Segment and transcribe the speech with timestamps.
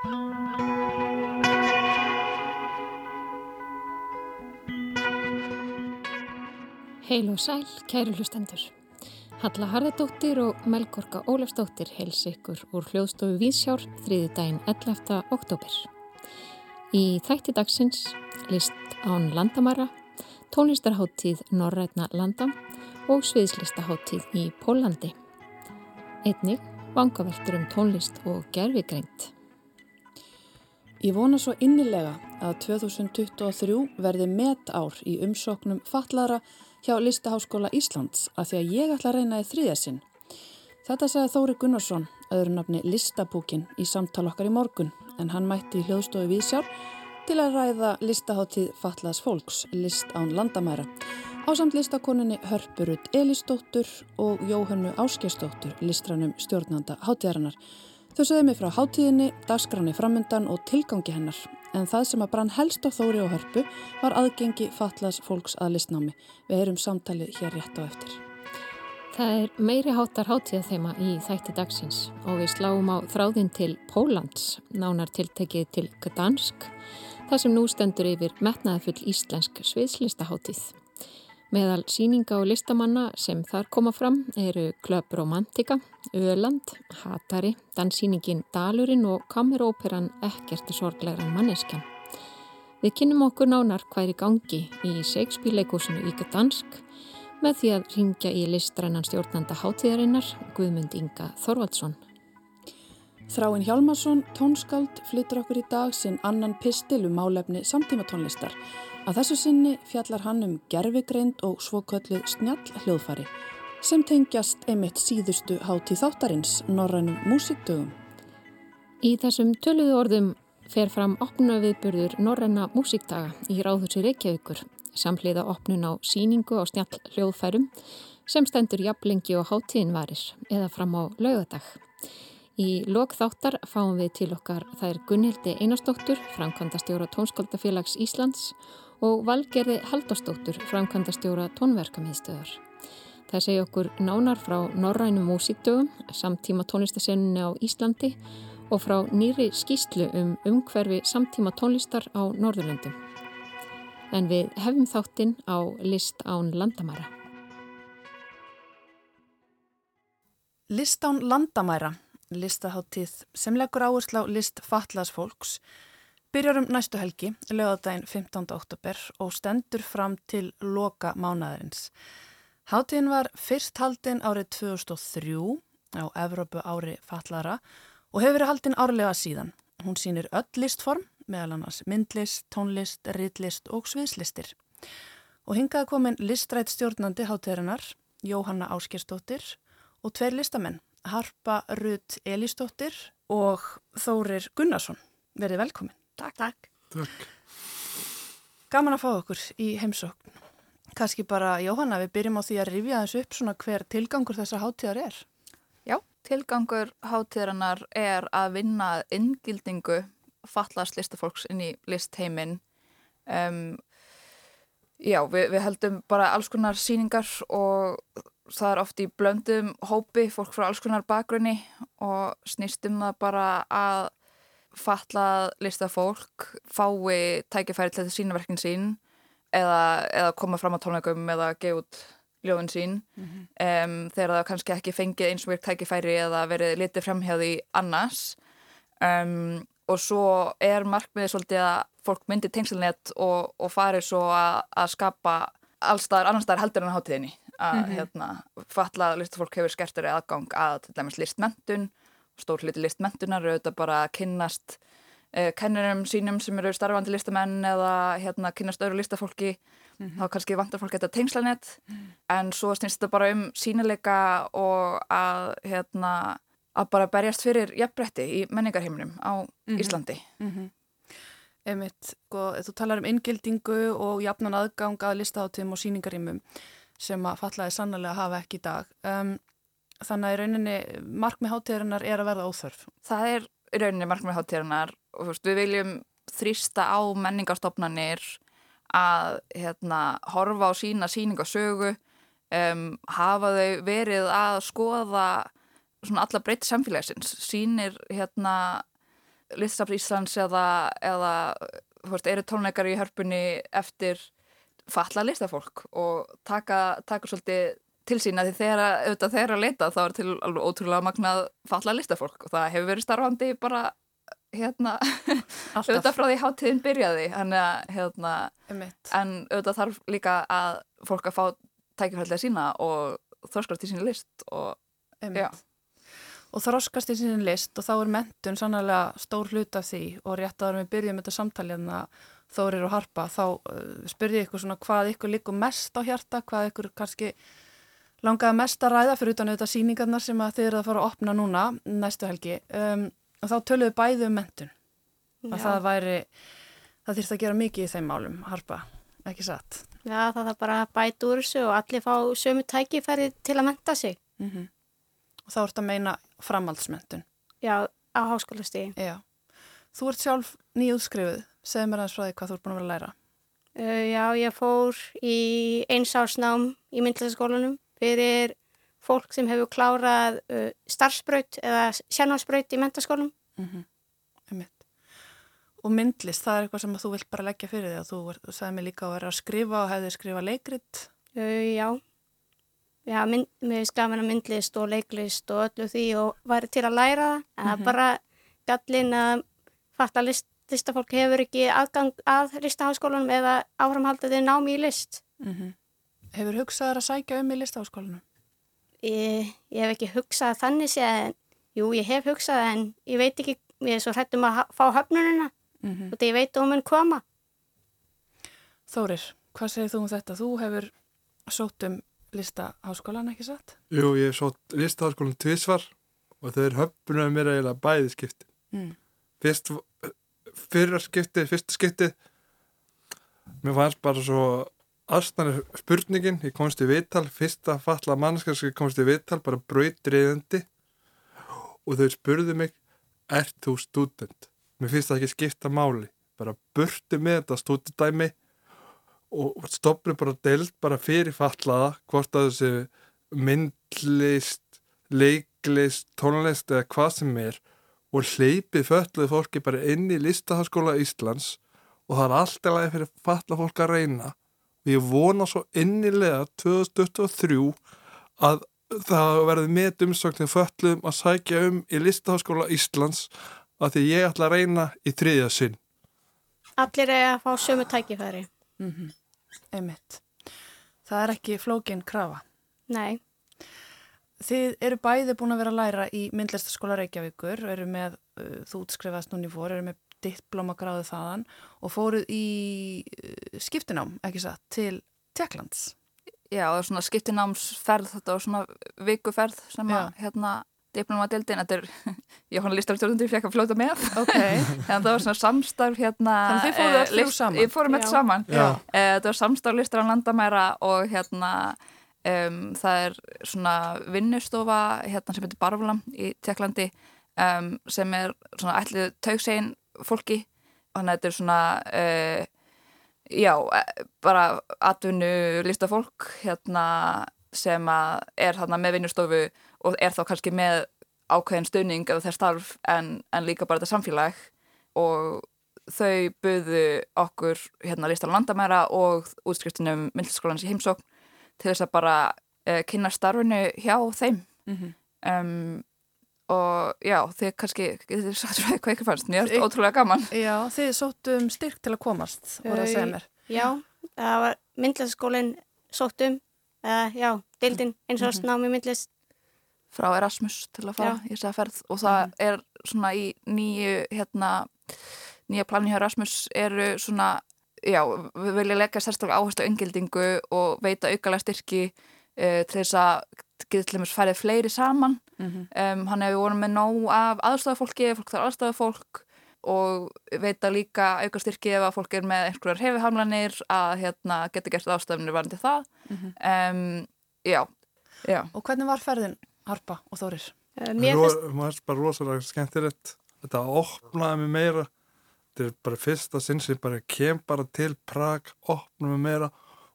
[0.00, 0.12] Heil
[7.28, 8.62] og sæl, kæru hlustendur.
[9.42, 15.18] Halla Harðardóttir og Melgorka Ólafsdóttir heils ykkur úr hljóðstofu Vísjár þriði daginn 11.
[15.36, 15.74] oktober.
[16.96, 18.06] Í þætti dagsins
[18.48, 18.72] list
[19.04, 19.90] án landamæra,
[20.48, 22.48] tónlistarháttíð Norrætna landa
[23.12, 25.12] og sviðslistaháttíð í Pólandi.
[26.24, 26.64] Einnig
[26.96, 29.34] vangaveltur um tónlist og gerfigreint.
[31.00, 36.42] Ég vona svo innilega að 2023 verði met ár í umsóknum fatlaðra
[36.84, 40.02] hjá Listaháskóla Íslands að því að ég ætla að reyna í þriðasinn.
[40.84, 45.80] Þetta sagði Þóri Gunnarsson, öðru nafni Listabúkin, í samtal okkar í morgun en hann mætti
[45.80, 46.68] í hljóðstofi Vísjár
[47.24, 50.84] til að ræða listaháttíð Fatlaðs fólks, list án landamæra.
[51.48, 53.88] Ásamt listakoninni Hörpurut Elistóttur
[54.20, 57.56] og Jóhannu Áskestóttur, listranum stjórnanda háttíðarinnar.
[58.20, 61.38] Þau sögðu mig frá háttíðinni, dagskráni framundan og tilgangi hennar
[61.72, 63.62] en það sem að brann helst á þóri og hörpu
[64.02, 66.12] var aðgengi fatlas fólks að listnámi.
[66.50, 68.12] Við erum samtalið hér rétt á eftir.
[69.14, 73.70] Það er meiri hátar hátíða þeima í þætti dagsins og við sláum á þráðin til
[73.88, 76.68] Pólans, nánar tiltekið til Gdansk,
[77.32, 80.60] það sem nú stendur yfir metnaðafull íslensk sviðslistaháttíð.
[81.50, 85.80] Meðal síninga og listamanna sem þar koma fram eru Klöp Romantika,
[86.14, 91.82] Öland, Hatari, danssíningin Dalurinn og kameróperan Ekkert sorglegan manneskjan.
[92.84, 96.78] Við kynum okkur nánar hver í gangi í Shakespeare-leikúsinu í Gdansk
[97.42, 101.96] með því að ringja í listrænan stjórnanda hátíðarinnar Guðmund Inga Þorvaldsson.
[103.30, 108.54] Þráinn Hjálmarsson, tónskáld, flyttur okkur í dag sinn annan pistil um málefni samtíma tónlistar.
[109.08, 113.24] Að þessu sinni fjallar hann um gerfigreind og svokölluð snjall hljóðfari
[113.80, 117.88] sem tengjast einmitt síðustu háti þáttarins Norrænum músikdögum.
[119.00, 120.34] Í þessum töluðu orðum
[120.68, 124.60] fer fram opna viðburður Norræna músikdaga í Ráðhúsi Reykjavíkur
[124.92, 127.70] samhliða opnun á síningu á snjall hljóðfærum
[128.28, 130.20] sem stendur jafnlengi og hátíðin varir
[130.50, 131.64] eða fram á laugadag.
[132.60, 138.52] Í lok þáttar fáum við til okkar þær Gunnhildi Einarstóttur, framkvæmdastjóra Tónskóldafélags Íslands
[139.00, 142.50] og Valgerði Haldarstóttur, framkvæmdastjóra tónverkamiðstöðar.
[143.30, 148.16] Það segja okkur nánar frá Norrænum músíkdögum, samtíma tónlistasenninni á Íslandi
[148.70, 152.92] og frá nýri skýslu um umhverfi samtíma tónlistar á Norðurlöndum.
[154.12, 157.06] En við hefum þáttinn á list án landamæra.
[160.70, 161.94] List án landamæra,
[162.30, 165.58] listaháttíð sem leggur áherslu á list fatlas fólks
[166.30, 168.44] Byrjarum næstu helgi, lögadaginn 15.
[168.54, 171.88] oktober og stendur fram til loka mánaðarins.
[172.70, 177.56] Háttíðin var fyrst haldinn árið 2003 á Evrópu ári fallara
[178.14, 179.50] og hefur verið haldinn árlega síðan.
[179.82, 184.54] Hún sýnir öll listform, meðal annars myndlist, tónlist, ritlist og sviðslistir.
[185.50, 187.82] Og hingaði komin listrætt stjórnandi háttíðarinnar,
[188.22, 189.56] Jóhanna Áskerstóttir
[190.06, 192.94] og tveir listamenn, Harpa Rudd Elistóttir
[193.26, 193.66] og
[193.98, 195.00] Þórir Gunnarsson.
[195.34, 195.99] Verið velkomin.
[196.20, 196.36] Takk.
[196.36, 196.68] Takk.
[196.92, 197.28] Takk.
[198.70, 200.38] Gaman að fá okkur í heimsókn.
[200.98, 204.60] Kanski bara, Jóhanna, við byrjum á því að rifja þessu upp svona hver tilgangur þessar
[204.60, 205.16] hátíðar er.
[205.88, 205.96] Já,
[206.28, 210.02] tilgangur hátíðarinnar er að vinna inngildingu
[210.50, 212.58] fallast listafólks inn í listheimin.
[213.24, 213.78] Um,
[214.98, 217.96] já, við, við heldum bara alls konar síningar og
[218.50, 221.56] það er oft í blöndum hópi, fólk frá alls konar bakgrunni
[222.02, 224.10] og snýstum það bara að
[224.76, 228.88] fatlað listafólk fái tækifæri til þetta sínaverkin sín
[229.52, 232.02] eða, eða koma fram á tónleikum eða gefa út
[232.46, 233.44] ljóðin sín mm -hmm.
[233.84, 238.36] um, þegar það kannski ekki fengið eins og verið tækifæri eða verið litið framhjáði annars
[239.00, 244.62] um, og svo er markmiðið svolítið að fólk myndi tengsilnett og, og fari svo að,
[244.76, 245.34] að skapa
[245.80, 247.94] allstaðar, annar staðar heldur en á hátíðinni að mm -hmm.
[247.96, 251.90] hérna, fatlað listafólk hefur skertari aðgang að til dæmis listmentun
[252.40, 254.78] stór hluti listmentunar auðvitað bara að kynnast
[255.32, 259.56] eh, kennurum sínum sem eru starfandi listamenn eða hérna kynnast öðru listafólki
[259.98, 260.18] mm -hmm.
[260.18, 262.12] þá kannski vantar fólk þetta tengslanett mm -hmm.
[262.38, 266.38] en svo snýst þetta bara um sínileika og að hérna
[266.74, 269.80] að bara berjast fyrir jafnbretti í menningarheiminum á mm -hmm.
[269.80, 270.70] Íslandi mhm.
[271.66, 276.40] Emit, sko, þú talar um inngildingu og jafnan aðgang að listaháttum og síningarheimum
[276.98, 279.38] sem að fallaði sannlega að hafa ekki í dag um,
[280.00, 280.76] Þannig að í rauninni
[281.20, 282.84] markmið hátíðarinnar er að verða óþörf.
[283.04, 285.96] Það er í rauninni markmið hátíðarinnar og veist, við viljum
[286.30, 288.22] þrýsta á menningarstofnanir
[288.96, 290.00] að hérna,
[290.32, 291.94] horfa á sína síningasögu,
[292.56, 295.26] um, hafa þau verið að skoða
[296.08, 298.82] alla breytt samfélagsins, sínir hérna,
[299.58, 300.64] listasafn Íslands eða,
[301.04, 301.34] eða
[302.08, 304.20] veist, eru tónleikar í hörpunni eftir
[304.90, 307.76] falla listafólk og taka, taka svolítið
[308.08, 312.46] til sína því þegar auðvitað þeirra leita þá er til alveg ótrúlega magnað falla listafólk
[312.46, 313.82] og það hefur verið starfandi bara
[314.56, 314.96] hérna
[315.78, 318.34] auðvitað frá því háttíðin byrjaði hérna, hérna,
[318.70, 321.44] en auðvitað þarf líka að fólk að fá
[322.00, 323.20] tækifællega sína og
[323.50, 324.74] þróskast í sín list og
[325.20, 325.50] já.
[326.50, 330.38] Og þróskast í sín list og þá er mentun sannlega stór hlut af því og
[330.40, 331.88] rétt að við byrjum þetta samtalið
[332.50, 336.42] þórir og harpa þá uh, spyrði ég ykkur svona hvað ykkur líkur mest á hjarta,
[336.42, 337.30] hvað ykkur kannski
[338.26, 341.34] langaði mest að ræða fyrir utan auðvitað síningarnar sem þið eru að fara að opna
[341.36, 342.58] núna næstu helgi.
[342.74, 343.06] Um,
[343.40, 345.52] og þá töluðu bæði um mentun Já.
[345.54, 346.16] að það væri,
[347.06, 348.82] það þýrst að gera mikið í þeim málum, harpa,
[349.30, 349.84] ekki satt?
[350.04, 353.94] Já, það er bara bæt úr þessu og allir fá sömu tækifæri til að menta
[353.94, 354.18] sig.
[354.40, 354.68] Mm -hmm.
[355.46, 357.24] og þá ert að meina framhaldsmentun
[357.62, 359.20] Já, á háskólastíði Já,
[359.92, 362.84] þú ert sjálf nýjúðskrifuð segð mér aðeins frá því hvað þú ert búin að vera
[362.84, 363.12] að læra.
[363.78, 365.38] Uh, Já, ég fór í
[365.88, 368.56] einsásnám í myndlæsaskólanum fyrir
[369.04, 373.32] fólk sem hefur klárað uh, starfsbraut eða sérnámsbraut í mentaskólum.
[373.60, 373.86] Mm -hmm.
[375.80, 378.74] Og myndlist, það er eitthvað sem þú vilt bara leggja fyrir því að þú, sagði
[378.76, 381.00] mig líka að vera að skrifa og hefði skrifa leikrit.
[381.36, 381.88] Uh, já,
[383.08, 386.84] já mynd, mér skaf mér að myndlist og leiklist og öllu því og væri til
[386.84, 387.44] að læra það.
[387.56, 387.84] En það mm -hmm.
[387.84, 388.18] bara
[388.66, 389.42] gallin að
[389.96, 395.22] fatta list, listafólk hefur ekki aðgang að listaháskólanum eða áframhaldaði námi í list.
[395.38, 395.74] Mm -hmm.
[396.36, 398.20] Hefur hugsaður að sækja um í listaháskólanum?
[399.02, 401.34] Ég, ég hef ekki hugsað þannig séð,
[401.78, 403.56] jú ég hef hugsað en ég veit ekki,
[403.86, 406.12] ég er svo hrættum að fá höfnununa mm -hmm.
[406.12, 407.22] og því ég veit að hún mun koma.
[408.90, 409.22] Þórir,
[409.54, 410.34] hvað segir þú um þetta?
[410.34, 410.90] Þú hefur
[411.50, 413.78] sótt um listaháskólan, ekki satt?
[413.90, 415.82] Jú, ég hef sótt listaháskólan tvísvar
[416.40, 418.46] og þau er höfnunum mér eiginlega bæði skipti.
[418.72, 418.96] Mm.
[419.42, 419.72] Fyrst,
[420.70, 422.12] fyrra skipti, fyrsta skipti,
[423.62, 424.68] mér fannst bara svo
[425.10, 430.62] aðstæðan spurningin, ég komst í viðtal fyrsta falla mannskar sem komst í viðtal bara brautriðandi
[431.86, 432.74] og þau spurðu mig
[433.30, 434.50] er þú student?
[434.78, 436.06] Mér finnst það ekki skipta máli.
[436.38, 438.30] Bara burti með þetta stúdendæmi
[439.30, 442.70] og stopnum bara delt bara fyrir fallaða hvort að þessi
[443.46, 444.80] myndlist
[445.10, 447.58] leiklist, tónlist eða hvað sem er
[448.14, 451.58] og hleypið fölluði fólki bara inn í listaháskóla Íslands.
[452.10, 454.30] Og það er alltaf lægi fyrir falla fólk að reyna
[454.80, 457.60] og ég vona svo innilega 2023
[458.48, 458.62] að
[459.06, 463.28] það verði með umsöknir föllum að sækja um í listaháskóla Íslands
[463.80, 465.76] að því ég ætla að reyna í þriðja sinn.
[466.80, 468.46] Allir er að fá sömu tækifæri.
[468.80, 469.12] Mm -hmm.
[469.72, 470.20] Einmitt.
[471.06, 472.40] Það er ekki flókin krafa.
[472.88, 473.20] Nei.
[474.40, 478.84] Þið eru bæði búin að vera að læra í myndlistaskóla Reykjavíkur, eru með, uh, þú
[478.84, 481.46] útskrifast núni fór, eru með diplomagráðu þaðan
[481.80, 482.44] og fóruð í
[483.04, 485.00] uh, skiptinám, ekki satt, til
[485.38, 485.94] Tjekklands.
[486.50, 488.60] Já, það var svona skiptinámsferð, þetta var svona
[489.06, 490.54] vikuferð sem að, hérna,
[490.96, 492.16] diplomadeildin, þetta er,
[492.56, 494.58] ég hann listarstjórnundur, ég fekk að flóta með, okay.
[494.90, 497.60] en það var svona samstarf, hérna, þannig þið fóruð allir eh, saman.
[497.62, 498.64] Ég fórum þetta saman, Já.
[498.90, 501.52] Eh, þetta var samstarf listar á landamæra og hérna,
[502.32, 503.18] um, það er
[503.52, 503.76] svona
[504.10, 506.90] vinnustofa, hérna sem heitir Barvlam í Tjekklandi,
[507.46, 509.74] um, sem er svona ætlið taugsegin
[510.06, 510.44] fólki.
[510.94, 511.58] Þannig að þetta er svona
[512.00, 512.44] uh,
[513.30, 514.44] já, e, bara
[514.80, 519.44] atvinnu listafólk hérna sem að er þarna með vinnustofu
[519.86, 520.84] og er þá kannski með
[521.30, 524.38] ákveðin stöning eða þess starf en, en líka bara þetta samfélag.
[524.98, 525.40] Og
[525.90, 526.84] þau buðu
[527.18, 531.02] okkur hérna listan landamæra og útskriftinum myndliskólans í heimsókn
[531.60, 534.42] til þess að bara uh, kynna starfinu hjá þeim.
[534.66, 534.92] Mm -hmm.
[535.30, 535.84] um,
[536.50, 540.24] og já, þið kannski getur sagt hvað ykkur fannst, mér er ótrúlega gaman.
[540.34, 543.26] Já, þið sóttum styrk til að komast voru að segja mér.
[543.50, 543.66] Já,
[544.18, 545.54] það var myndlæsaskólinn
[545.94, 546.40] sóttum
[546.86, 547.30] uh, já,
[547.62, 548.46] deildin eins og mm -hmm.
[548.46, 549.10] námi myndlæst
[549.90, 551.82] frá Erasmus til að fara í þess að ferð.
[551.88, 552.44] Og það mm -hmm.
[552.46, 554.66] er svona í nýju hérna,
[555.48, 557.40] nýja plani hjá Erasmus eru svona
[557.82, 558.02] já,
[558.34, 561.92] við viljum leggja sérstaklega áherslu á yngildingu og veita aukalega styrki
[562.36, 563.22] uh, til þess að
[563.68, 565.18] getur til dæmis færið fleiri saman.
[565.38, 565.92] Mm -hmm.
[565.92, 569.24] um, hann hefur voruð með nóg af aðstafafólki, fólk þarf aðstafafólk
[569.62, 574.48] og veit að líka auka styrki ef að fólk er með einhverjar hefihamlanir að hérna,
[574.52, 575.84] geta gert aðstafnir varandi það.
[576.08, 576.32] Mm -hmm.
[576.70, 577.06] um,
[577.44, 577.66] já,
[578.28, 578.48] já.
[578.54, 579.36] Og hvernig var ferðin
[579.66, 580.52] Harpa og Þórir?
[580.80, 583.16] Uh, mér finnst bara rosalega skemmtilegt.
[583.42, 584.86] Þetta opnaði mig meira.
[585.50, 589.50] Þetta er bara fyrsta sinn sem bara kem bara til Prag, opnaði mig meira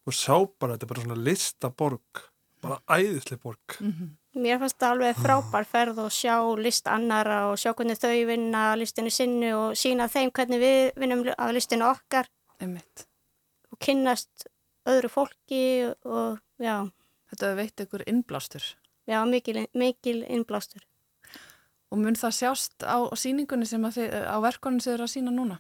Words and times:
og 0.05 0.13
sá 0.13 0.35
bara, 0.59 0.75
þetta 0.75 0.85
er 0.85 0.91
bara 0.91 1.01
svona 1.01 1.23
listaborg 1.25 2.25
bara 2.65 2.99
æðislega 2.99 3.41
borg 3.43 3.75
mm 3.79 3.91
-hmm. 3.91 4.13
Mér 4.35 4.59
fannst 4.59 4.77
það 4.81 4.91
alveg 4.91 5.15
frábær 5.23 5.65
ferð 5.65 5.99
og 6.03 6.11
sjá 6.11 6.35
list 6.59 6.87
annara 6.91 7.37
og 7.51 7.57
sjá 7.57 7.71
hvernig 7.73 7.97
þau 7.97 8.25
vinna 8.27 8.75
listinu 8.75 9.09
sinnu 9.09 9.51
og 9.55 9.75
sína 9.79 10.09
þeim 10.11 10.31
hvernig 10.31 10.59
við 10.59 10.91
vinnum 10.99 11.21
að 11.37 11.53
listinu 11.55 11.85
okkar 11.87 12.27
Einmitt. 12.59 13.05
og 13.71 13.79
kynnast 13.79 14.47
öðru 14.85 15.07
fólki 15.09 15.93
og 16.05 16.39
já, 16.59 16.91
Þetta 17.31 17.55
veitt 17.55 17.79
ykkur 17.81 18.03
innblástur. 18.07 18.63
já 19.07 19.25
mikil, 19.25 19.67
mikil 19.73 20.23
innblástur. 20.29 20.81
Og 21.91 21.97
mun 21.97 22.15
það 22.15 22.31
sjást 22.31 22.83
á 22.83 22.97
síningunni 23.15 23.65
sem 23.65 23.81
að 23.85 23.91
þið, 23.97 24.09
á 24.27 24.37
verkonum 24.41 24.79
sem 24.81 24.91
þið 24.91 24.93
eru 24.97 25.03
að 25.03 25.13
sína 25.15 25.31
núna? 25.31 25.59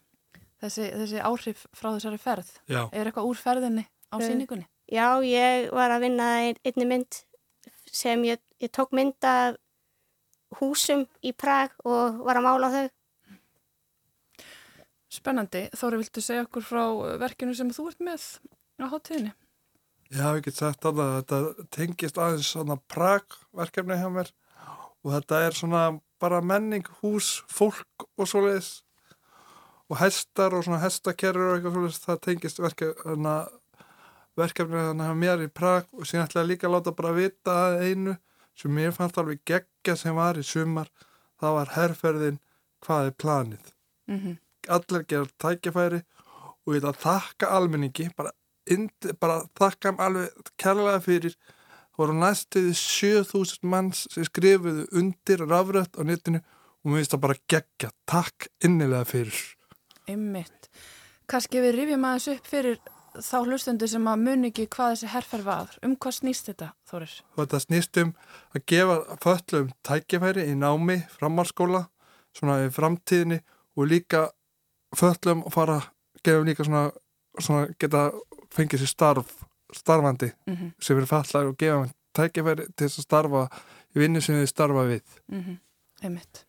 Þessi, 0.61 0.91
þessi 0.91 1.19
áhrif 1.21 1.65
frá 1.73 1.89
þessari 1.95 2.17
ferð. 2.17 2.49
Já, 2.67 2.89
Er 2.91 3.05
eitthvað 3.07 3.27
úr 3.29 3.35
ferðinni 3.37 3.85
á 4.11 4.17
Eh, 4.19 4.27
síningunni? 4.27 4.65
Já, 4.91 5.17
ég 5.25 5.71
var 5.73 5.89
að 5.95 6.03
vinna 6.05 6.27
ein- 6.45 6.59
einni 6.65 6.85
mynd 6.85 7.23
sem 7.91 8.21
ég, 8.23 8.39
ég 8.61 8.69
tók 8.71 8.91
mynd 8.91 9.23
af 9.23 9.55
húsum 10.59 11.07
í 11.23 11.31
Prag 11.33 11.71
og 11.83 12.19
var 12.25 12.37
að 12.37 12.45
mála 12.45 12.69
þau. 12.75 12.89
Spennandi. 15.09 15.69
Þóri, 15.75 16.01
viltu 16.01 16.21
segja 16.21 16.43
okkur 16.45 16.65
frá 16.65 16.83
verkinu 17.21 17.55
sem 17.55 17.69
þú 17.71 17.87
ert 17.91 17.99
með 18.03 18.23
á 18.83 18.85
hátíðinni? 18.91 19.33
já, 20.11 20.35
ég 20.37 20.43
get 20.45 20.55
sagt 20.59 20.85
að 20.85 20.99
þetta 21.01 21.67
tengist 21.73 22.17
aðeins 22.21 22.49
svona 22.53 22.77
Prag-verkefni 22.91 23.97
hjá 23.97 24.09
mér 24.13 24.29
og 25.03 25.11
þetta 25.15 25.39
er 25.47 25.57
svona 25.57 25.83
bara 26.21 26.41
menning, 26.41 26.85
hús, 27.01 27.41
fólk 27.51 28.05
og 28.17 28.29
svoleiðis 28.29 28.83
og 29.89 29.97
hestar 29.99 30.53
og 30.55 30.63
svona 30.65 30.81
hestakerrur 30.83 31.49
og 31.49 31.57
eitthvað 31.57 31.75
svoleiðis, 31.75 32.03
það 32.05 32.21
tengist 32.27 32.61
verkefni 32.63 33.35
verkefni 34.39 34.81
þannig 34.89 35.11
að 35.11 35.19
mér 35.21 35.43
í 35.45 35.51
Prag 35.51 35.91
og 35.95 36.07
síðan 36.07 36.27
ætla 36.27 36.43
ég 36.43 36.51
líka 36.51 36.67
að 36.67 36.75
láta 36.75 36.95
bara 36.95 37.13
vita 37.15 37.57
að 37.67 37.85
einu 37.87 38.15
sem 38.55 38.71
mér 38.71 38.95
fannst 38.95 39.17
alveg 39.19 39.43
geggja 39.47 39.95
sem 39.99 40.15
var 40.15 40.39
í 40.39 40.43
sumar, 40.45 40.89
það 41.39 41.57
var 41.59 41.73
herrferðin 41.75 42.39
hvað 42.85 43.09
er 43.09 43.15
planið? 43.23 43.71
Mm 44.07 44.19
-hmm. 44.19 44.37
allir 44.67 45.05
gera 45.09 45.27
tækifæri 45.37 46.01
og 46.65 46.73
ég 46.73 46.81
vil 46.81 46.89
að 46.89 47.01
þakka 47.01 47.51
almenningi 47.57 48.09
bara, 48.17 48.31
indi, 48.65 49.13
bara 49.19 49.43
þakka 49.59 49.91
hann 49.91 49.99
alveg 49.99 50.51
kærlega 50.57 50.99
fyrir. 50.99 51.35
Það 51.95 51.97
voru 51.97 52.13
næstuði 52.19 52.73
7000 52.73 53.69
manns 53.71 54.07
sem 54.11 54.25
skrifuðu 54.25 54.87
undir 54.91 55.39
rafrött 55.47 55.95
á 55.95 56.01
netinu 56.03 56.41
og 56.83 56.91
mér 56.91 56.97
finnst 56.97 57.13
það 57.13 57.21
bara 57.21 57.41
gegja 57.47 57.91
takk 58.05 58.47
innilega 58.63 59.05
fyrir. 59.05 59.37
Einmitt. 60.07 60.69
Kanski 61.25 61.61
við 61.61 61.79
rifjum 61.79 62.05
aðeins 62.05 62.27
upp 62.27 62.47
fyrir 62.47 62.79
þá 63.23 63.37
hlustendur 63.45 63.89
sem 63.89 64.07
að 64.07 64.23
muni 64.25 64.51
ekki 64.51 64.67
hvað 64.75 64.93
þessi 64.93 65.11
herferð 65.13 65.47
var. 65.47 65.73
Um 65.85 65.95
hvað 65.95 66.17
snýst 66.19 66.49
þetta, 66.49 66.71
Þórir? 66.89 67.15
þetta 67.37 67.59
snýst 67.63 67.99
um 68.01 68.13
að 68.55 68.65
gefa 68.71 69.17
föllum 69.23 69.71
tækifæri 69.83 70.47
í 70.51 70.55
námi 70.59 71.01
framhalskóla, 71.15 71.85
svona 72.35 72.61
í 72.65 72.71
framtíðinni 72.75 73.41
og 73.75 73.89
líka 73.91 74.29
föllum 74.95 75.43
að 75.45 75.57
fara, 75.57 75.81
gefa 76.23 76.47
líka 76.47 76.67
svona, 76.67 76.91
svona 77.39 77.67
geta 77.79 78.11
fengið 78.55 78.85
sér 78.85 78.93
starf 78.93 79.35
starfandi 79.75 80.31
Mm 80.45 80.55
-hmm. 80.55 80.71
sem 80.79 80.97
eru 80.97 81.05
fallar 81.05 81.45
og 81.47 81.57
gefa 81.57 81.89
tækifæri 82.13 82.65
til 82.75 82.87
þess 82.87 82.99
að 82.99 83.03
starfa 83.03 83.47
í 83.95 83.99
vinnu 83.99 84.21
sem 84.21 84.35
þið 84.35 84.45
starfa 84.47 84.83
við. 84.87 85.03
Mm 85.27 85.57
Einmitt. 86.03 86.45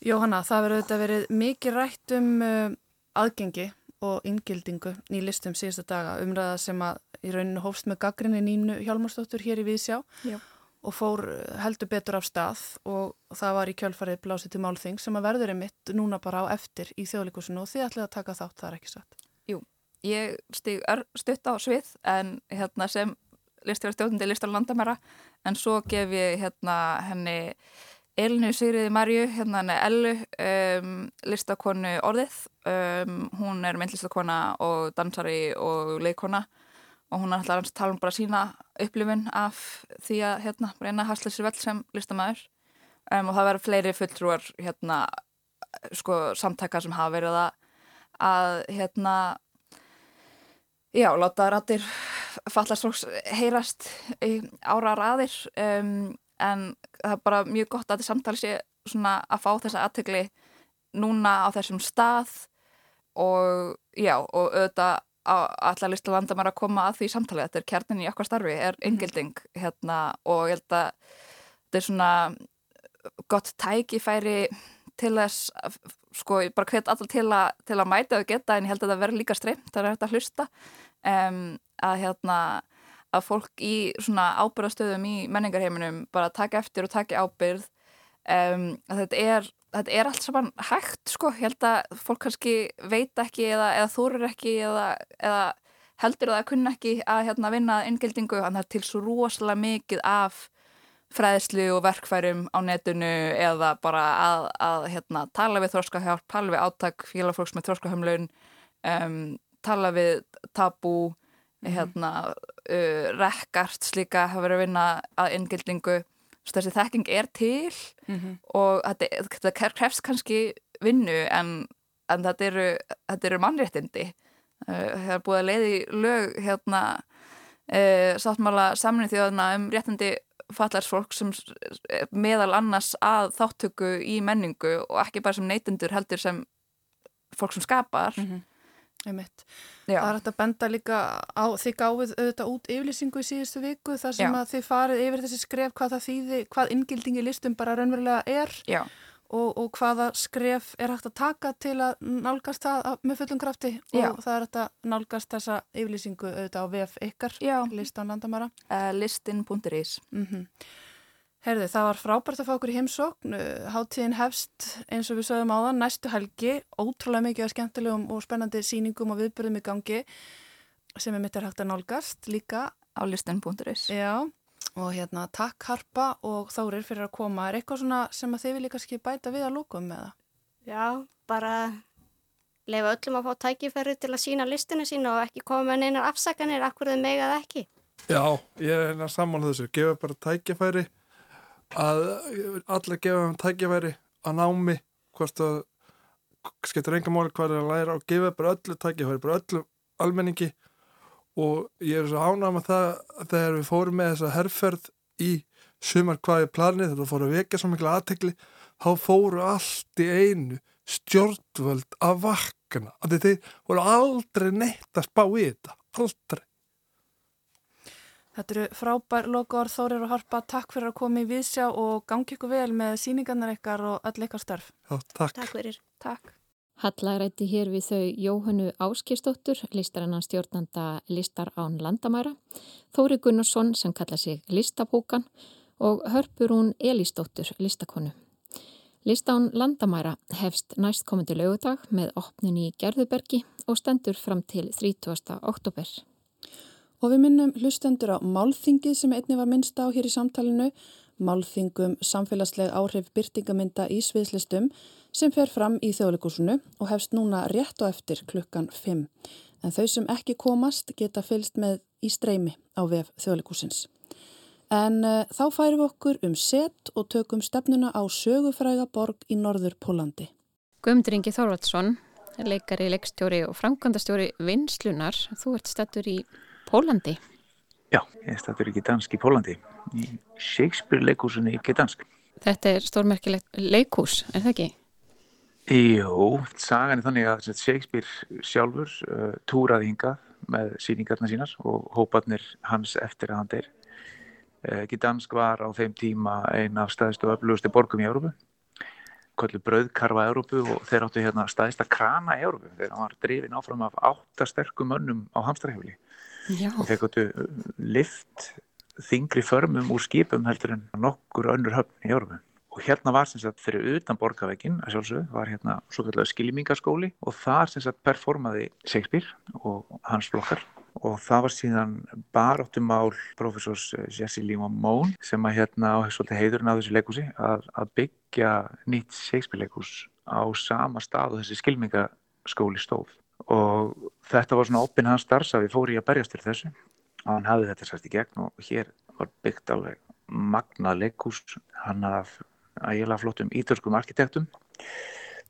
Jóhanna, 0.00 0.42
það 0.42 0.62
verður 0.62 0.76
auðvitað 0.76 0.98
verið 0.98 1.26
mikið 1.30 1.74
rætt 1.74 2.12
um 2.16 2.42
uh, 2.42 2.70
aðgengi 3.14 3.72
og 4.02 4.26
inngildingu 4.28 4.94
í 5.14 5.20
listum 5.24 5.54
síðustu 5.58 5.84
daga 5.88 6.18
umræða 6.22 6.58
sem 6.60 6.82
að 6.82 7.00
í 7.22 7.34
rauninu 7.34 7.62
hófst 7.64 7.88
með 7.90 8.00
gaggrinni 8.06 8.42
Nínu 8.44 8.80
Hjálmarsdóttur 8.82 9.44
hér 9.44 9.62
í 9.62 9.66
Vísjá 9.66 10.00
Já. 10.26 10.38
og 10.82 10.96
fór 10.96 11.24
uh, 11.30 11.42
heldur 11.62 11.90
betur 11.92 12.18
af 12.18 12.26
stað 12.28 12.62
og 12.88 13.14
það 13.38 13.58
var 13.58 13.72
í 13.72 13.76
kjölfarið 13.78 14.22
blásið 14.26 14.54
til 14.54 14.62
málþing 14.66 15.02
sem 15.02 15.18
að 15.18 15.28
verður 15.28 15.54
einmitt 15.54 15.94
núna 15.94 16.20
bara 16.22 16.46
á 16.48 16.54
eftir 16.56 16.90
í 16.98 17.06
þjóðleikusinu 17.06 17.62
og 17.62 17.70
þið 17.70 17.86
ætlið 17.88 18.06
að 18.08 18.14
taka 18.18 18.38
þátt, 18.40 18.58
það 18.58 18.70
er 18.70 18.80
ekki 18.80 18.94
satt. 18.96 19.22
Ég 20.02 20.38
stig 20.50 20.80
stutt 21.14 21.46
á 21.46 21.54
svið 21.62 21.92
en 22.10 22.40
hérna 22.50 22.88
sem 22.90 23.14
listfélag 23.62 23.94
stjórnandi 23.94 24.26
listar 24.26 24.50
landamæra 24.50 24.96
en 25.46 25.54
svo 25.58 25.78
gef 25.86 26.10
ég 26.10 26.40
hérna 26.42 26.76
henni 27.06 27.36
Elinu 28.20 28.50
Sigriði 28.52 28.90
Marju, 28.92 29.22
hérna 29.32 29.62
henni 29.62 29.76
Ellu, 29.86 30.10
um, 30.44 30.96
listakonu 31.24 31.94
orðið. 32.04 32.34
Um, 32.68 33.22
hún 33.40 33.62
er 33.64 33.78
myndlistakona 33.80 34.38
og 34.60 34.92
dansari 34.96 35.54
og 35.56 35.96
leikona 36.04 36.42
og 37.12 37.20
hún 37.20 37.32
er 37.32 37.42
alltaf 37.42 37.60
að 37.60 37.72
tala 37.76 37.92
um 37.94 38.00
bara 38.00 38.14
sína 38.14 38.42
upplifun 38.80 39.26
af 39.36 39.58
því 40.04 40.20
að 40.28 40.44
hérna 40.46 40.72
reyna 40.80 41.04
að 41.04 41.10
hasla 41.12 41.32
sér 41.32 41.48
vel 41.48 41.54
sem 41.60 41.82
listamæður 41.96 42.40
um, 43.12 43.28
og 43.28 43.34
það 43.36 43.48
verður 43.48 43.64
fleiri 43.66 43.94
fulltrúar 43.96 44.46
hérna 44.60 44.98
sko 45.96 46.20
samtaka 46.38 46.80
sem 46.84 46.94
hafa 46.96 47.12
verið 47.16 47.38
að, 47.42 47.58
að 48.28 48.56
hérna 48.76 49.16
já, 50.96 51.10
láta 51.16 51.50
rættir 51.52 51.84
fallarsfólks 52.52 53.04
heyrast 53.36 53.88
ára 54.64 54.96
raðir 54.96 55.36
um, 55.56 56.12
en 56.42 56.66
það 56.98 57.14
er 57.16 57.22
bara 57.26 57.42
mjög 57.48 57.70
gott 57.76 57.86
að 57.86 57.96
þetta 57.96 58.08
samtali 58.08 58.40
sé 58.40 58.56
svona 58.88 59.18
að 59.30 59.44
fá 59.44 59.50
þessa 59.62 59.86
aðtegli 59.86 60.22
núna 60.98 61.34
á 61.46 61.48
þessum 61.54 61.80
stað 61.82 62.32
og 63.18 63.76
já, 63.96 64.16
og 64.20 64.52
auðvitað 64.52 65.00
allar 65.22 65.92
lista 65.92 66.10
landamæra 66.10 66.50
að 66.50 66.58
koma 66.58 66.88
að 66.88 67.00
því 67.00 67.08
samtali. 67.12 67.44
Þetta 67.46 67.60
er 67.60 67.66
kjarnin 67.70 68.02
í 68.02 68.08
okkar 68.10 68.26
starfi, 68.26 68.54
er 68.58 68.78
yngilding 68.82 69.42
hérna 69.58 69.98
og 70.26 70.48
ég 70.50 70.56
held 70.56 70.76
að 70.78 70.88
þetta 71.62 71.78
er 71.78 71.86
svona 71.86 72.10
gott 73.30 73.52
tækifæri 73.62 74.38
til 75.00 75.12
þess 75.16 75.50
sko, 76.12 76.42
ég 76.44 76.54
bara 76.54 76.68
hvet 76.68 76.90
allar 76.90 77.08
til, 77.10 77.28
til 77.66 77.78
að 77.78 77.88
mæta 77.88 78.18
og 78.20 78.28
geta 78.28 78.56
en 78.56 78.66
ég 78.66 78.74
held 78.74 78.84
að 78.84 78.94
það 78.94 79.04
verður 79.04 79.20
líka 79.22 79.36
streymt, 79.38 79.70
það 79.72 79.82
er 79.82 79.94
hægt 79.94 80.06
að 80.06 80.16
hlusta. 80.16 80.48
Um, 81.02 81.38
að 81.82 82.02
hérna 82.04 82.38
að 83.12 83.26
fólk 83.26 83.62
í 83.62 83.76
svona 84.00 84.32
ábyrðastöðum 84.42 85.06
í 85.08 85.16
menningarheiminum 85.32 86.04
bara 86.14 86.32
taka 86.32 86.62
eftir 86.62 86.86
og 86.86 86.92
taka 86.92 87.24
ábyrð 87.24 87.66
um, 88.28 88.68
að 88.90 89.02
þetta 89.02 89.24
er, 89.34 89.50
þetta 89.76 89.96
er 89.98 90.10
allt 90.10 90.26
saman 90.26 90.52
hægt 90.70 91.12
sko, 91.12 91.32
ég 91.36 91.48
held 91.48 91.66
að 91.68 91.98
fólk 92.04 92.22
kannski 92.26 92.54
veit 92.92 93.24
ekki 93.24 93.50
eða, 93.50 93.72
eða 93.80 93.90
þúrur 93.92 94.28
ekki 94.30 94.56
eða, 94.68 94.86
eða 95.20 95.44
heldur 96.02 96.32
það 96.32 96.40
að 96.40 96.48
kunna 96.50 96.72
ekki 96.74 96.96
að 97.06 97.22
hérna, 97.28 97.52
vinna 97.54 97.76
inngildingu, 97.86 98.40
að 98.40 98.56
það 98.56 98.64
er 98.64 98.70
til 98.74 98.82
svo 98.86 99.02
rosalega 99.04 99.62
mikið 99.62 100.02
af 100.08 100.48
fræðslu 101.12 101.66
og 101.74 101.82
verkfærum 101.84 102.46
á 102.56 102.58
netinu 102.64 103.12
eða 103.36 103.74
bara 103.84 104.04
að, 104.24 104.46
að 104.64 104.86
hérna, 104.94 105.26
tala 105.36 105.60
við 105.60 105.74
þróskahjálp, 105.74 106.24
tala 106.30 106.54
við 106.54 106.62
átak 106.64 107.04
félagfólks 107.10 107.52
með 107.56 107.68
þróskahömlun 107.68 108.30
um, 108.88 109.18
tala 109.62 109.92
við 109.94 110.22
tabú 110.56 111.12
hérna, 111.62 112.34
uh, 112.70 113.06
rekkarts 113.18 113.94
líka 113.96 114.26
hafa 114.26 114.42
verið 114.42 114.56
að 114.56 114.64
vinna 114.66 114.86
að 115.20 115.36
inngildingu 115.38 116.00
þessi 116.50 116.72
þekking 116.74 117.08
er 117.08 117.28
til 117.32 117.74
Mm 118.08 118.18
-hmm. 118.18 118.38
og 118.54 118.82
þetta, 118.82 119.06
þetta 119.30 119.70
krefst 119.74 120.02
kannski 120.02 120.52
vinnu 120.82 121.26
en, 121.30 121.68
en 122.08 122.24
þetta 122.24 122.44
eru, 122.44 122.76
þetta 123.08 123.26
eru 123.26 123.38
mannréttindi 123.38 124.12
uh, 124.68 124.90
það 125.06 125.14
er 125.14 125.22
búið 125.22 125.38
að 125.38 125.46
leiði 125.46 125.86
lög 125.92 126.34
hérna 126.42 126.82
uh, 127.72 128.18
sáttmála 128.18 128.74
saminu 128.76 129.08
þjóðana 129.08 129.54
um 129.56 129.70
réttindi 129.70 130.16
fallarsfólk 130.52 131.12
sem 131.12 131.32
meðal 132.10 132.52
annars 132.54 132.96
að 133.00 133.32
þáttöku 133.38 134.00
í 134.04 134.20
menningu 134.20 134.82
og 134.88 135.00
ekki 135.06 135.22
bara 135.22 135.38
sem 135.38 135.48
neytendur 135.48 135.94
heldur 135.94 136.18
sem 136.18 136.44
fólk 137.36 137.52
sem 137.52 137.62
skapar 137.62 138.14
Mm 138.16 138.24
-hmm. 138.26 138.42
Það 139.86 140.08
er 140.08 140.18
hægt 140.18 140.30
að 140.30 140.36
benda 140.38 140.68
líka 140.70 140.98
á 141.34 141.46
því 141.58 141.72
gáfið 141.82 142.12
auðvitað 142.16 142.50
út 142.52 142.68
yfirlýsingu 142.70 143.22
í 143.22 143.28
síðustu 143.28 143.62
viku 143.64 143.96
þar 143.98 144.18
sem 144.18 144.28
Já. 144.28 144.40
að 144.40 144.52
þið 144.52 144.66
farið 144.68 145.06
yfir 145.06 145.24
þessi 145.24 145.40
skref 145.42 145.72
hvað 145.78 145.94
það 145.96 146.04
þýði, 146.06 146.42
hvað 146.54 146.76
inngildingi 146.76 147.24
listum 147.26 147.56
bara 147.58 147.74
raunverulega 147.78 148.22
er 148.30 148.54
og, 149.32 149.48
og 149.58 149.68
hvaða 149.78 150.10
skref 150.18 150.72
er 150.78 150.92
hægt 150.92 151.08
að 151.08 151.16
taka 151.18 151.52
til 151.62 151.74
að 151.80 151.98
nálgast 152.04 152.66
það 152.66 153.02
með 153.02 153.20
fullum 153.22 153.42
krafti 153.42 153.72
Já. 153.90 154.06
og 154.12 154.22
það 154.22 154.34
er 154.36 154.46
hægt 154.46 154.60
að 154.62 154.92
nálgast 154.92 155.34
þessa 155.34 155.58
yfirlýsingu 155.72 156.30
auðvitað 156.30 156.68
á 156.68 156.72
VF 156.76 156.96
ykkar, 157.08 157.36
listan 157.72 158.12
landamara. 158.12 158.50
Uh, 158.68 158.90
listin.is 158.96 159.98
Mm 160.12 160.48
Herðu, 161.42 161.64
það 161.66 161.86
var 161.88 161.98
frábært 161.98 162.40
að 162.40 162.46
fá 162.46 162.52
okkur 162.54 162.70
í 162.70 162.74
heimsókn. 162.76 163.32
Uh, 163.34 163.64
Háttíðin 163.74 164.14
hefst 164.14 164.66
eins 164.94 165.08
og 165.10 165.18
við 165.18 165.26
sögum 165.26 165.50
áðan 165.50 165.80
næstu 165.82 166.12
helgi, 166.12 166.60
ótrúlega 166.78 167.26
mikið 167.26 167.46
af 167.48 167.54
skemmtilegum 167.56 168.04
og 168.14 168.22
spennandi 168.22 168.62
síningum 168.62 169.10
og 169.10 169.18
viðbyrðum 169.18 169.58
í 169.58 169.64
gangi 169.66 170.04
sem 171.02 171.16
er 171.16 171.24
mitt 171.24 171.34
er 171.34 171.48
hægt 171.48 171.64
að 171.64 171.72
nálgast 171.72 172.30
líka. 172.30 172.70
á 172.94 173.02
listin.is 173.08 173.88
Já, 173.90 174.22
og 174.76 174.88
hérna 174.94 175.26
takk 175.32 175.66
Harpa 175.66 176.18
og 176.22 176.52
Þórir 176.52 176.86
fyrir 176.86 177.08
að 177.08 177.14
koma. 177.18 177.48
Er 177.48 177.58
eitthvað 177.58 177.82
svona 177.82 178.00
sem 178.12 178.30
að 178.30 178.44
þið 178.44 178.56
vilja 178.60 178.72
kannski 178.76 179.02
bæta 179.02 179.34
við 179.34 179.46
að 179.48 179.54
lókum 179.56 179.88
með 179.88 180.04
það? 180.04 180.16
Já, 180.68 180.86
bara 181.26 181.52
lefa 182.70 182.94
öllum 182.94 183.18
að 183.18 183.26
fá 183.26 183.34
tækifæri 183.48 183.98
til 183.98 184.12
að 184.12 184.22
sína 184.28 184.46
listinu 184.46 184.86
sína 184.86 185.16
og 185.16 185.26
ekki 185.26 185.42
koma 185.42 185.72
með 185.72 185.82
neinar 185.82 186.10
afsakanir, 186.12 186.62
akkur 186.62 186.92
þau 186.92 187.00
megað 187.02 187.38
ekki. 187.40 187.68
Já, 188.06 188.22
ég 188.60 188.70
er 188.70 188.90
hérna 188.92 189.08
sammála 189.10 189.50
þessu, 189.50 189.72
gefa 189.74 189.98
bara 189.98 190.22
tækifæri 190.28 190.86
að 191.78 192.02
allir 192.66 193.00
gefa 193.02 193.28
um 193.28 193.36
tækjaværi 193.40 193.92
að 194.26 194.38
námi 194.38 194.78
hvort 195.16 195.42
að 195.44 195.60
skemmtir 196.66 196.98
enga 196.98 197.12
máli 197.14 197.32
hvað 197.34 197.54
er 197.54 197.62
að 197.62 197.70
læra 197.70 197.96
og 197.96 198.04
gefa 198.08 198.32
bara 198.36 198.54
öllu 198.56 198.76
tækjaværi, 198.76 199.22
bara 199.22 199.38
öllu 199.40 199.62
almenningi. 200.02 200.50
Og 201.40 201.70
ég 201.80 202.02
er 202.02 202.10
svo 202.10 202.20
ánað 202.20 202.56
með 202.56 202.66
það 202.68 202.88
þegar 203.30 203.56
við 203.56 203.68
fórum 203.70 203.98
með 203.98 204.10
þessa 204.12 204.34
herrferð 204.36 204.90
í 205.22 205.32
sumar 205.82 206.20
hvað 206.22 206.44
er 206.44 206.52
planið 206.58 206.92
þetta 206.92 207.08
fóru 207.08 207.28
að 207.28 207.36
vekja 207.38 207.62
svo 207.62 207.72
miklu 207.72 207.90
aðtegli 207.90 208.32
þá 208.82 208.90
fóru 209.00 209.42
allt 209.46 210.02
í 210.02 210.08
einu 210.10 210.60
stjórnvöld 210.92 211.98
að 212.02 212.24
vakna. 212.26 212.94
Af 213.00 213.10
því 213.10 213.20
þeir 213.24 213.52
voru 213.70 213.86
aldrei 213.96 214.50
neitt 214.52 214.98
að 214.98 215.08
spá 215.08 215.24
í 215.24 215.46
þetta, 215.46 215.76
aldrei 216.02 216.44
Þetta 218.32 218.54
eru 218.54 218.66
frábær 218.72 219.26
lokaður 219.28 219.70
Þórir 219.72 220.04
og 220.06 220.12
Harpa, 220.14 220.40
takk 220.48 220.72
fyrir 220.72 220.88
að 220.88 220.98
koma 221.02 221.20
í 221.20 221.26
viðsjá 221.28 221.66
og 221.68 222.06
gangi 222.08 222.36
ykkur 222.36 222.52
vel 222.52 222.70
með 222.72 222.94
síningarnar 223.02 223.52
ykkar 223.58 223.84
og 223.90 224.06
öll 224.08 224.24
ykkar 224.24 224.40
störf. 224.40 224.70
Já, 224.88 224.96
takk. 225.12 225.34
Takk 225.36 225.52
fyrir. 225.52 225.80
Takk. 226.00 226.32
Hallarætti 226.82 227.46
hér 227.46 227.68
við 227.70 227.84
þau 227.90 228.04
Jóhannu 228.24 228.70
Áskistóttur, 228.80 229.60
listarannan 229.76 230.24
stjórnanda 230.24 230.86
Listar 231.12 231.52
án 231.60 231.76
landamæra, 231.78 232.32
Þóri 232.96 233.20
Gunnarsson 233.22 233.74
sem 233.78 233.92
kalla 233.92 234.16
sig 234.16 234.40
Listabókan 234.48 235.28
og 235.78 236.02
Hörpurún 236.08 236.72
Elístóttur, 236.80 237.52
listakonu. 237.58 238.10
Listán 239.04 239.50
landamæra 239.52 240.16
hefst 240.38 240.76
næst 240.78 241.04
komandi 241.10 241.34
lögudag 241.34 241.88
með 241.90 242.12
opnin 242.16 242.56
í 242.56 242.68
Gerðubergi 242.78 243.42
og 243.66 243.78
stendur 243.80 244.14
fram 244.14 244.44
til 244.46 244.70
30. 244.70 245.40
oktober. 245.42 245.88
Og 247.02 247.10
við 247.10 247.22
minnum 247.24 247.52
hlustendur 247.58 248.14
á 248.14 248.18
málþingið 248.22 248.94
sem 248.94 249.12
einni 249.12 249.34
var 249.34 249.48
minnst 249.50 249.78
á 249.82 249.90
hér 249.90 250.06
í 250.06 250.12
samtalenu, 250.12 250.68
málþingum 251.18 251.96
samfélagsleg 251.98 252.70
áhrif 252.70 253.08
byrtingamynda 253.14 253.88
í 253.90 253.98
sviðslistum 254.06 254.68
sem 255.10 255.32
fer 255.34 255.50
fram 255.50 255.80
í 255.82 255.90
þjóðleikúsinu 255.96 256.60
og 256.78 256.90
hefst 256.92 257.16
núna 257.16 257.48
rétt 257.50 257.82
og 257.82 257.90
eftir 257.90 258.22
klukkan 258.30 258.68
5. 258.70 259.08
En 259.62 259.74
þau 259.74 259.86
sem 259.90 260.06
ekki 260.14 260.36
komast 260.38 260.94
geta 260.98 261.24
fylst 261.26 261.58
með 261.58 261.80
í 262.02 262.10
streymi 262.10 262.54
á 262.78 262.86
vef 262.86 263.10
þjóðleikúsins. 263.18 263.88
En 264.72 265.02
uh, 265.04 265.26
þá 265.28 265.44
færum 265.52 265.82
við 265.82 265.88
okkur 265.88 266.22
um 266.24 266.38
set 266.38 266.94
og 266.94 267.10
tökum 267.12 267.42
stefnuna 267.44 267.90
á 267.92 268.02
sögufræga 268.08 268.86
borg 268.86 269.26
í 269.28 269.36
norður 269.36 269.74
Pólandi. 269.82 270.30
Guðmundur 270.82 271.18
Ingi 271.18 271.34
Þorvaldsson, 271.34 271.96
leikari, 272.46 272.88
leikstjóri 272.94 273.42
og 273.44 273.58
framkvæmdastjóri 273.58 274.30
Vinslunar. 274.40 275.18
Þú 275.36 275.58
ert 275.58 275.68
stættur 275.70 276.08
í 276.08 276.16
Pólandi. 276.72 277.18
Já, 277.92 278.00
ég 278.24 278.38
stættur 278.40 278.70
í 278.70 278.72
Gdansk 278.78 279.12
í 279.12 279.18
Pólandi, 279.20 279.58
Shakespeare 280.40 281.04
leikúsunni 281.04 281.52
í 281.52 281.60
Gdansk. 281.60 282.06
Þetta 282.42 282.70
er 282.78 282.86
stórmerkilegt 282.86 283.58
leikús, 283.60 284.22
er 284.32 284.40
það 284.40 284.52
ekki? 284.54 284.68
Jú, 285.72 286.28
sagan 286.58 286.98
er 286.98 287.04
þannig 287.04 287.28
að 287.28 287.50
Shakespeare 287.52 288.40
sjálfur 288.42 288.88
uh, 289.06 289.34
túraði 289.46 289.90
hinga 289.90 290.14
með 290.50 290.72
síningarna 290.82 291.28
sínar 291.30 291.52
og 291.60 291.92
hóparnir 291.94 292.46
hans 292.66 292.96
eftir 292.96 293.30
að 293.30 293.42
hann 293.42 293.52
deyr. 293.52 293.68
Uh, 294.64 294.82
Gdansk 294.88 295.36
var 295.36 295.60
á 295.60 295.68
þeim 295.76 295.92
tíma 296.00 296.40
ein 296.56 296.80
af 296.80 296.94
staðistu 296.96 297.28
og 297.28 297.36
öflugusti 297.36 297.70
borgum 297.70 298.00
í 298.00 298.08
Európu 298.08 298.32
kvöldu 299.38 299.60
brauðkarfa 299.64 300.26
Európu 300.28 300.60
og 300.60 300.82
þeir 300.88 301.06
áttu 301.06 301.22
hérna 301.24 301.46
staðista 301.50 301.86
krana 301.88 302.36
Európu 302.40 302.70
þegar 302.76 302.92
hann 302.92 303.06
var 303.06 303.14
drifin 303.24 303.56
áfram 303.56 303.84
af 303.86 303.96
áttasterkum 304.10 304.92
mönnum 304.92 305.22
á 305.32 305.40
hamstrahefli 305.46 305.96
gottu 307.00 307.28
lift 307.78 308.52
þingri 309.00 309.42
förmum 309.46 309.92
úr 309.94 310.02
skipum 310.02 310.46
heldur 310.48 310.76
en 310.76 310.88
nokkur 311.00 311.52
önnur 311.54 311.78
höfn 311.78 312.08
í 312.08 312.12
Európu 312.12 312.40
og 312.72 312.80
hérna 312.80 313.12
var 313.12 313.28
sem 313.28 313.40
sagt 313.40 313.60
fyrir 313.60 313.98
utan 313.98 314.16
borgavegin 314.16 314.78
að 314.82 314.94
sjálfsögðu 314.94 315.24
var 315.34 315.50
hérna 315.50 315.78
svo 315.92 316.06
kallega 316.06 316.28
skilmingaskóli 316.30 317.10
og 317.20 317.34
þar 317.36 317.72
sem 317.72 317.84
sagt 317.84 318.00
performaði 318.06 318.70
Shakespeare 318.88 319.28
og 319.60 319.84
hans 320.08 320.30
flokkar. 320.32 320.62
Og 321.02 321.16
það 321.24 321.44
var 321.44 321.52
síðan 321.52 321.92
baráttumál 322.36 323.12
profesors 323.36 323.90
Jesse 324.12 324.42
Lee 324.44 324.60
Mamone 324.60 325.16
sem 325.24 325.44
að 325.48 325.56
hérna 325.60 325.94
á 325.96 325.98
heiðurinn 326.04 326.68
á 326.68 326.76
þessu 326.76 326.96
leikúsi 326.96 327.24
að, 327.36 327.68
að 327.76 327.92
byggja 328.00 328.52
nýtt 328.92 329.16
Shakespeare 329.16 329.64
leikús 329.64 330.06
á 330.28 330.44
sama 330.56 331.00
stað 331.04 331.36
og 331.36 331.42
þessi 331.42 331.60
skilmingaskóli 331.60 332.80
stóð 332.80 333.12
og 333.50 334.10
þetta 334.30 334.58
var 334.58 334.68
svona 334.68 334.82
opinn 334.86 335.10
hans 335.10 335.26
starfs 335.26 335.54
að 335.56 335.66
við 335.66 335.76
fóri 335.76 335.98
að 335.98 336.06
berjast 336.10 336.34
til 336.34 336.42
þessu. 336.44 336.72
Og 337.24 337.30
hann 337.30 337.46
hafði 337.46 337.68
þetta 337.70 337.88
sæst 337.88 338.06
í 338.08 338.12
gegn 338.12 338.44
og 338.46 338.66
hér 338.68 338.90
var 339.18 339.30
byggt 339.46 339.72
alveg 339.74 340.00
magnað 340.32 341.02
leikús 341.02 341.42
hann 341.84 342.04
af 342.06 342.38
ægilega 342.80 343.20
flottum 343.20 343.52
ítörskum 343.54 343.96
arkitektum. 343.98 344.48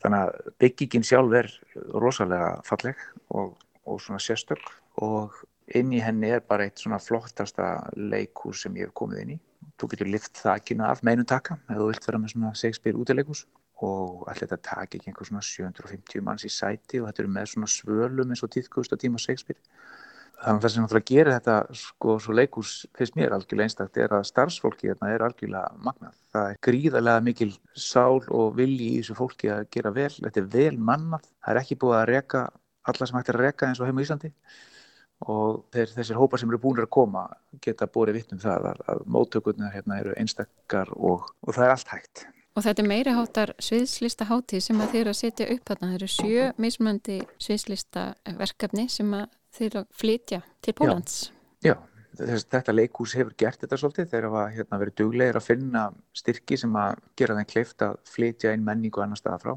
Þannig 0.03 0.19
að 0.19 0.53
byggingin 0.61 1.07
sjálf 1.07 1.37
er 1.39 1.49
rosalega 1.95 2.57
falleg 2.67 2.99
og, 3.31 3.55
og 3.87 4.03
svona 4.03 4.21
sérstök. 4.21 4.65
Og 5.01 5.37
inn 5.79 5.93
í 5.95 6.03
henni 6.03 6.33
er 6.35 6.43
bara 6.45 6.67
eitt 6.67 6.83
svona 6.83 7.01
flottasta 7.01 7.89
leikús 7.97 8.65
sem 8.65 8.77
ég 8.77 8.91
hef 8.91 8.97
komið 8.99 9.23
inn 9.23 9.35
í. 9.37 9.41
Þú 9.79 9.93
getur 9.93 10.11
lift 10.11 10.43
þakkina 10.43 10.91
af 10.91 11.05
meinum 11.07 11.29
taka 11.29 11.57
ef 11.71 11.79
þú 11.79 11.89
vilt 11.93 12.09
vera 12.09 12.21
með 12.21 12.35
svona 12.35 12.55
Shakespeare 12.59 12.99
útileikús 12.99 13.47
og 13.83 14.27
allir 14.31 14.47
þetta 14.47 14.61
taki 14.69 14.99
ekki 14.99 15.11
einhver 15.11 15.29
svona 15.29 15.43
750 15.47 16.25
manns 16.27 16.47
í 16.47 16.53
sæti 16.53 17.01
og 17.01 17.09
þetta 17.09 17.25
eru 17.25 17.35
með 17.35 17.51
svona 17.53 17.71
svölum 17.71 18.33
eins 18.33 18.45
og 18.47 18.53
tíðkust 18.55 18.95
á 18.95 18.97
tíma 19.03 19.21
Shakespeare 19.23 19.61
þannig 20.43 20.59
að 20.59 20.65
það 20.65 20.73
sem 20.73 20.83
náttúrulega 20.83 21.09
gerir 21.11 21.33
þetta 21.37 21.57
sko 21.79 22.17
svo 22.23 22.35
leikús 22.35 22.73
fyrst 22.99 23.17
mér 23.19 23.37
algjörlega 23.37 23.69
einstakt 23.69 24.01
er 24.03 24.15
að 24.17 24.27
starfsfólki 24.27 24.91
hérna 24.91 25.13
er 25.13 25.25
algjörlega 25.27 25.85
magnað. 25.87 26.17
Það 26.35 26.49
er 26.49 26.59
gríðarlega 26.67 27.25
mikil 27.29 27.51
sál 27.79 28.19
og 28.27 28.57
vilji 28.59 28.89
í 28.89 28.99
þessu 28.99 29.17
fólki 29.19 29.53
að 29.55 29.69
gera 29.77 29.95
vel. 29.95 30.11
Þetta 30.17 30.43
er 30.43 30.51
vel 30.57 30.75
mannað. 30.91 31.31
Það 31.45 31.55
er 31.55 31.63
ekki 31.63 31.79
búið 31.85 31.99
að 32.01 32.07
reka 32.11 32.45
alla 32.91 33.09
sem 33.09 33.19
hægt 33.19 33.31
er 33.31 33.39
að 33.39 33.47
reka 33.47 33.71
eins 33.71 33.81
og 33.83 33.89
heim 33.91 34.03
á 34.03 34.05
Íslandi 34.05 34.33
og 35.31 35.65
þeir, 35.71 35.93
þessir 35.95 36.19
hópar 36.19 36.43
sem 36.43 36.51
eru 36.51 36.59
búin 36.59 36.83
að 36.83 36.91
koma 36.91 37.29
geta 37.63 37.87
borið 37.87 38.19
vittnum 38.19 38.43
það 38.43 38.73
að, 38.73 38.81
að 38.91 39.05
móttökurnar 39.07 39.71
hérna 39.71 40.01
eru 40.03 40.17
einstakar 40.19 40.91
og, 40.97 41.29
og 41.47 41.55
það 41.55 41.69
er 41.69 41.75
allt 41.77 41.93
hægt. 41.95 42.25
Og 42.53 42.65
þetta 42.67 42.83
er 42.83 42.89
meiri 42.89 43.13
háttar 43.17 43.55
sviðslista 43.63 44.27
hátíð 44.29 44.61
sem 44.67 44.81
að 44.85 44.91
þeir 44.93 45.09
að 45.09 45.19
setja 45.23 45.47
upp 45.55 45.71
þarna. 45.71 45.89
Það 45.89 45.95
eru 45.99 46.09
sjö 46.13 46.49
mismöndi 46.61 47.17
sviðslista 47.41 48.03
verkefni 48.37 48.85
sem 48.93 49.15
að 49.17 49.31
þeir 49.57 49.79
að 49.81 49.89
flytja 50.03 50.43
til 50.61 50.75
Pólans. 50.77 51.17
Já, 51.65 51.73
já 51.73 51.81
þetta 52.13 52.75
leikús 52.77 53.17
hefur 53.17 53.33
gert 53.41 53.65
þetta 53.65 53.79
svolítið. 53.81 54.11
Þeir 54.13 54.29
hafa 54.29 54.45
hérna, 54.53 54.81
verið 54.85 54.99
duglegir 55.01 55.41
að 55.41 55.49
finna 55.49 55.87
styrki 56.17 56.59
sem 56.61 56.77
að 56.77 57.01
gera 57.17 57.39
þeim 57.39 57.51
kleift 57.55 57.85
að 57.89 57.99
flytja 58.13 58.53
inn 58.53 58.67
menningu 58.69 59.05
annar 59.05 59.21
staða 59.21 59.41
frá. 59.47 59.55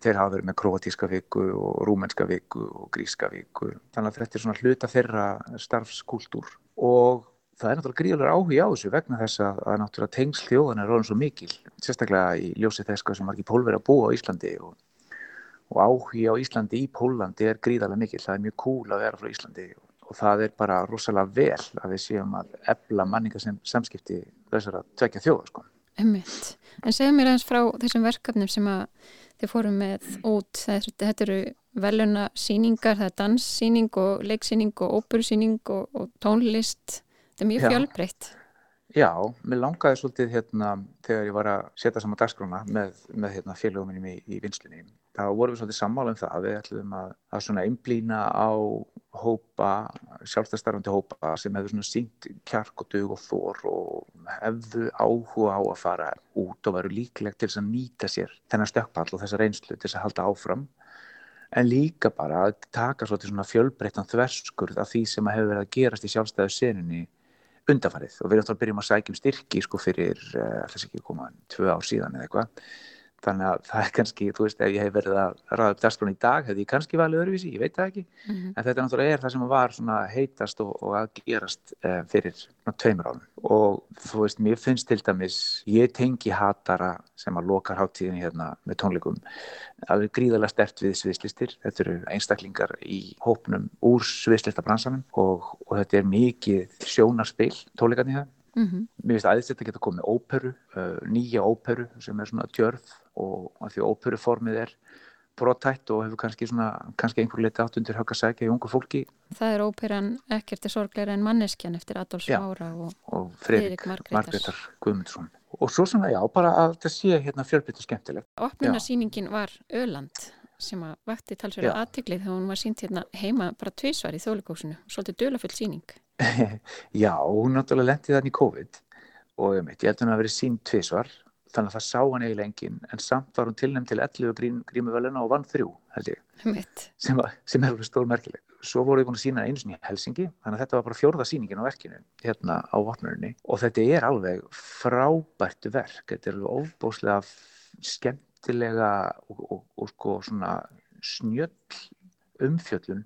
Þeir 0.00 0.18
hafa 0.18 0.34
verið 0.34 0.48
með 0.48 0.58
kroatíska 0.64 1.10
viku 1.12 1.46
og 1.60 1.82
rúmenska 1.86 2.26
viku 2.26 2.64
og 2.66 2.90
gríska 2.94 3.30
viku. 3.30 3.70
Þannig 3.94 4.10
að 4.10 4.22
þetta 4.24 4.38
er 4.38 4.44
svona 4.46 4.60
hluta 4.64 4.90
þeirra 4.90 5.26
starfskúltúr 5.60 6.54
og 6.90 7.29
það 7.60 7.70
er 7.70 7.78
náttúrulega 7.78 8.00
gríðulega 8.00 8.34
áhuga 8.34 8.66
á 8.66 8.72
þessu 8.72 8.92
vegna 8.94 9.18
þess 9.20 9.42
að, 9.44 9.58
að 9.68 9.80
náttúrulega 9.82 10.14
tengsl 10.16 10.46
þjóðan 10.48 10.80
er 10.80 10.90
ráðan 10.90 11.08
svo 11.08 11.16
mikil, 11.20 11.50
sérstaklega 11.84 12.38
í 12.40 12.52
ljósi 12.60 12.86
þess 12.88 13.04
hvað 13.04 13.18
sem 13.18 13.28
margir 13.28 13.48
pólveri 13.50 13.78
að 13.78 13.86
búa 13.90 14.08
á 14.08 14.14
Íslandi 14.16 14.52
og, 14.64 14.74
og 15.74 15.82
áhuga 15.84 16.32
á 16.32 16.40
Íslandi 16.40 16.80
í 16.80 16.90
Pólandi 17.00 17.50
er 17.50 17.60
gríðarlega 17.60 18.00
mikil, 18.00 18.22
það 18.24 18.36
er 18.36 18.44
mjög 18.46 18.56
cool 18.64 18.94
að 18.94 19.04
vera 19.04 19.20
frá 19.20 19.30
Íslandi 19.34 19.66
og, 19.74 19.84
og 20.08 20.18
það 20.22 20.44
er 20.46 20.54
bara 20.62 20.80
rosalega 20.88 21.34
vel 21.36 21.84
að 21.84 21.94
við 21.94 22.02
séum 22.06 22.38
að 22.40 22.56
ebla 22.74 23.08
manninga 23.12 23.42
sem 23.42 23.60
samskipti 23.74 24.22
þessar 24.50 24.80
að 24.80 24.88
tvekja 25.02 25.24
þjóða 25.28 25.52
sko. 25.52 25.66
Ummitt, 26.00 26.54
en 26.80 26.96
segja 26.96 27.12
mér 27.12 27.32
aðeins 27.32 27.44
frá 27.44 27.60
þessum 27.82 28.06
verkefnum 28.06 28.48
sem 28.48 28.68
að 28.70 28.86
þið 29.40 29.52
fórum 29.52 29.76
með 29.80 30.08
út, 30.28 30.64
þetta 30.64 31.26
eru 31.26 31.38
veluna 31.80 32.26
síningar, 32.36 32.96
það 32.98 33.06
er 33.06 33.14
danssíning 33.20 34.00
og 34.00 34.24
leiksíning 34.26 34.72
og 34.84 34.96
óperusíning 35.00 35.60
og, 35.70 35.86
og 35.94 36.10
tónlist 36.22 37.02
Þetta 37.40 37.46
er 37.46 37.54
mjög 37.54 37.70
fjölbreytt. 37.72 38.26
Já, 38.92 39.12
mér 39.48 39.60
langaði 39.62 39.96
svolítið 39.96 40.32
hérna 40.34 40.70
þegar 41.06 41.28
ég 41.28 41.34
var 41.36 41.48
að 41.48 41.60
setja 41.78 42.00
saman 42.02 42.18
dagskrána 42.20 42.58
með, 42.68 42.98
með 43.16 43.36
hérna, 43.36 43.54
félagum 43.56 43.92
í, 44.10 44.16
í 44.28 44.40
vinslinni. 44.42 44.82
Þá 45.16 45.22
vorum 45.38 45.54
við 45.54 45.60
svolítið 45.62 45.78
sammála 45.78 46.12
um 46.12 46.18
það 46.18 46.34
að 46.36 46.44
við 46.44 46.56
ætlum 46.58 46.96
að, 46.98 47.14
að 47.30 47.44
svona 47.46 47.62
einblýna 47.64 48.18
á 48.28 48.50
hópa, 49.22 49.68
sjálfstæðstarfandi 50.32 50.92
hópa 50.92 51.30
sem 51.40 51.56
hefur 51.56 51.72
svona 51.72 51.86
sínt 51.86 52.28
kjark 52.50 52.84
og 52.84 52.90
dög 52.92 53.14
og 53.14 53.22
þór 53.22 53.62
og 53.70 54.26
hefðu 54.34 54.90
áhuga 54.92 55.54
á 55.56 55.60
að 55.62 55.80
fara 55.80 56.10
út 56.44 56.68
og 56.68 56.76
veru 56.76 56.92
líklegt 56.92 57.40
til 57.40 57.48
þess 57.48 57.62
að 57.62 57.70
nýta 57.70 58.10
sér 58.10 58.34
þennan 58.52 58.68
stökkpall 58.68 59.06
og 59.14 59.22
þessa 59.22 59.40
reynslu 59.40 59.78
til 59.78 59.86
þess 59.86 59.96
að 59.96 60.04
halda 60.08 60.26
áfram 60.28 60.66
en 61.56 61.70
líka 61.70 62.12
bara 62.14 62.44
að 62.48 62.58
taka 62.74 63.08
svolítið 63.08 63.32
svona 63.32 63.48
fjölbreyttan 63.48 64.10
þverskurð 64.12 64.82
af 64.82 64.92
því 64.92 65.06
sem 65.14 65.32
hefur 65.32 65.50
verið 65.54 65.64
að 65.64 65.72
gerast 65.78 66.06
í 66.06 66.12
sjálfstæðu 66.12 66.54
seninni 67.70 67.78
undafarið 67.78 68.18
og 68.20 68.30
við 68.30 68.36
erum 68.36 68.46
þá 68.48 68.54
að 68.54 68.60
byrjum 68.60 68.80
að 68.80 68.88
sækjum 68.88 69.18
styrki 69.18 69.62
sko 69.64 69.80
fyrir, 69.80 70.22
uh, 70.34 70.62
alltaf 70.64 70.86
ekki 70.86 71.02
koma 71.04 71.30
tvö 71.50 71.70
ár 71.70 71.86
síðan 71.86 72.16
eða 72.16 72.26
eitthvað 72.26 72.48
þannig 73.24 73.46
að 73.50 73.64
það 73.68 73.82
er 73.84 73.92
kannski, 73.96 74.28
þú 74.36 74.46
veist, 74.46 74.60
ef 74.64 74.72
ég 74.74 74.84
hef 74.84 74.94
verið 74.94 75.18
að 75.20 75.34
ræða 75.58 75.74
upp 75.74 75.82
dagskrón 75.82 76.12
í 76.12 76.16
dag, 76.24 76.46
hefði 76.48 76.64
ég 76.64 76.70
kannski 76.70 77.00
valið 77.00 77.22
öðruvísi, 77.24 77.52
ég 77.54 77.62
veit 77.62 77.74
það 77.76 77.90
ekki, 77.90 78.04
mm 78.04 78.34
-hmm. 78.34 78.52
en 78.54 78.66
þetta 78.66 78.84
náttúrulega 78.84 79.16
er 79.16 79.22
það 79.24 79.34
sem 79.34 79.44
var 79.52 79.74
svona 79.76 79.98
heitast 80.14 80.60
og, 80.64 80.70
og 80.82 80.96
að 81.00 81.20
gerast 81.20 81.74
eh, 81.84 82.02
fyrir 82.08 82.34
svona 82.36 82.76
tveimur 82.76 83.10
árum. 83.10 83.22
Og 83.42 83.82
þú 84.08 84.22
veist, 84.24 84.40
mér 84.40 84.56
finnst 84.56 84.88
til 84.88 85.00
dæmis, 85.04 85.62
ég 85.66 85.92
tengi 85.92 86.30
hatara 86.30 86.90
sem 87.16 87.36
að 87.36 87.46
lokar 87.52 87.76
háttíðinni 87.76 88.24
hérna 88.24 88.56
með 88.64 88.80
tónleikum, 88.82 89.20
við 89.88 90.10
gríðarlega 90.16 90.48
stert 90.48 90.82
við 90.82 90.96
sviðslistir, 90.96 91.56
þetta 91.62 91.84
eru 91.84 92.00
einstaklingar 92.08 92.76
í 92.82 93.16
hópnum 93.20 93.70
úr 93.82 94.02
sviðslistabransanum 94.04 95.04
og, 95.12 95.56
og 95.66 95.76
þetta 95.78 95.96
er 95.98 96.04
mikið 96.04 96.84
sjónarspil 96.84 97.54
tónleikarni 97.76 98.16
það 98.16 98.28
Mm 98.56 98.66
-hmm. 98.66 98.86
Mér 99.04 99.14
finnst 99.14 99.30
aðeins 99.30 99.50
þetta 99.50 99.68
geta 99.68 99.78
komið 99.78 100.04
óperu, 100.04 100.54
uh, 100.76 100.98
nýja 101.06 101.42
óperu 101.42 101.88
sem 101.98 102.20
er 102.20 102.26
svona 102.26 102.46
tjörð 102.52 102.86
og 103.16 103.52
að 103.60 103.72
því 103.72 103.80
óperuformið 103.90 104.56
er 104.64 104.76
brotætt 105.40 105.90
og 105.90 106.04
hefur 106.04 106.16
kannski, 106.16 106.46
svona, 106.46 106.70
kannski 107.00 107.22
einhver 107.22 107.42
leiti 107.44 107.62
átt 107.62 107.78
undir 107.80 107.96
högg 107.98 108.12
að 108.14 108.20
segja 108.20 108.46
í 108.46 108.50
ungu 108.52 108.68
fólki. 108.68 109.04
Það 109.38 109.54
er 109.54 109.64
óperan 109.64 110.10
ekkert 110.36 110.64
er 110.64 110.74
sorgleira 110.74 111.12
en 111.16 111.22
manneskjan 111.22 111.78
eftir 111.78 112.00
Adolf 112.00 112.26
Smára 112.26 112.72
og, 112.74 112.92
og 113.06 113.30
Fredrik 113.44 113.86
Margreðar 113.86 114.58
Guðmundsson. 114.80 115.30
Og 115.60 115.70
svo 115.70 115.86
svona, 115.88 116.10
já, 116.12 116.20
bara 116.34 116.52
að 116.64 116.76
það 116.84 116.94
sé 116.96 117.22
hérna 117.24 117.46
fjölbrytt 117.46 117.80
og 117.80 117.86
skemmtilegt. 117.86 118.28
Opnunarsýningin 118.36 119.30
var 119.32 119.50
Öland 119.72 120.30
sem 120.60 120.82
að 120.84 120.96
vakti 121.08 121.36
talsverðu 121.40 121.72
aðtiklið 121.72 122.22
þegar 122.22 122.36
hún 122.36 122.50
var 122.50 122.60
sínt 122.60 122.84
hérna 122.84 123.04
heima 123.16 123.50
bara 123.58 123.72
tvísvar 123.82 124.16
í 124.16 124.20
þjóðleikósinu, 124.22 124.76
svolítið 124.92 125.18
dölafull 125.24 125.52
síning. 125.56 125.96
Já, 127.04 127.14
hún 127.24 127.56
náttúrulega 127.56 127.94
lendi 127.94 128.14
þannig 128.14 128.32
í 128.32 128.38
COVID 128.40 128.80
og 129.40 129.56
ég 129.56 129.70
held 129.70 129.90
að 129.90 130.04
hún 130.04 130.14
að 130.14 130.22
verið 130.24 130.36
sín 130.36 130.60
tvísvar 130.68 131.10
þannig 131.50 131.72
að 131.72 131.76
það 131.78 131.86
sá 131.86 132.00
hann 132.00 132.26
eiginlega 132.26 132.50
engin 132.50 132.78
en 132.92 133.02
samt 133.02 133.40
var 133.40 133.50
hún 133.50 133.58
tilnæmt 133.58 133.88
til 133.90 133.98
11 133.98 134.36
grím, 134.38 134.60
grímuvöluna 134.68 135.24
og 135.24 135.32
vann 135.32 135.48
þrjú 135.48 135.72
held 135.96 136.12
ég. 136.12 136.22
Sem, 137.00 137.18
var, 137.18 137.34
sem 137.48 137.64
er 137.66 137.82
stór 137.88 138.06
merkileg 138.10 138.44
svo 138.64 138.84
voru 138.84 139.00
við 139.00 139.08
búin 139.08 139.18
að 139.18 139.22
sína 139.24 139.44
einu 139.46 139.60
sinni 139.60 139.76
í 139.76 139.80
Helsingi 139.86 140.26
þannig 140.28 140.56
að 140.56 140.62
þetta 140.62 140.76
var 140.76 140.86
bara 140.88 140.98
fjórða 140.98 141.26
síningin 141.28 141.62
á 141.62 141.64
verkinu 141.64 142.00
hérna 142.22 142.58
á 142.60 142.76
vopnurinn 142.84 143.36
og 143.44 143.62
þetta 143.62 143.86
er 143.96 144.06
alveg 144.08 144.44
frábært 144.52 145.70
verk. 145.72 146.04
Þetta 146.10 146.30
er 146.30 146.38
alveg 146.38 146.58
ofbóslega 146.60 147.18
skemmtilega 147.92 148.90
og, 149.28 149.40
og, 149.40 149.64
og 149.80 149.92
sko 149.94 150.18
svona 150.26 150.54
snjöll 151.00 151.80
umfjöllun 152.44 153.04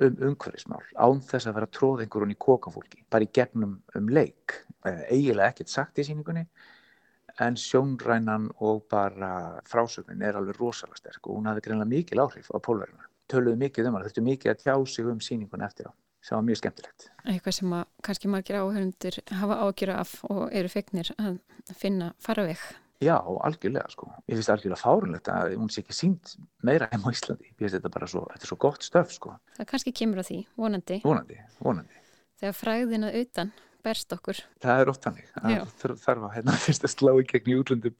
um 0.00 0.18
umhverfismál 0.28 0.84
án 0.96 1.20
þess 1.20 1.48
að 1.50 1.58
vera 1.58 1.70
tróð 1.78 2.04
einhverjum 2.04 2.34
í 2.34 2.40
kokafólki 2.40 3.04
bara 3.12 3.26
í 3.26 3.32
gegnum 3.34 3.78
um 3.98 4.08
leik. 4.08 4.62
Eh, 4.86 5.04
eiginlega 5.12 5.52
ekkert 5.52 5.72
sagt 5.72 6.00
í 6.00 6.06
síningunni 6.06 6.46
en 7.40 7.56
sjónrænan 7.56 8.50
og 8.60 8.86
bara 8.90 9.60
frásögnin 9.68 10.24
er 10.24 10.36
alveg 10.36 10.58
rosalega 10.60 11.00
sterk 11.00 11.28
og 11.28 11.38
hún 11.38 11.48
hafði 11.48 11.66
greinlega 11.68 11.92
mikil 11.92 12.24
áhrif 12.24 12.50
á 12.52 12.58
pólverðina 12.60 13.08
töluðu 13.32 13.58
mikið 13.62 13.88
um 13.88 13.96
hann, 13.96 14.06
þurftu 14.06 14.24
mikið 14.26 14.52
að 14.52 14.62
tjá 14.64 14.74
sig 14.92 15.08
um 15.08 15.20
síningun 15.24 15.64
eftir 15.66 15.88
á, 15.88 15.92
sem 16.24 16.36
var 16.36 16.46
mjög 16.46 16.60
skemmtilegt. 16.60 17.08
Eitthvað 17.24 17.58
sem 17.58 17.74
að 17.78 17.84
kannski 18.08 18.32
margir 18.32 18.60
áhörundur 18.60 19.18
hafa 19.40 19.58
ágjöra 19.66 19.98
af 20.02 20.14
og 20.28 20.42
eru 20.52 20.72
fegnir 20.72 21.12
að 21.18 21.38
finna 21.78 22.12
faraveg 22.22 22.62
Já, 23.02 23.16
algjörlega 23.18 23.90
sko. 23.90 24.08
Ég 24.30 24.38
finnst 24.38 24.52
algjörlega 24.52 24.78
fárunlegt 24.80 25.30
að 25.32 25.56
hún 25.58 25.72
sé 25.72 25.82
ekki 25.82 25.96
sínt 25.96 26.36
meira 26.62 26.88
heim 26.92 27.02
á 27.02 27.10
Íslandi. 27.10 27.50
Ég 27.50 27.58
finnst 27.58 27.78
þetta 27.78 27.92
bara 27.96 28.08
svo, 28.10 28.22
þetta 28.30 28.46
er 28.46 28.52
svo 28.52 28.58
gott 28.62 28.86
stöf 28.86 29.12
sko. 29.16 29.34
Það 29.58 29.68
kannski 29.72 29.94
kemur 30.02 30.22
á 30.22 30.24
því, 30.28 30.38
vonandi. 30.60 31.00
Vonandi, 31.02 31.40
vonandi. 31.58 32.00
Þegar 32.42 32.56
fræðin 32.58 33.08
að 33.08 33.18
utan 33.24 33.52
berst 33.82 34.14
okkur. 34.14 34.44
Það 34.62 34.84
er 34.84 34.92
ótt 34.92 35.10
hannig. 35.10 35.28
Það 35.34 35.98
þarf 36.06 36.28
að 36.28 36.34
hérna 36.36 36.56
fyrst 36.66 36.86
að 36.86 36.94
slá 36.94 37.12
í 37.16 37.26
gegn 37.32 37.52
í 37.52 37.58
útlöndum 37.58 37.98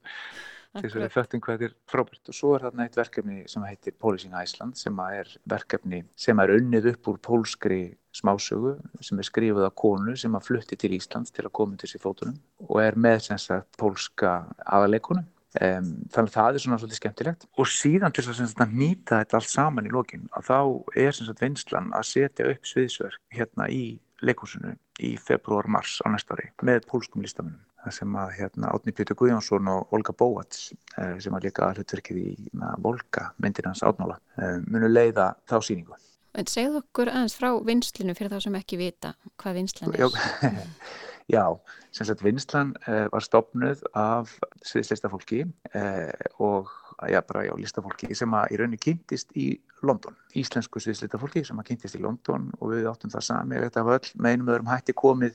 til 0.72 0.86
þess 0.86 0.96
að 0.96 1.02
við 1.02 1.12
föttum 1.16 1.42
hvað 1.44 1.64
er 1.66 1.74
frábært 1.90 2.30
og 2.30 2.36
svo 2.36 2.52
er 2.56 2.64
þarna 2.66 2.86
eitt 2.86 2.96
verkefni 2.96 3.42
sem 3.50 3.64
heitir 3.68 3.96
Policing 4.00 4.36
Iceland 4.38 4.78
sem 4.80 5.02
er 5.04 5.28
verkefni 5.52 6.00
sem 6.16 6.40
er 6.40 6.54
unnið 6.54 6.88
upp 6.94 7.10
úr 7.12 7.18
pólskri 7.28 7.82
smásögu 8.16 8.76
sem 9.00 9.20
er 9.20 9.28
skrifuð 9.28 9.66
af 9.68 9.76
konu 9.82 10.16
sem 10.16 10.34
að 10.36 10.48
flutti 10.48 10.78
til 10.78 10.94
Íslands 10.96 11.32
til 11.32 11.46
að 11.46 11.54
koma 11.58 11.78
til 11.80 11.90
sér 11.90 12.02
fótunum 12.04 12.38
og 12.68 12.82
er 12.82 12.98
með 12.98 13.28
sem 13.28 13.40
sagt 13.40 13.78
pólska 13.80 14.42
aðaleikonu 14.64 15.24
Um, 15.52 15.88
þannig 16.08 16.30
að 16.30 16.32
það 16.32 16.54
er 16.56 16.62
svona 16.62 16.76
svolítið 16.80 16.96
skemmtilegt. 16.96 17.42
Og 17.60 17.66
síðan 17.68 18.14
til 18.16 18.22
þess 18.24 18.54
að 18.56 18.70
nýta 18.72 19.18
þetta 19.20 19.36
allt 19.36 19.50
saman 19.52 19.84
í 19.84 19.90
lokin 19.92 20.22
að 20.32 20.46
þá 20.46 20.56
er 21.02 21.12
sem 21.12 21.28
sagt 21.28 21.42
vinslan 21.44 21.90
að 21.92 22.06
setja 22.08 22.46
upp 22.48 22.70
sviðsverk 22.70 23.20
hérna 23.36 23.66
í 23.68 23.82
leikúsinu 24.24 24.72
í 25.04 25.10
februar-mars 25.20 25.98
á 26.00 26.08
næsta 26.08 26.38
ári 26.38 26.48
með 26.64 26.86
pólskum 26.88 27.20
listamennum 27.20 27.60
það 27.82 27.96
sem 27.96 28.16
að 28.22 28.32
hérna, 28.38 28.70
Átni 28.72 28.94
Pjóttur 28.94 29.18
Guðjónsson 29.18 29.70
og 29.72 29.94
Olga 29.96 30.14
Bóats 30.16 30.70
eh, 30.72 31.16
sem 31.22 31.34
að 31.34 31.48
líka 31.48 31.72
hlutverkið 31.74 32.22
í 32.22 32.34
na, 32.58 32.72
Volga 32.82 33.28
myndir 33.42 33.68
hans 33.68 33.82
átnála 33.84 34.18
eh, 34.38 34.60
munu 34.68 34.90
leiða 34.90 35.32
þá 35.50 35.58
síningu. 35.66 35.98
En 36.38 36.48
segð 36.48 36.78
okkur 36.80 37.10
aðeins 37.12 37.36
frá 37.36 37.50
vinslinu 37.66 38.14
fyrir 38.16 38.32
þá 38.32 38.46
sem 38.46 38.60
ekki 38.60 38.78
vita 38.80 39.14
hvað 39.42 39.58
vinslan 39.60 39.96
er. 39.96 40.62
Já, 41.34 41.44
sem 41.94 42.08
sagt 42.08 42.24
vinslan 42.24 42.72
eh, 42.88 43.06
var 43.12 43.24
stopnuð 43.24 43.84
af 43.94 44.32
sviðsleista 44.66 45.10
fólki 45.12 45.44
og 46.42 46.72
já, 47.10 47.20
bara 47.26 47.44
já, 47.46 47.52
listafólki 47.58 48.14
sem 48.14 48.34
að 48.36 48.54
í 48.54 48.58
rauninni 48.60 48.78
kynntist 48.80 49.32
í 49.38 49.46
London. 49.82 50.14
Íslensku 50.38 50.80
sviðslitafólki 50.80 51.42
sem 51.44 51.58
að 51.58 51.66
kynntist 51.72 51.96
í 51.98 52.00
London 52.02 52.46
og 52.60 52.70
við 52.70 52.86
áttum 52.90 53.10
það 53.12 53.24
sami 53.26 53.58
þetta 53.64 53.82
var 53.86 53.98
öll 53.98 54.12
með 54.22 54.36
einum 54.36 54.52
öðrum 54.54 54.70
hætti 54.70 54.94
komið 54.96 55.34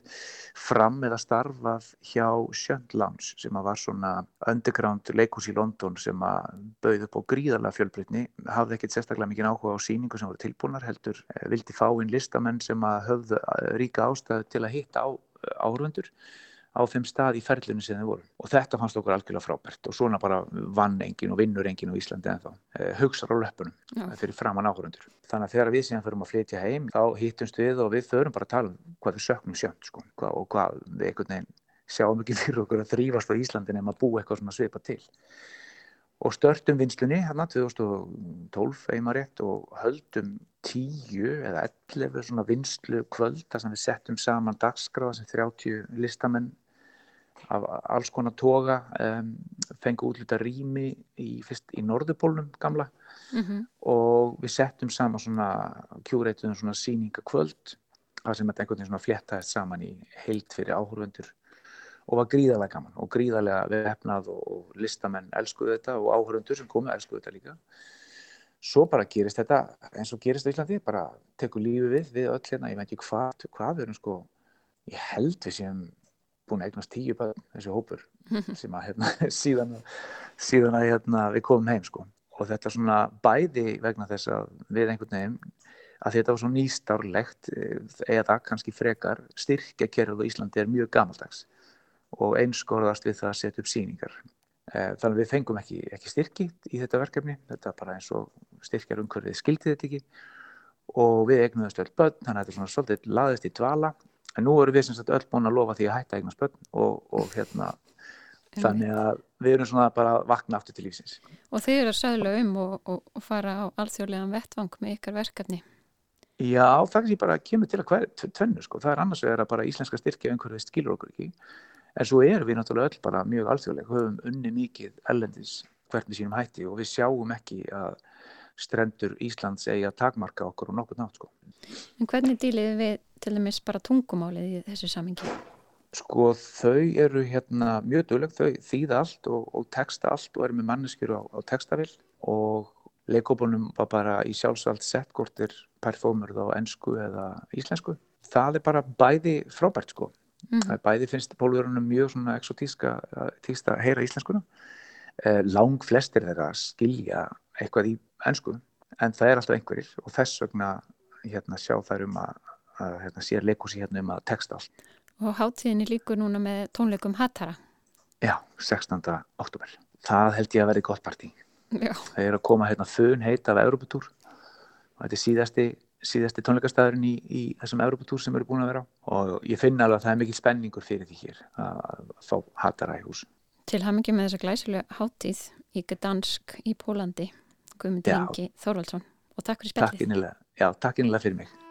fram 0.58 1.02
eða 1.04 1.20
starfað 1.22 1.90
hjá 2.12 2.28
Sjönd 2.56 2.96
Lounge 2.98 3.36
sem 3.44 3.60
að 3.60 3.68
var 3.68 3.82
svona 3.82 4.14
underground 4.48 5.12
leikús 5.20 5.50
í 5.52 5.56
London 5.58 6.00
sem 6.00 6.24
að 6.24 6.64
bauð 6.86 7.06
upp 7.10 7.20
á 7.20 7.22
gríðarlega 7.34 7.78
fjölbreytni 7.78 8.26
hafði 8.56 8.78
ekkert 8.78 8.96
sérstaklega 8.96 9.32
mikið 9.34 9.52
áhuga 9.52 9.76
á 9.76 9.86
síningu 9.88 10.22
sem 10.22 10.32
voru 10.32 10.44
tilbúnar 10.46 10.88
heldur 10.88 11.22
eh, 11.36 11.46
vildi 11.52 11.76
fá 11.76 11.88
inn 11.92 12.14
listamenn 12.14 12.64
sem 12.64 12.88
að 12.88 13.00
höfðu 13.12 13.42
eh, 13.44 13.72
ríka 13.84 14.08
ástæðu 14.08 14.48
til 14.54 14.64
að 14.64 14.76
hitta 14.80 15.06
á 15.06 15.10
áhörundur 15.62 16.10
á 16.78 16.82
þeim 16.86 17.06
stað 17.10 17.40
í 17.40 17.44
ferlunum 17.44 17.82
sem 17.82 18.00
þau 18.00 18.12
voru. 18.14 18.26
Og 18.44 18.54
þetta 18.54 18.78
fannst 18.78 19.02
okkur 19.02 19.18
algjörlega 19.18 19.44
frábært. 19.44 19.90
Og 19.90 19.98
svona 19.98 20.22
bara 20.22 20.44
vann 20.52 21.02
engin 21.02 21.34
og 21.34 21.42
vinnur 21.42 21.68
engin 21.68 21.92
á 21.92 22.00
Íslandi 22.00 22.32
en 22.32 22.44
þá 22.46 22.52
eh, 22.54 22.94
hugsar 23.02 23.34
á 23.34 23.36
löpunum 23.42 23.74
Já. 23.98 24.08
fyrir 24.22 24.38
framann 24.38 24.70
áhörundur 24.70 25.10
þannig 25.28 25.48
að 25.48 25.54
þegar 25.56 25.72
við 25.74 25.86
síðan 25.88 26.04
förum 26.06 26.24
að 26.24 26.32
flytja 26.32 26.64
heim 26.64 26.90
þá 26.94 27.02
hittumst 27.20 27.60
við 27.60 27.82
og 27.84 27.94
við 27.94 28.10
förum 28.10 28.36
bara 28.36 28.48
að 28.48 28.54
tala 28.54 28.72
um 28.72 28.98
hvað 29.04 29.18
við 29.18 29.26
söknum 29.26 29.58
sjönd 29.60 29.88
sko, 29.90 30.04
hvað, 30.20 30.36
og 30.40 30.50
hvað 30.54 30.82
við 30.88 31.08
einhvern 31.10 31.34
veginn 31.34 31.50
sjáum 31.98 32.24
ekki 32.24 32.38
fyrir 32.42 32.64
okkur 32.64 32.84
að 32.84 32.92
þrýfast 32.94 33.32
á 33.32 33.40
Íslandi 33.44 33.76
nema 33.76 33.94
að 33.94 34.02
bú 34.04 34.12
eitthvað 34.16 34.42
svona 34.42 34.56
svipa 34.56 34.84
til. 34.84 35.00
Og 36.26 36.34
störtum 36.34 36.80
vinslunni 36.80 37.20
hérna 37.22 37.46
2012 37.52 38.88
einmarétt 38.96 39.44
og 39.46 39.68
höldum 39.84 40.38
10 40.66 41.44
eða 41.46 41.68
11 41.94 42.24
svona 42.26 42.46
vinslu 42.48 43.04
kvöld 43.14 43.44
þar 43.46 43.64
sem 43.64 43.76
við 43.76 43.84
settum 43.84 44.18
saman 44.18 44.58
dagskráða 44.58 45.20
sem 45.20 45.30
30 45.30 45.92
listamenn 46.02 46.50
af 47.54 47.66
alls 47.96 48.10
konar 48.14 48.36
toga 48.36 48.78
um, 49.00 49.34
fengu 49.84 50.12
útlita 50.12 50.40
rými 50.42 50.90
í, 51.20 51.42
fyrst 51.46 51.76
í 51.78 51.84
Norðupólnum 51.86 52.52
gamla. 52.60 52.90
Mm 53.32 53.44
-hmm. 53.44 53.66
og 53.92 54.38
við 54.40 54.52
settum 54.52 54.90
saman 54.90 55.20
svona 55.20 55.48
kjúreituðum 56.08 56.56
svona 56.56 56.74
síningakvöld 56.74 57.76
þar 58.24 58.36
sem 58.36 58.48
þetta 58.48 58.64
einhvern 58.64 58.80
veginn 58.80 58.88
svona 58.88 59.04
fléttaðist 59.04 59.52
saman 59.52 59.82
í 59.82 59.92
heilt 60.26 60.54
fyrir 60.56 60.76
áhörvendur 60.76 61.28
og 62.08 62.18
var 62.18 62.30
gríðarlega 62.32 62.72
gaman 62.72 62.96
og 62.96 63.10
gríðarlega 63.12 63.68
vefnað 63.68 64.30
og 64.32 64.72
listamenn 64.80 65.28
elskuðu 65.36 65.76
þetta 65.76 65.98
og 66.00 66.10
áhörvendur 66.16 66.58
sem 66.58 66.68
komu 66.68 66.92
elskuðu 66.94 67.20
þetta 67.20 67.36
líka. 67.36 67.58
Svo 68.64 68.86
bara 68.90 69.06
gerist 69.06 69.38
þetta 69.38 69.60
eins 69.94 70.14
og 70.14 70.22
gerist 70.24 70.48
Íslandi 70.48 70.80
bara 70.84 71.10
tekur 71.38 71.62
lífi 71.62 71.92
við 71.92 72.14
við 72.16 72.32
öll 72.32 72.42
hérna, 72.50 72.72
ég 72.72 72.80
veit 72.80 72.88
ekki 72.88 73.04
hvað, 73.04 73.48
hvað 73.52 73.76
við 73.76 73.84
erum 73.84 74.00
sko 74.00 74.16
ég 74.88 75.04
held 75.12 75.40
við 75.46 75.58
séum 75.60 75.84
búin 76.50 76.64
að 76.64 76.72
eignast 76.72 76.92
tíu 76.94 77.16
bæðum 77.18 77.44
þessi 77.56 77.74
hópur 77.74 78.06
sem 78.62 78.78
að 78.78 78.88
hérna, 78.90 79.12
síðan, 79.42 79.76
síðan 80.50 80.80
að 80.80 80.88
hérna, 80.92 81.26
við 81.36 81.46
komum 81.50 81.74
heim 81.74 81.86
sko. 81.88 82.08
og 82.38 82.50
þetta 82.52 82.74
svona 82.74 82.98
bæði 83.26 83.78
vegna 83.84 84.08
þess 84.10 84.32
að 84.34 84.50
við 84.70 84.94
einhvern 84.94 85.16
veginn 85.16 85.38
að 86.06 86.18
þetta 86.18 86.34
var 86.34 86.42
svo 86.44 86.50
nýstárlegt 86.54 87.52
eh, 87.56 88.00
eða 88.20 88.40
kannski 88.46 88.74
frekar 88.76 89.24
styrkja 89.36 89.90
kerfið 89.90 90.26
á 90.26 90.28
Íslandi 90.30 90.62
er 90.62 90.70
mjög 90.72 90.92
gamaldags 90.94 91.46
og 92.18 92.38
einskorðast 92.40 93.08
við 93.08 93.18
það 93.22 93.32
að 93.32 93.40
setja 93.40 93.64
upp 93.64 93.72
síningar 93.72 94.14
eh, 94.74 94.94
þannig 94.94 95.14
að 95.14 95.22
við 95.24 95.32
fengum 95.32 95.62
ekki, 95.62 95.80
ekki 95.98 96.14
styrki 96.14 96.50
í 96.72 96.82
þetta 96.84 97.02
verkefni 97.02 97.38
þetta 97.50 97.72
er 97.72 97.80
bara 97.82 97.98
eins 97.98 98.12
og 98.16 98.30
styrkjar 98.66 99.02
umhverfið 99.04 99.40
skildi 99.40 99.74
þetta 99.74 99.88
ekki. 99.90 100.04
Og 100.98 101.26
við 101.28 101.42
eignuðum 101.44 101.72
stöld 101.74 101.92
börn 102.00 102.16
þannig 102.22 102.38
að 102.40 102.46
þetta 102.46 102.54
er 102.54 102.58
svona 102.58 102.72
svolítið 102.72 103.10
laðist 103.18 103.48
í 103.48 103.52
dvala 103.58 103.90
en 104.38 104.48
nú 104.48 104.56
erum 104.62 104.76
við 104.78 104.88
sem 104.88 104.98
sagt 104.98 105.12
öll 105.14 105.26
búin 105.32 105.50
að 105.50 105.58
lofa 105.58 105.78
því 105.78 105.90
að 105.90 105.98
hætta 105.98 106.20
eignast 106.20 106.40
börn 106.42 106.58
og, 106.72 107.04
og 107.14 107.32
hérna 107.36 107.72
þannig 108.58 108.92
að 108.94 109.24
við 109.44 109.56
erum 109.56 109.70
svona 109.70 109.88
bara 109.94 110.18
að 110.18 110.28
vakna 110.32 110.60
aftur 110.60 110.78
til 110.78 110.88
lífsins. 110.88 111.18
Og 111.52 111.64
þið 111.64 111.82
eru 111.82 111.94
að 111.94 111.98
sögla 112.00 112.36
um 112.42 112.54
og, 112.64 112.76
og, 112.90 113.02
og 113.14 113.26
fara 113.26 113.56
á 113.62 113.66
alþjóðlegan 113.84 114.34
vettvang 114.34 114.78
með 114.82 114.96
ykkar 114.98 115.18
verkefni? 115.18 115.62
Já, 116.38 116.86
það 116.86 117.12
er 117.12 117.22
bara 117.22 117.38
að 117.38 117.46
kemur 117.50 117.70
til 117.70 117.80
að 117.82 117.88
hver 117.90 118.06
tvennu 118.22 118.62
sko, 118.66 118.82
það 118.82 118.92
er 118.92 119.00
annars 119.02 119.24
vegar 119.26 119.42
að 119.42 119.50
bara 119.54 119.66
íslenska 119.66 119.98
styrkja 119.98 120.34
einhverju 120.34 120.60
skilur 120.62 120.94
okkur 120.94 121.14
ekki, 121.14 121.32
en 121.98 122.06
svo 122.06 122.22
erum 122.22 122.50
við 122.50 122.60
náttúrulega 122.60 122.92
öll 122.92 123.02
bara 123.08 123.24
mjög 123.26 123.50
alþjóðleg, 123.54 123.88
höfum 123.90 124.20
unni 124.30 124.52
mikið 124.54 125.00
ellendis 125.10 125.64
hvernig 125.90 126.20
sínum 126.20 126.36
hætti 126.38 126.68
og 126.70 126.78
við 126.78 126.92
sjáum 126.92 127.34
ekki 127.34 127.64
að 127.74 127.98
strendur 128.58 129.16
Íslands 129.24 129.68
eigi 129.70 129.86
að 129.88 129.98
takmarka 130.02 130.48
okkur 130.50 130.72
og 130.74 130.80
nokkur 130.80 131.00
nátt 131.02 131.20
sko. 131.20 131.30
En 132.00 132.10
hvernig 132.10 132.40
dýliði 132.42 132.74
við 132.80 132.98
til 133.24 133.36
dæmis 133.38 133.62
bara 133.66 133.82
tungumálið 133.84 134.48
í 134.48 134.64
þessu 134.68 134.90
samingi? 134.92 135.30
Sko 135.96 136.32
þau 136.38 136.84
eru 137.00 137.24
hérna 137.26 137.78
mjög 137.86 138.10
dögleg, 138.12 138.34
þau 138.36 138.50
þýða 138.68 139.00
allt 139.02 139.30
og, 139.32 139.48
og 139.56 139.70
texta 139.74 140.12
allt 140.14 140.38
og 140.38 140.48
eru 140.48 140.58
með 140.58 140.70
manneskjur 140.72 141.16
á, 141.16 141.22
á 141.24 141.40
textavill 141.48 141.94
og 142.28 142.74
leikópunum 143.08 143.70
var 143.78 143.88
bara 143.92 144.16
í 144.28 144.34
hvort 144.36 145.40
er 145.40 145.54
performerð 145.82 146.42
á 146.44 146.48
ennsku 146.58 146.98
eða 147.00 147.28
íslensku. 147.56 147.96
Það 148.28 148.60
er 148.60 148.66
bara 148.66 148.84
bæði 148.84 149.36
frábært 149.54 149.94
sko. 149.96 150.12
Mm. 150.52 150.66
Er 150.74 150.82
bæði 150.84 151.08
finnst 151.08 151.38
pólverunum 151.40 151.88
mjög 151.88 152.12
svona 152.14 152.36
exotíska 152.38 152.98
að 153.14 153.80
heyra 153.82 154.04
íslenskuna. 154.04 154.44
Eh, 155.26 155.42
lang 155.46 155.82
flestir 155.84 156.28
þeirra 156.28 156.52
skilja 156.54 157.24
eitthvað 157.58 157.94
í 157.94 157.96
ennsku 158.26 158.58
en 159.02 159.14
það 159.14 159.32
er 159.32 159.42
alltaf 159.42 159.56
einhverjir 159.58 159.90
og 160.04 160.14
þess 160.14 160.42
vegna 160.44 160.70
hérna, 161.28 161.60
sjá 161.62 161.78
þær 161.86 162.06
um 162.08 162.20
að, 162.22 162.38
að 162.84 163.00
hérna, 163.06 163.26
sér 163.26 163.46
leikúsi 163.46 163.82
hérna 163.82 164.04
um 164.04 164.14
að 164.16 164.24
texta 164.32 164.58
allt. 164.58 164.86
Og 165.18 165.34
háttíðinni 165.40 165.88
líkur 165.90 166.20
núna 166.20 166.40
með 166.42 166.68
tónleikum 166.78 167.18
Hattara? 167.18 167.56
Já, 168.22 168.38
16. 168.58 169.02
oktober. 169.42 169.74
Það 170.06 170.36
held 170.38 170.56
ég 170.56 170.64
að 170.64 170.72
verði 170.72 170.86
gott 170.86 171.04
partí. 171.06 171.32
Já. 171.74 171.92
Það 172.14 172.24
er 172.24 172.38
að 172.38 172.46
koma 172.48 172.70
hérna 172.70 172.88
þun 172.88 173.26
heit 173.26 173.50
af 173.50 173.60
Europatúr 173.62 174.08
og 174.08 175.02
þetta 175.04 175.18
er 175.18 175.22
síðasti, 175.22 175.66
síðasti 176.06 176.44
tónleikastæðurinn 176.46 177.08
í, 177.10 177.16
í 177.28 177.42
þessum 177.60 177.84
Europatúr 177.84 178.22
sem 178.24 178.38
eru 178.38 178.48
búin 178.48 178.64
að 178.64 178.72
vera 178.72 178.84
á 178.86 179.14
og 179.18 179.50
ég 179.50 179.60
finna 179.62 179.86
alveg 179.86 180.00
að 180.00 180.06
það 180.06 180.14
er 180.14 180.22
mikil 180.22 180.38
spenningur 180.38 180.86
fyrir 180.86 181.10
því 181.10 181.20
hér 181.26 181.42
að, 181.66 182.14
fá 182.24 182.38
Hattara 182.64 183.00
í 183.02 183.04
hús. 183.04 183.26
Til 183.68 183.82
hamingi 183.84 184.16
með 184.16 184.30
þessa 184.30 184.42
glæsilega 184.46 184.98
háttíð 185.02 185.44
í 185.76 185.84
Gdansk 185.92 186.56
í 186.64 186.78
Pólandi. 186.80 187.28
Guðmundur 187.84 188.18
Ingi 188.18 188.50
Þórvaldsson 188.64 189.06
og 189.38 189.46
takk 189.46 189.64
fyrir 189.64 189.76
spjallið. 189.76 189.96
Takk 189.98 190.06
innilega, 190.08 190.36
já, 190.58 190.68
takk 190.88 191.04
innilega 191.04 191.26
fyrir 191.28 191.42
mig. 191.44 191.67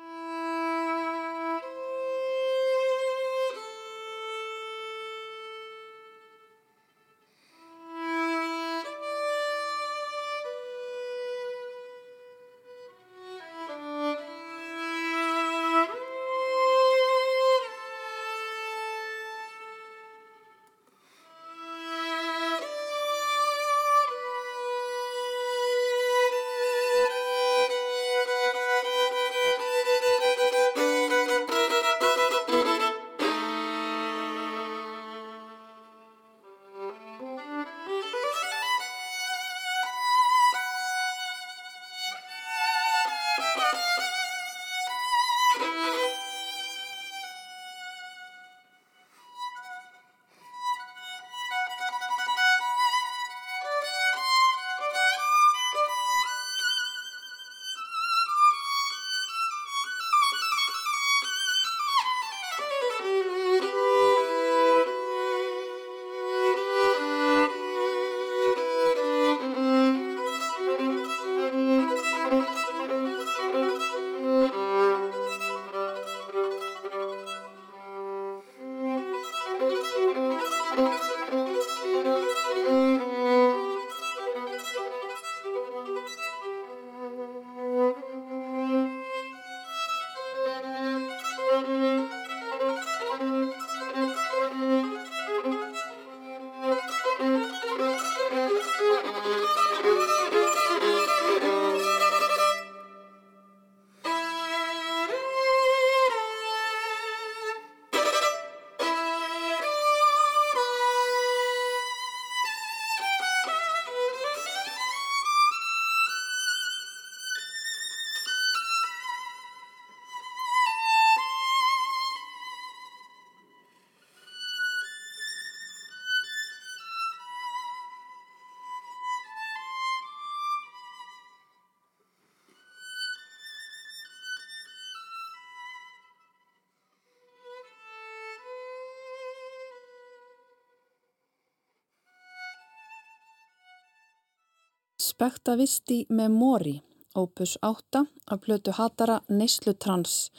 Spektavisti 145.07 146.07
Memori, 146.09 146.83
opus 147.15 147.59
8 147.63 148.07
af 148.31 148.41
plötu 148.41 148.73
Hatara 148.75 149.21
Neyslutrans. 149.29 150.33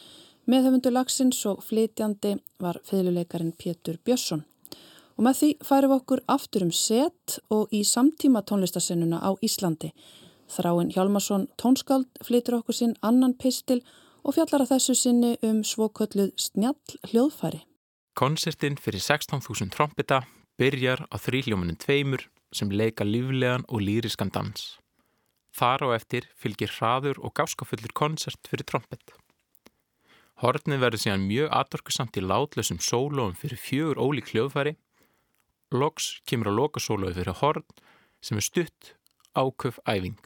Meðhöfundu 0.47 0.91
lagsins 0.91 1.39
og 1.47 1.61
flytjandi 1.63 2.33
var 2.59 2.79
fyrirleikarin 2.83 3.53
Pétur 3.55 3.95
Björnsson. 4.03 4.43
Og 5.15 5.23
með 5.23 5.39
því 5.39 5.49
færum 5.69 5.93
við 5.93 5.97
okkur 6.01 6.23
aftur 6.35 6.67
um 6.67 6.73
set 6.75 7.37
og 7.49 7.71
í 7.71 7.81
samtíma 7.87 8.43
tónlistasinnuna 8.43 9.21
á 9.23 9.31
Íslandi. 9.39 9.93
Þráinn 10.51 10.91
Hjálmarsson 10.91 11.47
tónskald 11.55 12.11
flytur 12.27 12.59
okkur 12.59 12.75
sinn 12.75 12.99
annan 13.01 13.37
pistil 13.39 13.85
og 14.23 14.35
fjallar 14.35 14.65
að 14.65 14.73
þessu 14.75 14.97
sinni 14.99 15.35
um 15.47 15.63
svokölluð 15.63 16.33
snjall 16.35 16.99
hljóðfæri. 17.07 17.63
Konsertinn 18.19 18.75
fyrir 18.75 18.99
16.000 18.99 19.71
trompeta 19.71 20.25
byrjar 20.59 21.07
á 21.07 21.15
þrýljómanum 21.15 21.79
tveimur 21.79 22.27
sem 22.55 22.71
leika 22.71 23.05
líflegan 23.07 23.65
og 23.67 23.83
lýriskan 23.83 24.31
dans. 24.33 24.77
Þar 25.57 25.87
á 25.87 25.87
eftir 25.97 26.27
fylgir 26.37 26.71
hraður 26.77 27.19
og 27.25 27.33
gáskafullur 27.37 27.93
konsert 27.97 28.49
fyrir 28.49 28.67
trompet. 28.69 29.15
Hortnið 30.37 30.83
verður 30.83 31.01
síðan 31.01 31.25
mjög 31.25 31.53
atorkusamt 31.59 32.17
í 32.19 32.21
látlösum 32.21 32.77
sólóum 32.77 33.33
fyrir 33.33 33.57
fjögur 33.57 33.97
ólík 33.97 34.29
hljóðfæri. 34.29 34.75
Loks 35.73 36.19
kemur 36.29 36.51
á 36.53 36.57
lokasólói 36.59 37.15
fyrir 37.15 37.39
horn 37.41 37.65
sem 38.21 38.37
er 38.37 38.45
stutt 38.45 38.93
áköf 39.33 39.79
æfing. 39.89 40.19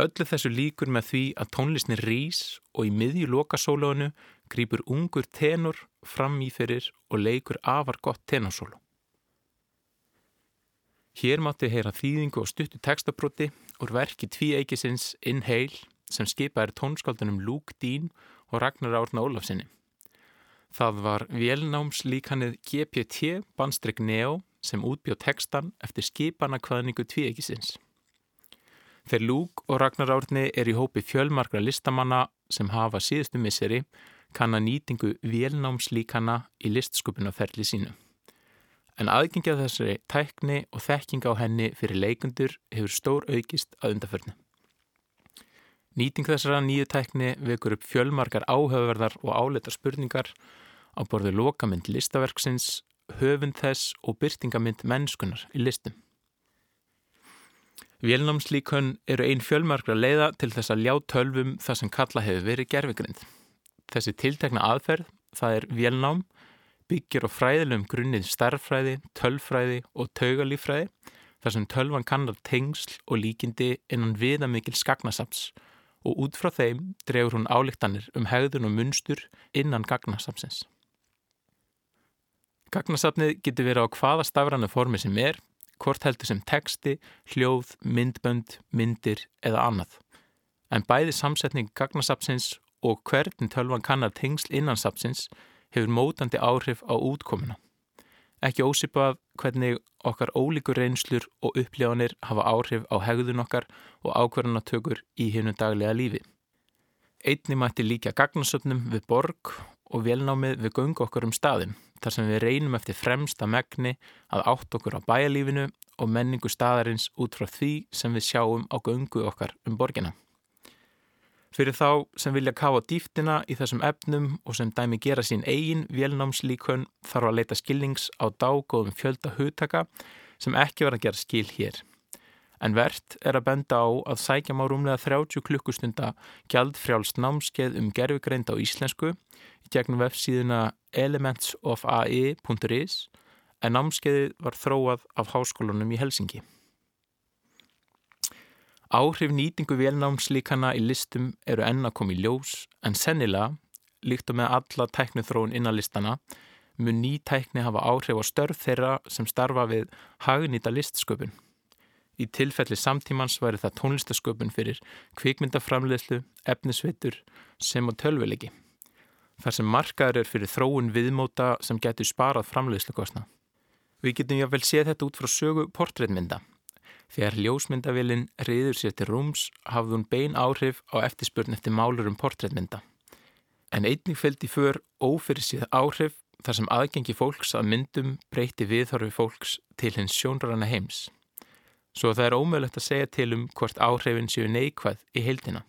Öllu 0.00 0.24
þessu 0.24 0.52
líkur 0.54 0.88
með 0.94 1.08
því 1.10 1.24
að 1.42 1.50
tónlistin 1.56 1.98
rís 1.98 2.60
og 2.72 2.86
í 2.86 2.92
miðju 2.94 3.26
lokasólóinu 3.34 4.12
grýpur 4.50 4.84
ungur 4.86 5.26
tenor 5.26 5.82
fram 6.06 6.38
í 6.40 6.48
fyrir 6.54 6.86
og 7.10 7.26
leikur 7.26 7.58
afar 7.66 7.98
gott 8.00 8.22
tenorsóló. 8.30 8.78
Hér 11.18 11.42
mátti 11.42 11.68
heyra 11.70 11.90
þýðingu 11.90 12.42
og 12.42 12.48
stuttu 12.48 12.78
textabróti 12.78 13.50
úr 13.82 13.92
verki 13.94 14.28
tvíeikisins 14.30 15.16
Inhale 15.26 15.82
sem 16.10 16.26
skipaði 16.26 16.76
tónskaldunum 16.78 17.40
Luke 17.42 17.74
Dean 17.82 18.10
og 18.50 18.62
Ragnar 18.62 18.94
Árna 18.98 19.24
Ólafsinni. 19.26 19.66
Það 20.70 21.02
var 21.02 21.26
velnámslíkanið 21.34 22.56
GPT 22.62 23.42
Bandstrik 23.58 23.98
Neo 23.98 24.40
sem 24.62 24.84
útbjóð 24.86 25.18
textan 25.24 25.72
eftir 25.82 26.06
skipana 26.06 26.60
kvaðningu 26.62 27.06
tvíeikisins. 27.10 27.74
Þeir 29.10 29.24
Luke 29.26 29.64
og 29.66 29.80
Ragnar 29.82 30.12
Árni 30.14 30.50
er 30.54 30.68
í 30.70 30.76
hópi 30.76 31.02
fjölmarkra 31.02 31.62
listamanna 31.62 32.28
sem 32.52 32.70
hafa 32.70 33.00
síðustu 33.02 33.40
misseri 33.42 33.82
kann 34.36 34.54
að 34.54 34.66
nýtingu 34.68 35.14
velnámslíkana 35.26 36.36
í 36.62 36.70
listskupunaferli 36.70 37.66
sínu. 37.66 37.90
En 38.98 39.10
aðgengja 39.12 39.56
þessari 39.58 39.98
tækni 40.10 40.64
og 40.74 40.82
þekking 40.84 41.26
á 41.28 41.32
henni 41.38 41.70
fyrir 41.78 42.00
leikundur 42.00 42.56
hefur 42.74 42.94
stór 42.94 43.26
aukist 43.30 43.76
að 43.80 43.96
undarförnu. 43.96 44.34
Nýting 45.98 46.28
þessara 46.28 46.60
nýju 46.64 46.86
tækni 46.86 47.34
vekur 47.42 47.74
upp 47.76 47.86
fjölmarkar 47.86 48.46
áhauverðar 48.46 49.16
og 49.22 49.32
áleita 49.34 49.72
spurningar 49.74 50.30
á 50.94 51.00
borðu 51.02 51.32
lokamind 51.34 51.90
listaverksins, 51.90 52.82
höfund 53.18 53.58
þess 53.58 53.94
og 54.06 54.20
byrtingamind 54.22 54.84
mennskunar 54.86 55.48
í 55.54 55.62
listum. 55.64 55.96
Vélnámslíkön 58.00 58.94
eru 59.10 59.26
einn 59.26 59.42
fjölmarkra 59.44 59.92
leiða 59.98 60.30
til 60.40 60.48
þess 60.54 60.72
að 60.72 60.86
ljá 60.86 60.94
tölvum 61.10 61.56
það 61.60 61.80
sem 61.80 61.90
kalla 61.92 62.22
hefur 62.24 62.46
verið 62.46 62.70
gerfigrind. 62.72 63.18
Þessi 63.92 64.14
tiltekna 64.16 64.62
aðferð, 64.64 65.10
það 65.36 65.56
er 65.58 65.66
vélnám, 65.74 66.22
byggir 66.90 67.26
á 67.26 67.30
fræðilegum 67.30 67.86
grunnið 67.90 68.26
starffræði, 68.26 68.98
tölfræði 69.14 69.80
og 69.94 70.10
taugalífræði 70.18 70.88
þar 71.40 71.54
sem 71.54 71.66
tölvan 71.70 72.06
kannar 72.06 72.38
tengsl 72.46 72.98
og 73.06 73.22
líkindi 73.22 73.76
innan 73.92 74.16
viðamikil 74.20 74.74
skagnasaps 74.76 75.50
og 76.04 76.18
út 76.24 76.38
frá 76.40 76.50
þeim 76.52 76.94
drefur 77.08 77.36
hún 77.38 77.48
álíktanir 77.48 78.08
um 78.16 78.28
hegðun 78.30 78.68
og 78.68 78.76
munstur 78.76 79.22
innan 79.56 79.86
gagnasapsins. 79.86 80.64
Gagnasapnið 82.70 83.40
getur 83.44 83.66
verið 83.66 83.88
á 83.90 83.94
hvaða 83.98 84.26
stafranu 84.28 84.68
formi 84.70 85.00
sem 85.02 85.16
er, 85.18 85.40
hvort 85.82 86.04
heldur 86.06 86.28
sem 86.28 86.40
texti, 86.46 86.98
hljóð, 87.32 87.74
myndbönd, 87.82 88.60
myndir 88.70 89.24
eða 89.42 89.64
annað. 89.66 89.96
En 90.70 90.84
bæði 90.86 91.16
samsetning 91.16 91.72
gagnasapsins 91.74 92.58
og 92.86 93.02
hvernig 93.08 93.50
tölvan 93.52 93.84
kannar 93.84 94.12
tengsl 94.14 94.54
innan 94.54 94.78
sapsins 94.78 95.26
hefur 95.74 95.92
mótandi 95.96 96.38
áhrif 96.38 96.84
á 96.86 96.94
útkomuna. 96.94 97.56
Ekki 98.40 98.64
ósipað 98.64 99.18
hvernig 99.40 99.80
okkar 100.04 100.32
ólíkur 100.32 100.78
reynslur 100.80 101.26
og 101.44 101.58
upplifanir 101.60 102.14
hafa 102.24 102.46
áhrif 102.48 102.86
á 102.88 102.96
hegðun 103.04 103.42
okkar 103.44 103.66
og 104.04 104.14
ákverðanatökur 104.16 105.02
í 105.20 105.28
hennu 105.34 105.52
daglega 105.52 105.92
lífi. 105.92 106.22
Einni 107.20 107.58
mætti 107.60 107.84
líka 107.84 108.14
gagnasöfnum 108.16 108.86
við 108.94 109.04
borg 109.08 109.52
og 109.90 110.06
velnámið 110.06 110.62
við 110.64 110.74
göngu 110.78 111.04
okkur 111.04 111.26
um 111.28 111.34
staðin 111.36 111.76
þar 112.00 112.14
sem 112.14 112.30
við 112.30 112.42
reynum 112.46 112.76
eftir 112.78 112.96
fremsta 112.96 113.46
megni 113.50 113.92
að 114.32 114.46
átt 114.54 114.78
okkur 114.78 114.96
á 114.96 115.00
bæalífinu 115.04 115.66
og 116.00 116.08
menningu 116.08 116.48
staðarins 116.48 117.10
út 117.20 117.36
frá 117.36 117.44
því 117.44 117.72
sem 117.92 118.16
við 118.16 118.28
sjáum 118.30 118.64
á 118.72 118.76
göngu 118.80 119.26
okkar 119.28 119.52
um 119.68 119.76
borgina. 119.76 120.14
Fyrir 121.50 121.74
þá 121.74 122.06
sem 122.14 122.30
vilja 122.34 122.52
kafa 122.54 122.78
dýftina 122.86 123.40
í 123.50 123.56
þessum 123.58 123.80
efnum 123.82 124.38
og 124.46 124.54
sem 124.54 124.70
dæmi 124.70 125.02
gera 125.02 125.22
sín 125.26 125.42
eigin 125.50 125.82
vélnámslíkun 125.90 126.86
þarf 127.10 127.26
að 127.26 127.34
leita 127.40 127.56
skilnings 127.58 128.06
á 128.22 128.30
dágóðum 128.30 128.94
fjölda 128.94 129.34
hugtaka 129.34 129.90
sem 130.38 130.54
ekki 130.54 130.86
verða 130.86 130.98
að 131.00 131.04
gera 131.08 131.18
skil 131.18 131.50
hér. 131.56 131.74
En 132.62 132.76
verðt 132.76 133.16
er 133.26 133.34
að 133.34 133.46
benda 133.48 133.76
á 133.82 133.90
að 134.12 134.22
sækja 134.22 134.54
má 134.54 134.64
rúmlega 134.68 135.02
30 135.02 135.42
klukkustunda 135.48 136.14
gjaldfrjálst 136.52 137.16
námskeið 137.18 137.72
um 137.80 137.90
gerfugreind 137.98 138.46
á 138.52 138.54
íslensku 138.54 139.08
í 139.10 139.14
gegnum 139.74 139.98
vefsíðuna 140.04 140.60
elementsofae.is 140.92 142.94
en 143.64 143.72
námskeiðið 143.74 144.38
var 144.38 144.54
þróað 144.54 145.00
af 145.18 145.34
háskólanum 145.34 145.90
í 145.90 145.98
Helsingi. 145.98 146.46
Áhrif 148.90 149.30
nýtingu 149.30 149.76
velnámslíkana 149.78 150.72
í 150.74 150.80
listum 150.82 151.28
eru 151.46 151.62
enn 151.62 151.86
að 151.86 151.92
koma 152.00 152.10
í 152.10 152.16
ljós 152.24 152.64
en 152.82 152.96
sennilega, 152.98 153.52
líkt 154.02 154.32
og 154.32 154.40
með 154.40 154.56
alla 154.56 154.86
tæknithróun 154.90 155.54
innan 155.54 155.76
listana, 155.78 156.16
mun 156.74 156.98
ný 156.98 157.20
tækni 157.22 157.62
hafa 157.62 157.84
áhrif 157.86 158.18
á 158.18 158.24
störf 158.26 158.58
þeirra 158.64 158.96
sem 159.06 159.30
starfa 159.30 159.68
við 159.70 159.94
hagnýta 160.26 160.74
listsköpun. 160.74 161.30
Í 162.18 162.26
tilfelli 162.34 162.74
samtímans 162.74 163.38
væri 163.38 163.62
það 163.62 163.76
tónlistasköpun 163.78 164.50
fyrir 164.50 164.82
kvikmyndaframleðslu, 165.22 166.24
efnisveitur 166.42 167.22
sem 167.62 167.86
á 167.86 167.94
tölvilegi. 167.94 168.50
Þar 169.38 169.54
sem 169.54 169.70
markaður 169.70 170.24
er 170.24 170.28
fyrir 170.28 170.50
þróun 170.50 170.90
viðmóta 170.90 171.54
sem 171.62 171.78
getur 171.78 172.10
sparað 172.10 172.50
framleiðslukostna. 172.50 173.28
Við 174.02 174.18
getum 174.18 174.42
jáfnvel 174.42 174.66
séð 174.66 174.90
þetta 174.90 175.06
út 175.06 175.20
frá 175.20 175.30
sögu 175.30 175.70
portrétmynda. 175.70 176.42
Þegar 177.10 177.36
ljósmyndavélinn 177.42 178.28
reyður 178.46 178.76
sér 178.78 178.94
til 178.94 179.08
rúms 179.08 179.48
hafði 179.66 179.96
hún 179.96 180.06
bein 180.12 180.36
áhrif 180.38 180.84
á 180.94 181.02
eftirspurn 181.02 181.56
eftir 181.56 181.74
málur 181.74 182.06
um 182.06 182.18
portréttmynda. 182.18 182.84
En 183.74 183.86
einnig 183.86 184.18
fylgdi 184.18 184.46
för 184.50 184.78
ófyrir 185.02 185.42
síð 185.42 185.66
áhrif 185.74 186.20
þar 186.44 186.56
sem 186.58 186.70
aðgengi 186.70 187.14
fólks 187.18 187.54
að 187.58 187.68
myndum 187.72 188.12
breyti 188.30 188.66
viðhorfi 188.70 189.10
fólks 189.14 189.58
til 189.76 189.92
hins 189.96 190.14
sjónrana 190.14 190.70
heims. 190.70 191.08
Svo 191.90 192.14
það 192.14 192.28
er 192.28 192.38
ómögulegt 192.38 192.78
að 192.78 192.86
segja 192.86 193.10
til 193.18 193.32
um 193.34 193.48
hvort 193.58 193.82
áhrifin 193.82 194.30
séu 194.30 194.46
neikvæð 194.46 195.02
í 195.18 195.24
heildina. 195.26 195.64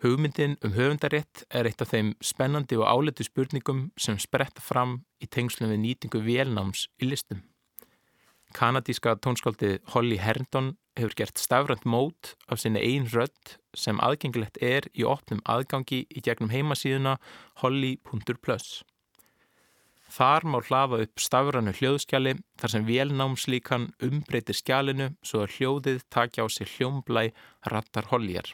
Hugmyndin 0.00 0.56
um 0.64 0.72
höfundarétt 0.76 1.44
er 1.52 1.68
eitt 1.68 1.82
af 1.84 1.92
þeim 1.92 2.14
spennandi 2.24 2.76
og 2.80 2.88
áletu 2.88 3.24
spurningum 3.24 3.88
sem 4.00 4.16
spretta 4.20 4.64
fram 4.64 5.02
í 5.20 5.28
tengslum 5.28 5.72
við 5.72 5.82
nýtingu 5.84 6.22
vélnáms 6.24 6.86
í 7.00 7.08
listum. 7.08 7.42
Kanadíska 8.56 9.14
tónskáldið 9.22 9.78
Holly 9.94 10.18
Herndon 10.18 10.74
hefur 10.98 11.14
gert 11.16 11.38
stafrænt 11.38 11.86
mót 11.86 12.34
af 12.50 12.60
sinni 12.62 12.82
einn 12.82 13.06
rödd 13.12 13.56
sem 13.78 14.00
aðgengilegt 14.02 14.58
er 14.58 14.88
í 14.90 15.06
opnum 15.06 15.42
aðgangi 15.46 16.02
í 16.10 16.22
gegnum 16.26 16.50
heimasíðuna 16.50 17.16
holly.plus. 17.62 18.82
Þar 20.10 20.46
má 20.50 20.58
hlafa 20.66 20.98
upp 21.04 21.22
stafrænu 21.22 21.72
hljóðskjali 21.78 22.34
þar 22.58 22.72
sem 22.72 22.86
velnámslíkan 22.88 23.90
umbreytir 24.02 24.58
skjalinu 24.58 25.12
svo 25.22 25.44
að 25.44 25.54
hljóðið 25.58 26.00
takja 26.10 26.42
á 26.42 26.46
sig 26.50 26.66
hljómblæ 26.74 27.28
rattar 27.70 28.10
Hollyar. 28.10 28.50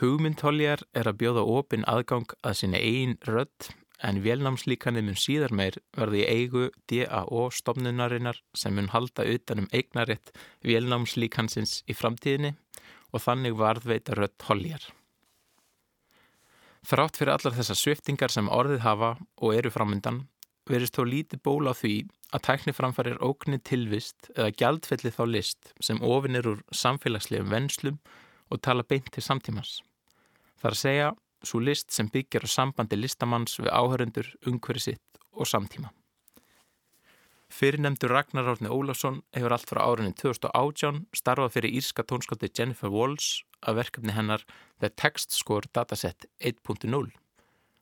Hugmynd 0.00 0.44
Hollyar 0.44 0.84
er 0.92 1.08
að 1.08 1.22
bjóða 1.22 1.46
opin 1.48 1.88
aðgang 1.88 2.28
að 2.44 2.58
sinni 2.60 2.80
einn 2.84 3.16
rödd 3.24 3.72
en 4.06 4.20
vélnámslíkanið 4.24 5.06
mun 5.06 5.18
síðar 5.18 5.52
meir 5.56 5.76
verði 5.96 6.22
í 6.22 6.28
eigu 6.28 6.68
DAO 6.90 7.48
stofnunarinnar 7.52 8.40
sem 8.56 8.74
mun 8.76 8.90
halda 8.94 9.26
utanum 9.28 9.68
eignaritt 9.76 10.32
vélnámslíkansins 10.66 11.80
í 11.90 11.96
framtíðinni 11.96 12.54
og 13.12 13.24
þannig 13.24 13.58
varðveita 13.58 14.16
rött 14.16 14.48
holjar. 14.48 14.82
Þrátt 16.86 17.18
fyrir 17.20 17.34
allar 17.34 17.56
þessar 17.58 17.76
sviftingar 17.76 18.32
sem 18.32 18.48
orðið 18.48 18.84
hafa 18.86 19.10
og 19.36 19.56
eru 19.56 19.72
framöndan 19.72 20.24
verist 20.70 20.96
þó 20.96 21.04
lítið 21.04 21.42
ból 21.44 21.68
á 21.68 21.74
því 21.76 21.94
að 22.30 22.44
tækniframfærir 22.46 23.20
óknir 23.26 23.60
tilvist 23.66 24.30
eða 24.36 24.54
gjaldfelli 24.62 25.12
þá 25.12 25.22
list 25.28 25.72
sem 25.82 26.00
ofinir 26.00 26.46
úr 26.46 26.62
samfélagslegum 26.72 27.50
venslum 27.50 27.98
og 28.50 28.62
tala 28.64 28.86
beint 28.86 29.10
til 29.12 29.24
samtímas. 29.24 29.80
Það 30.60 30.70
er 30.70 30.76
að 30.76 30.82
segja 30.84 31.10
svo 31.44 31.60
list 31.62 31.90
sem 31.94 32.10
byggjar 32.12 32.46
á 32.46 32.48
sambandi 32.50 32.98
listamanns 32.98 33.58
við 33.60 33.72
áhörundur, 33.72 34.28
umhverfi 34.46 34.90
sitt 34.90 35.22
og 35.32 35.48
samtíma. 35.48 35.92
Fyrirnemdur 37.50 38.12
Ragnar 38.14 38.46
Árni 38.52 38.70
Ólafsson 38.70 39.22
hefur 39.34 39.52
allt 39.56 39.70
frá 39.70 39.82
árunni 39.82 40.14
2018 40.14 41.06
starfað 41.18 41.56
fyrir 41.56 41.74
írska 41.80 42.04
tónskáldi 42.06 42.52
Jennifer 42.54 42.92
Walls 42.94 43.40
að 43.66 43.80
verkefni 43.80 44.14
hennar 44.14 44.44
The 44.78 44.92
Text 44.94 45.34
Score 45.34 45.66
Dataset 45.74 46.28
1.0 46.38 47.10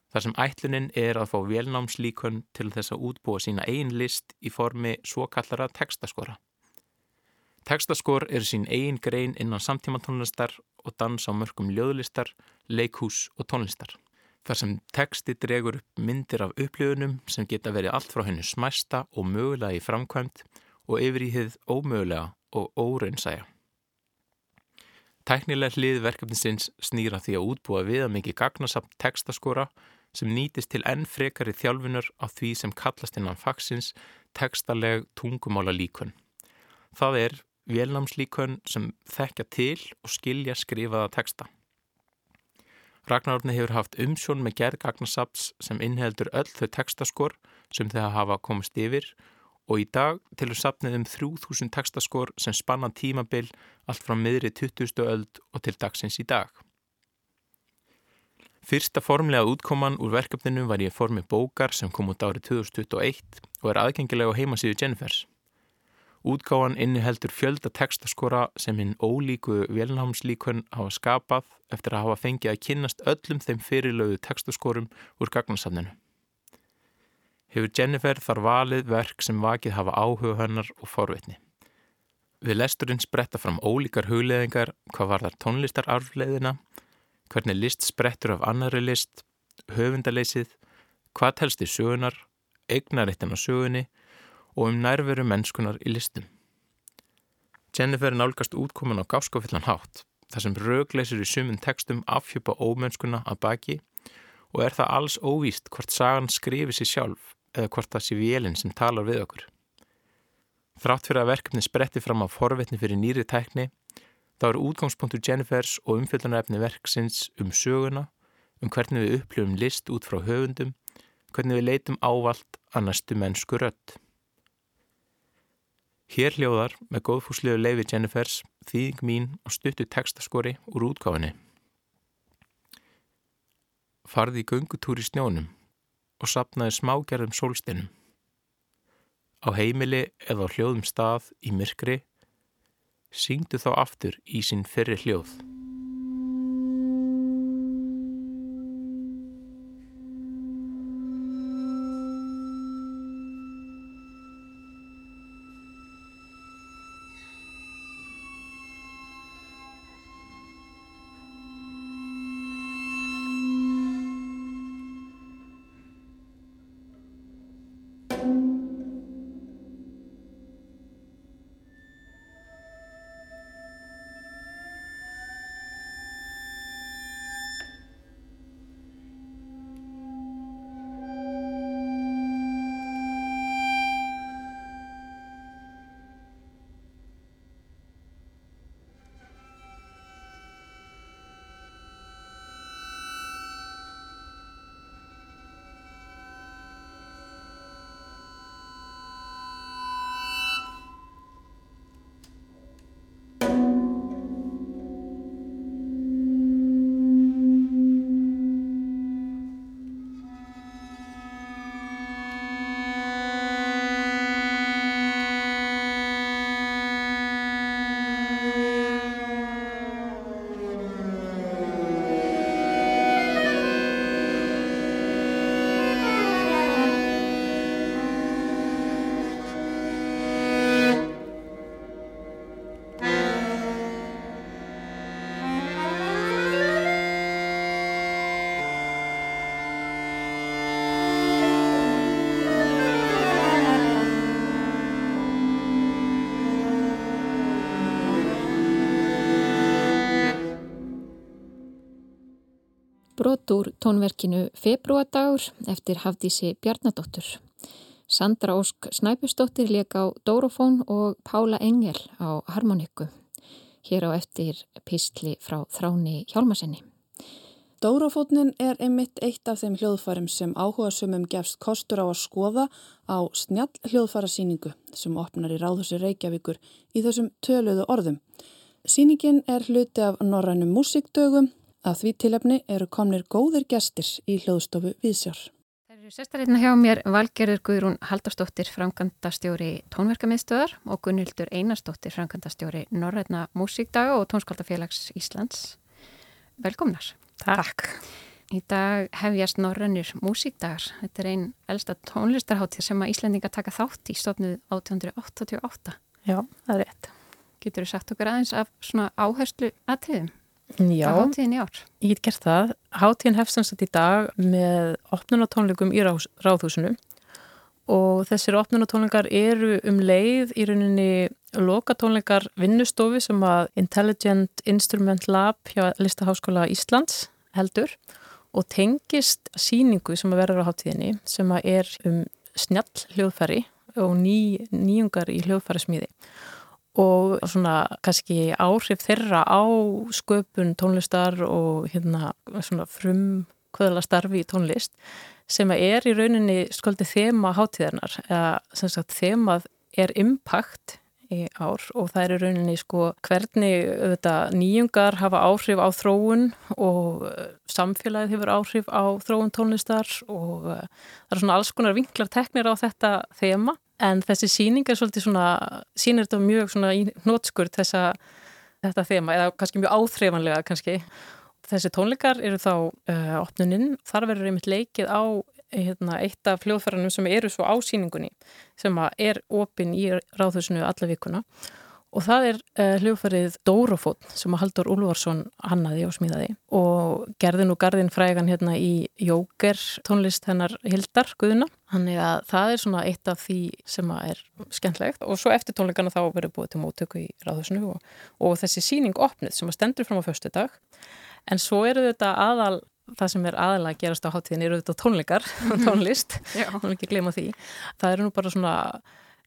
þar 0.09 0.25
sem 0.25 0.37
ætlunin 0.41 0.91
er 0.97 1.19
að 1.21 1.33
fá 1.35 1.39
velnámslíkun 1.51 2.43
til 2.57 2.71
þess 2.73 2.95
að 2.95 3.05
útbúa 3.11 3.43
sína 3.45 3.67
einn 3.69 3.93
list 4.01 4.33
í 4.41 4.53
formi 4.53 4.97
svo 5.05 5.27
kallara 5.29 5.69
textaskora. 5.69 6.39
Tekstaskor 7.69 8.25
eru 8.33 8.47
sín 8.49 8.65
eigin 8.73 9.01
grein 9.05 9.35
innan 9.37 9.61
samtíma 9.61 10.01
tónlistar 10.01 10.55
og 10.85 10.95
dans 10.99 11.29
á 11.29 11.33
mörgum 11.33 11.73
ljóðlistar, 11.73 12.31
leikhús 12.69 13.29
og 13.39 13.49
tónlistar. 13.51 13.97
Þar 14.47 14.57
sem 14.61 14.73
teksti 14.97 15.35
dregur 15.35 15.81
upp 15.81 16.01
myndir 16.01 16.43
af 16.47 16.55
upplifunum 16.57 17.19
sem 17.29 17.47
geta 17.47 17.73
verið 17.75 17.93
allt 17.93 18.15
frá 18.15 18.25
hennu 18.25 18.45
smæsta 18.47 19.05
og 19.13 19.29
mögulega 19.29 19.77
í 19.77 19.85
framkvæmt 19.85 20.45
og 20.89 21.03
yfir 21.05 21.27
í 21.27 21.31
hið 21.35 21.59
ómögulega 21.69 22.33
og 22.57 22.73
óraunsæja. 22.81 23.45
Tæknileg 25.29 25.75
hlið 25.77 25.99
verkefnisins 26.01 26.71
snýra 26.81 27.19
því 27.21 27.35
að 27.37 27.49
útbúa 27.53 27.83
viða 27.85 28.09
mikið 28.09 28.39
gagnasamt 28.41 28.95
tekstaskora 28.97 29.67
sem 30.17 30.31
nýtist 30.33 30.71
til 30.73 30.81
enn 30.89 31.05
frekari 31.05 31.53
þjálfunar 31.53 32.09
á 32.17 32.33
því 32.33 32.55
sem 32.57 32.73
kallast 32.73 33.19
innan 33.21 33.37
fagsins 33.37 33.93
tekstaleg 34.33 35.05
tungumála 35.21 35.75
líkun. 35.77 36.15
Það 36.97 37.19
er 37.21 37.37
vélnámslíkun 37.69 38.59
sem 38.67 38.91
þekkja 39.13 39.47
til 39.55 39.79
og 40.03 40.13
skilja 40.13 40.57
skrifaða 40.57 41.13
texta. 41.15 41.49
Ragnarórni 43.09 43.55
hefur 43.57 43.73
haft 43.73 43.97
umsjón 44.03 44.43
með 44.45 44.59
gerð 44.61 44.83
gagnasaps 44.85 45.53
sem 45.65 45.81
innheldur 45.85 46.29
öll 46.37 46.49
þau 46.49 46.69
textaskor 46.77 47.37
sem 47.73 47.89
þeir 47.93 48.13
hafa 48.13 48.37
komist 48.45 48.77
yfir 48.77 49.07
og 49.69 49.83
í 49.83 49.87
dag 49.93 50.21
tilur 50.41 50.59
sapnið 50.59 50.97
um 50.99 51.05
3000 51.09 51.73
textaskor 51.73 52.33
sem 52.41 52.57
spanna 52.57 52.91
tímabil 52.93 53.49
allt 53.89 54.05
frá 54.05 54.17
miðri 54.17 54.53
20. 54.53 55.05
öld 55.05 55.41
og 55.53 55.65
til 55.65 55.77
dagsins 55.81 56.21
í 56.21 56.27
dag. 56.29 56.53
Fyrsta 58.69 59.01
formlega 59.01 59.49
útkoman 59.49 59.97
úr 59.97 60.13
verkefninu 60.13 60.67
var 60.69 60.83
í 60.85 60.91
formi 60.93 61.23
bókar 61.25 61.73
sem 61.73 61.89
kom 61.89 62.11
út 62.13 62.25
árið 62.25 62.51
2021 62.51 63.41
og 63.63 63.71
er 63.73 63.81
aðgengilega 63.81 64.37
á 64.37 64.39
heimasíðu 64.39 64.77
Jennifers. 64.77 65.25
Útgáðan 66.27 66.75
inniheldur 66.81 67.31
fjölda 67.31 67.71
textaskora 67.71 68.49
sem 68.59 68.79
hinn 68.81 68.97
ólíku 68.99 69.63
velnámslíkun 69.71 70.65
hafa 70.75 70.91
skapað 70.97 71.47
eftir 71.75 71.95
að 71.95 72.07
hafa 72.07 72.21
fengið 72.25 72.53
að 72.53 72.63
kynnast 72.67 73.05
öllum 73.07 73.43
þeim 73.45 73.61
fyrirlögu 73.63 74.19
textaskorum 74.27 74.89
úr 75.23 75.31
gagnasafninu. 75.31 75.95
Hefur 77.55 77.71
Jennifer 77.73 78.19
þar 78.21 78.43
valið 78.45 78.91
verk 78.91 79.23
sem 79.25 79.39
vakið 79.41 79.77
hafa 79.79 79.95
áhuga 79.95 80.35
hennar 80.43 80.69
og 80.83 80.91
forvitni. 80.91 81.39
Við 82.45 82.61
lesturinn 82.61 83.01
spretta 83.03 83.39
fram 83.39 83.63
ólíkar 83.63 84.11
hugleðingar 84.11 84.75
hvað 84.95 85.11
var 85.13 85.25
þar 85.27 85.39
tónlistararfleðina 85.45 86.59
hvernig 87.29 87.57
list 87.57 87.85
sprettur 87.85 88.37
af 88.37 88.45
annari 88.49 88.81
list, 88.83 89.25
höfundaleysið, 89.75 90.51
hvað 91.17 91.35
telst 91.41 91.63
í 91.65 91.69
sögunar, 91.69 92.15
eignarittin 92.69 93.35
á 93.35 93.37
sögunni 93.37 93.87
og 94.59 94.73
um 94.73 94.81
nærveru 94.83 95.23
mennskunar 95.23 95.79
í 95.87 95.93
listum. 95.95 96.27
Jennifer 97.79 98.11
nálgast 98.11 98.57
útkomin 98.59 98.99
á 98.99 99.07
gáskofillan 99.07 99.69
hátt, 99.69 100.03
þar 100.33 100.45
sem 100.45 100.57
rögleysir 100.59 101.23
í 101.23 101.29
sumun 101.29 101.61
textum 101.63 102.03
afhjupa 102.11 102.57
ómennskuna 102.59 103.23
að 103.23 103.39
baki 103.45 103.77
og 104.57 104.65
er 104.65 104.75
það 104.75 104.91
alls 104.97 105.19
óvíst 105.23 105.71
hvort 105.71 105.95
sagan 105.95 106.27
skrifi 106.33 106.75
sér 106.75 106.91
sjálf 106.91 107.35
eða 107.55 107.71
hvort 107.71 107.93
það 107.93 108.07
sé 108.07 108.19
vélinn 108.19 108.59
sem 108.59 108.75
talar 108.75 109.07
við 109.07 109.23
okkur. 109.23 109.45
Þrátt 110.83 111.07
fyrir 111.07 111.23
að 111.23 111.31
verkefni 111.33 111.63
spretti 111.63 112.03
fram 112.03 112.25
á 112.25 112.27
forvetni 112.27 112.81
fyrir 112.81 112.99
nýri 112.99 113.25
tækni 113.29 113.69
þá 114.39 114.51
er 114.51 114.61
útgangspunktur 114.63 115.23
Jennifers 115.23 115.79
og 115.85 116.03
umfjöldunarefni 116.03 116.61
verksins 116.63 117.29
um 117.43 117.51
söguna, 117.55 118.09
um 118.63 118.71
hvernig 118.71 119.05
við 119.05 119.17
upplöfum 119.21 119.57
list 119.59 119.91
út 119.91 120.07
frá 120.07 120.21
höfundum, 120.23 120.75
hvernig 121.35 121.59
við 121.59 121.67
leitum 121.67 121.99
ávalt 122.03 122.61
að 122.75 122.89
næstu 122.89 123.19
mennsku 123.19 123.59
rött. 123.59 123.99
Hér 126.09 126.33
hljóðar 126.39 126.73
með 126.89 127.05
góðfúslegu 127.05 127.61
leiði 127.61 127.85
Jennifers 127.91 128.39
þýðing 128.71 129.03
mín 129.05 129.27
og 129.45 129.53
stuttu 129.53 129.85
textaskori 129.85 130.55
úr 130.73 130.87
útgáfinni. 130.89 131.35
Farði 134.09 134.41
í 134.41 134.49
göngutúri 134.49 135.05
snjónum 135.05 135.51
og 136.19 136.33
sapnaði 136.33 136.79
smágerðum 136.79 137.37
sólsteinum. 137.37 137.91
Á 139.45 139.49
heimili 139.55 140.09
eða 140.25 140.49
á 140.49 140.53
hljóðum 140.57 140.87
stað 140.89 141.29
í 141.45 141.53
myrkri 141.53 142.01
syngdu 143.13 143.61
þá 143.61 143.71
aftur 143.85 144.17
í 144.25 144.41
sinn 144.45 144.65
fyrri 144.65 144.97
hljóð. 145.05 145.37
Brot 253.29 253.51
úr 253.51 253.67
tónverkinu 253.77 254.49
Februadagur 254.57 255.43
eftir 255.67 255.97
Hafdísi 256.01 256.57
Bjarnadóttur. 256.63 257.25
Sandra 258.09 258.55
Ósk 258.57 258.89
Snæpustóttir 258.91 259.69
leik 259.69 259.93
á 259.93 260.09
Dórofón 260.25 260.81
og 260.89 261.17
Pála 261.29 261.59
Engel 261.61 262.01
á 262.17 262.41
harmonikku. 262.49 263.05
Hér 263.85 264.09
á 264.09 264.11
eftir 264.17 264.65
písli 264.85 265.37
frá 265.45 265.69
þráni 265.69 266.25
Hjálmasenni. 266.25 266.81
Dórofótnin 267.83 268.55
er 268.59 268.81
einmitt 268.81 269.21
eitt 269.21 269.45
af 269.45 269.61
þeim 269.61 269.77
hljóðfærum 269.77 270.29
sem 270.29 270.57
áhuga 270.57 270.91
sumum 270.91 271.29
gefst 271.29 271.61
kostur 271.61 272.01
á 272.01 272.09
að 272.09 272.23
skoða 272.25 272.65
á 273.13 273.19
snjall 273.35 273.77
hljóðfærasíningu 273.85 274.73
sem 274.95 275.17
opnar 275.17 275.53
í 275.53 275.61
Ráðhúsi 275.61 276.01
Reykjavíkur 276.01 276.57
í 276.97 277.05
þessum 277.05 277.29
töluðu 277.45 277.85
orðum. 277.93 278.21
Sýningin 278.89 279.45
er 279.47 279.69
hluti 279.69 280.01
af 280.01 280.17
Norrænum 280.25 280.73
músikdögum 280.73 281.53
Að 281.87 282.01
því 282.01 282.13
tilefni 282.19 282.57
eru 282.67 282.89
komnir 282.91 283.23
góðir 283.31 283.63
gestir 283.71 284.09
í 284.27 284.39
hljóðstofu 284.43 284.97
Vísjár. 285.05 285.39
Það 285.87 285.99
eru 286.03 286.15
sestarinn 286.15 286.59
hjá 286.59 286.73
mér 286.75 287.01
Valgerður 287.07 287.61
Guðrún 287.69 287.99
Haldarsdóttir, 288.09 288.67
framkvæmdastjóri 288.75 289.71
tónverkamiðstöðar 289.95 290.75
og 290.91 291.01
Gunnildur 291.07 291.51
Einarsdóttir, 291.55 292.11
framkvæmdastjóri 292.17 292.89
Norræna 292.91 293.47
Músíkdaga 293.55 294.17
og 294.19 294.27
Tónskaldafélags 294.33 295.13
Íslands. 295.15 295.77
Velkomnar. 296.59 297.13
Takk. 297.45 297.87
Í 298.51 298.59
dag 298.67 299.07
hefjast 299.21 299.63
Norrænir 299.63 300.11
Músíkdagar. 300.19 300.91
Þetta 301.05 301.23
er 301.23 301.31
einn 301.31 301.47
elsta 301.71 301.95
tónlistarháttíð 302.11 302.89
sem 302.89 303.07
að 303.07 303.15
Íslandinga 303.15 303.53
taka 303.55 303.71
þátt 303.77 304.11
í 304.11 304.19
stofnuð 304.19 304.59
1888. 304.75 305.95
Já, 306.27 306.43
það 306.67 306.75
er 306.75 306.85
rétt. 306.85 307.13
Getur 307.63 307.87
þú 307.87 307.93
sagt 307.93 308.13
okkur 308.17 308.33
aðeins 308.33 308.57
af 308.57 308.75
svona 308.83 309.13
áherslu 309.15 309.71
aðtriðum? 309.87 310.33
Já, 310.77 311.09
hátíðin 311.17 311.57
í 311.57 311.61
ár. 311.63 311.83
Ég 312.05 312.15
get 312.19 312.23
gert 312.29 312.45
það. 312.45 312.73
Hátíðin 313.01 313.39
hefst 313.39 313.83
í 313.83 313.89
dag 313.91 314.29
með 314.37 314.97
opnunatónleikum 315.17 315.95
í 315.97 316.03
ráð, 316.05 316.29
ráðhúsinu 316.45 316.95
og 317.89 318.27
þessir 318.29 318.59
opnunatónleikar 318.61 319.31
eru 319.33 319.79
um 319.89 320.01
leið 320.05 320.53
í 320.61 320.67
rauninni 320.69 321.13
lokatónleikar 321.57 322.51
vinnustofi 322.61 323.23
sem 323.25 323.41
að 323.41 323.71
Intelligent 323.81 324.63
Instrument 324.69 325.25
Lab 325.29 325.57
hjá 325.73 325.95
Listaháskóla 325.97 326.67
Íslands 326.69 327.31
heldur 327.57 327.95
og 328.53 328.69
tengist 328.69 329.49
síningu 329.57 330.17
sem 330.17 330.33
að 330.35 330.43
verður 330.43 330.63
á 330.65 330.69
hátíðinni 330.69 331.15
sem 331.29 331.49
að 331.55 331.73
er 331.79 331.91
um 332.09 332.23
snjall 332.59 333.07
hljóðfæri 333.17 333.65
og 333.99 334.15
ný, 334.21 334.69
nýjungar 334.69 335.31
í 335.33 335.41
hljóðfæri 335.47 335.85
smíði 335.85 336.11
og 336.99 337.39
svona 337.47 337.87
kannski 338.03 338.53
áhrif 338.59 339.05
þeirra 339.07 339.45
á 339.47 339.63
sköpun 340.15 340.75
tónlistar 340.79 341.39
og 341.47 341.89
hérna 341.93 342.33
svona 342.59 342.89
frum 342.91 343.47
kvöðla 343.77 344.03
starfi 344.03 344.43
í 344.43 344.49
tónlist 344.49 344.95
sem 345.49 345.71
er 345.73 346.05
í 346.09 346.15
rauninni 346.17 346.61
skoldi 346.75 347.07
þema 347.09 347.55
hátíðarnar 347.57 348.19
eða 348.27 348.59
sem 348.77 348.93
sagt 348.93 349.15
þemað 349.17 349.69
er 349.97 350.13
impact 350.21 350.99
í 351.35 351.45
ár 351.61 351.83
og 351.95 352.11
það 352.15 352.23
er 352.25 352.43
rauninni 352.45 352.77
sko 352.81 353.11
hvernig 353.27 353.89
þetta, 354.15 354.35
nýjungar 354.57 355.19
hafa 355.21 355.43
áhrif 355.49 355.81
á 355.81 355.89
þróun 355.93 356.47
og 356.77 357.27
uh, 357.29 357.51
samfélagið 357.69 358.37
hefur 358.37 358.55
áhrif 358.55 358.89
á 358.89 359.05
þróun 359.25 359.53
tónlistar 359.55 360.09
og 360.27 360.69
uh, 360.73 360.83
það 361.29 361.37
er 361.37 361.43
svona 361.43 361.59
alls 361.59 361.75
konar 361.77 361.97
vinklar 361.99 362.33
teknir 362.33 362.71
á 362.71 362.75
þetta 362.81 363.13
þema 363.39 363.77
en 364.05 364.23
þessi 364.23 364.49
síning 364.51 364.89
er 364.89 364.99
svolítið 364.99 365.27
svona, 365.27 365.47
sínir 365.99 366.29
þetta 366.29 366.43
mjög 366.43 366.75
svona 366.75 366.93
í 366.95 367.09
nótskur 367.27 367.71
þessa 367.75 368.13
þetta 368.85 369.05
þema 369.09 369.37
eða 369.37 369.53
kannski 369.59 369.83
mjög 369.83 369.95
áþreifanlega 369.97 370.65
kannski. 370.67 370.99
Þessi 371.69 371.91
tónleikar 371.93 372.41
eru 372.41 372.59
þá 372.63 372.73
uh, 372.79 373.33
opnuninn, 373.43 373.97
þar 374.07 374.29
verður 374.31 374.51
einmitt 374.53 374.69
leikið 374.71 375.11
á 375.11 375.21
hérna, 375.75 376.21
eitt 376.23 376.51
af 376.51 376.63
fljóðferðanum 376.65 377.13
sem 377.13 377.29
eru 377.31 377.51
svo 377.53 377.67
á 377.67 377.75
síningunni 377.85 378.31
sem 378.79 378.97
er 379.19 379.43
opinn 379.49 379.95
í 379.97 380.09
ráðhusinu 380.39 380.85
alla 380.87 381.11
vikuna. 381.11 381.45
Og 382.09 382.25
það 382.25 382.47
er 382.49 382.59
uh, 382.81 382.95
hljóðferðið 383.03 383.57
Dórofót 383.69 384.31
sem 384.33 384.55
að 384.57 384.63
Haldur 384.63 384.89
Úlvarsson 384.95 385.43
hannaði 385.61 386.07
og 386.07 386.15
smíðaði. 386.17 386.55
Og 386.73 387.27
gerði 387.43 387.67
nú 387.69 387.77
gardin 387.77 388.09
frægan 388.13 388.49
hérna 388.49 388.79
í 388.81 389.11
Jóker 389.21 389.77
tónlist 390.09 390.49
hennar 390.49 390.73
Hildar 390.89 391.35
Guðuna 391.37 391.69
hann 391.93 392.09
er 392.11 392.21
að 392.21 392.43
það 392.51 392.73
er 392.73 392.83
svona 392.83 393.05
eitt 393.09 393.31
af 393.31 393.41
því 393.45 393.59
sem 393.89 394.11
að 394.13 394.33
er 394.33 394.43
skemmtlegt 394.75 395.25
og 395.25 395.41
svo 395.41 395.53
eftir 395.55 395.77
tónleikana 395.77 396.13
þá 396.13 396.21
verður 396.35 396.55
búið 396.57 396.71
til 396.75 396.83
móttöku 396.83 397.23
í 397.23 397.27
ráðhúsinu 397.47 397.95
og, 397.95 398.03
og 398.45 398.57
þessi 398.61 398.85
síning 398.85 399.17
opnið 399.17 399.55
sem 399.57 399.71
að 399.71 399.79
stendur 399.79 400.09
fram 400.09 400.21
á 400.21 400.27
förstu 400.27 400.53
dag 400.53 400.75
en 401.49 401.63
svo 401.63 401.85
eru 401.89 402.05
þetta 402.11 402.35
aðal 402.45 402.83
það 403.19 403.33
sem 403.33 403.47
er 403.49 403.57
aðalega 403.59 403.97
að 403.97 404.03
gerast 404.03 404.27
á 404.29 404.35
háttíðin 404.35 404.67
eru 404.67 404.81
þetta 404.81 404.97
tónleikar 405.03 405.47
og 405.73 405.87
tónlist, 405.87 406.37
þá 406.53 406.77
er 406.83 406.93
ekki 406.93 407.09
að 407.09 407.15
glema 407.15 407.33
því. 407.35 407.47
Það 408.01 408.15
eru 408.17 408.27
nú 408.27 408.35
bara 408.37 408.53
svona 408.53 408.75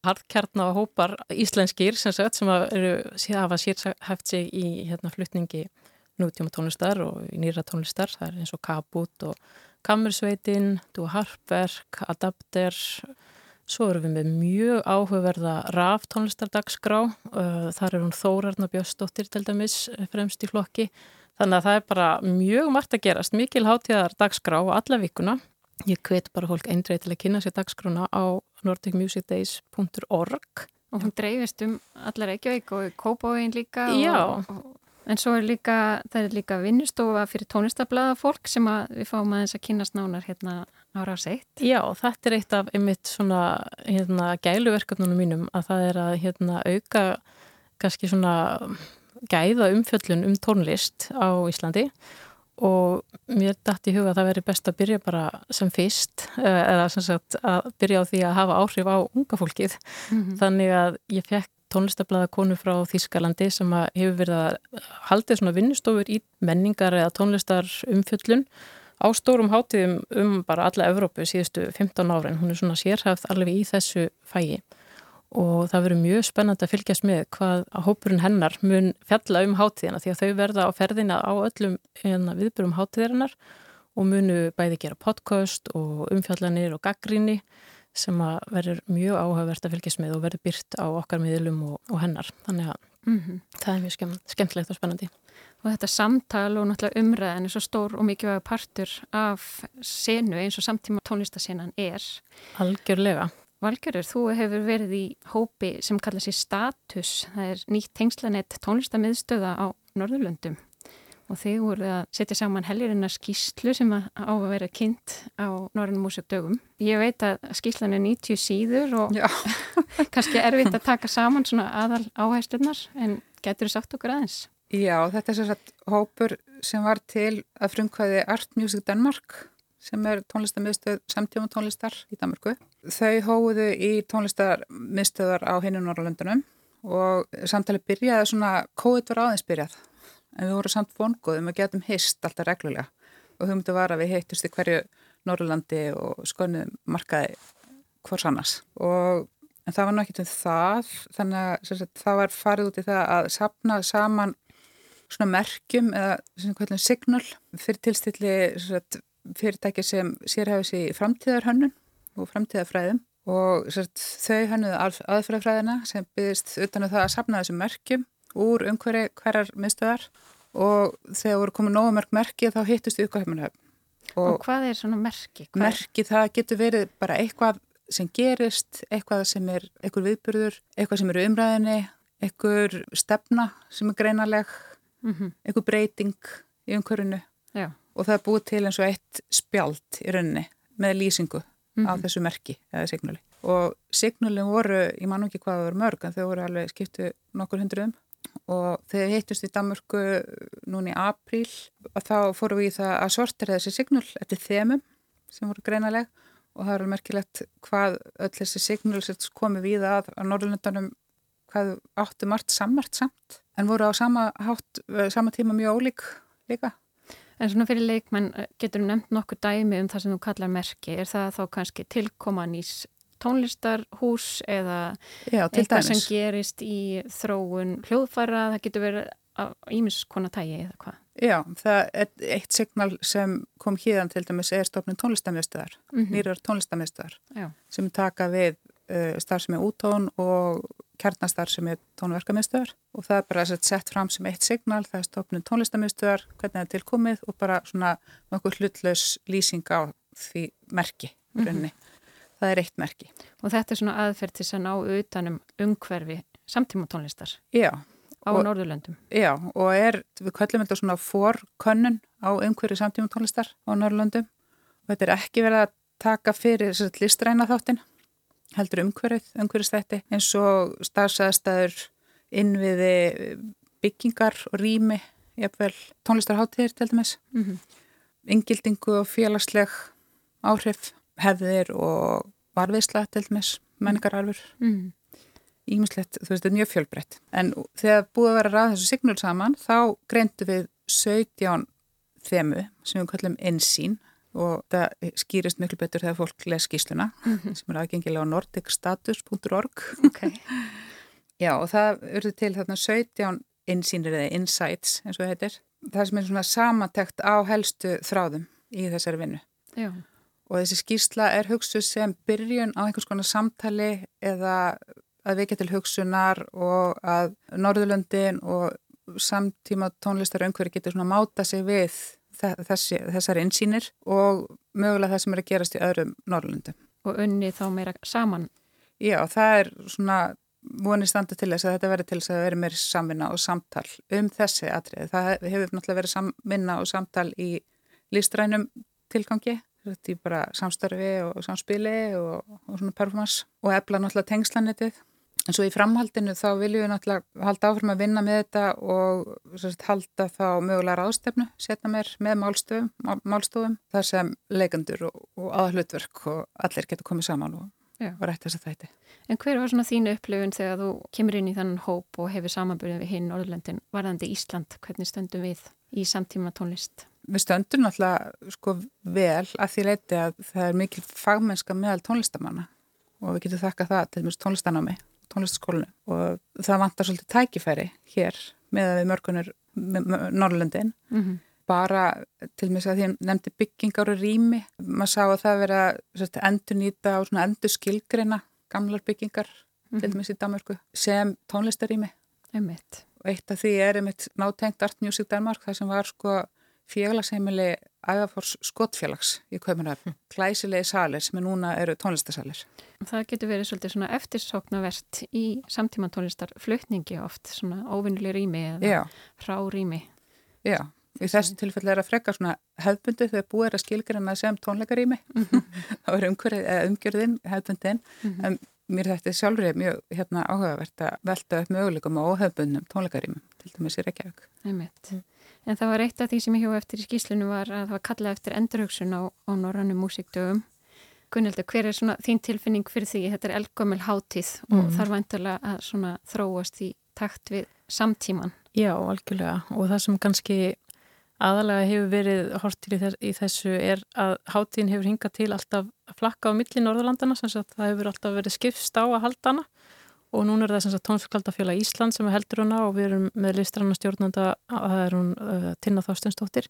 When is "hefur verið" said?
63.74-64.36, 104.34-104.94, 441.88-442.52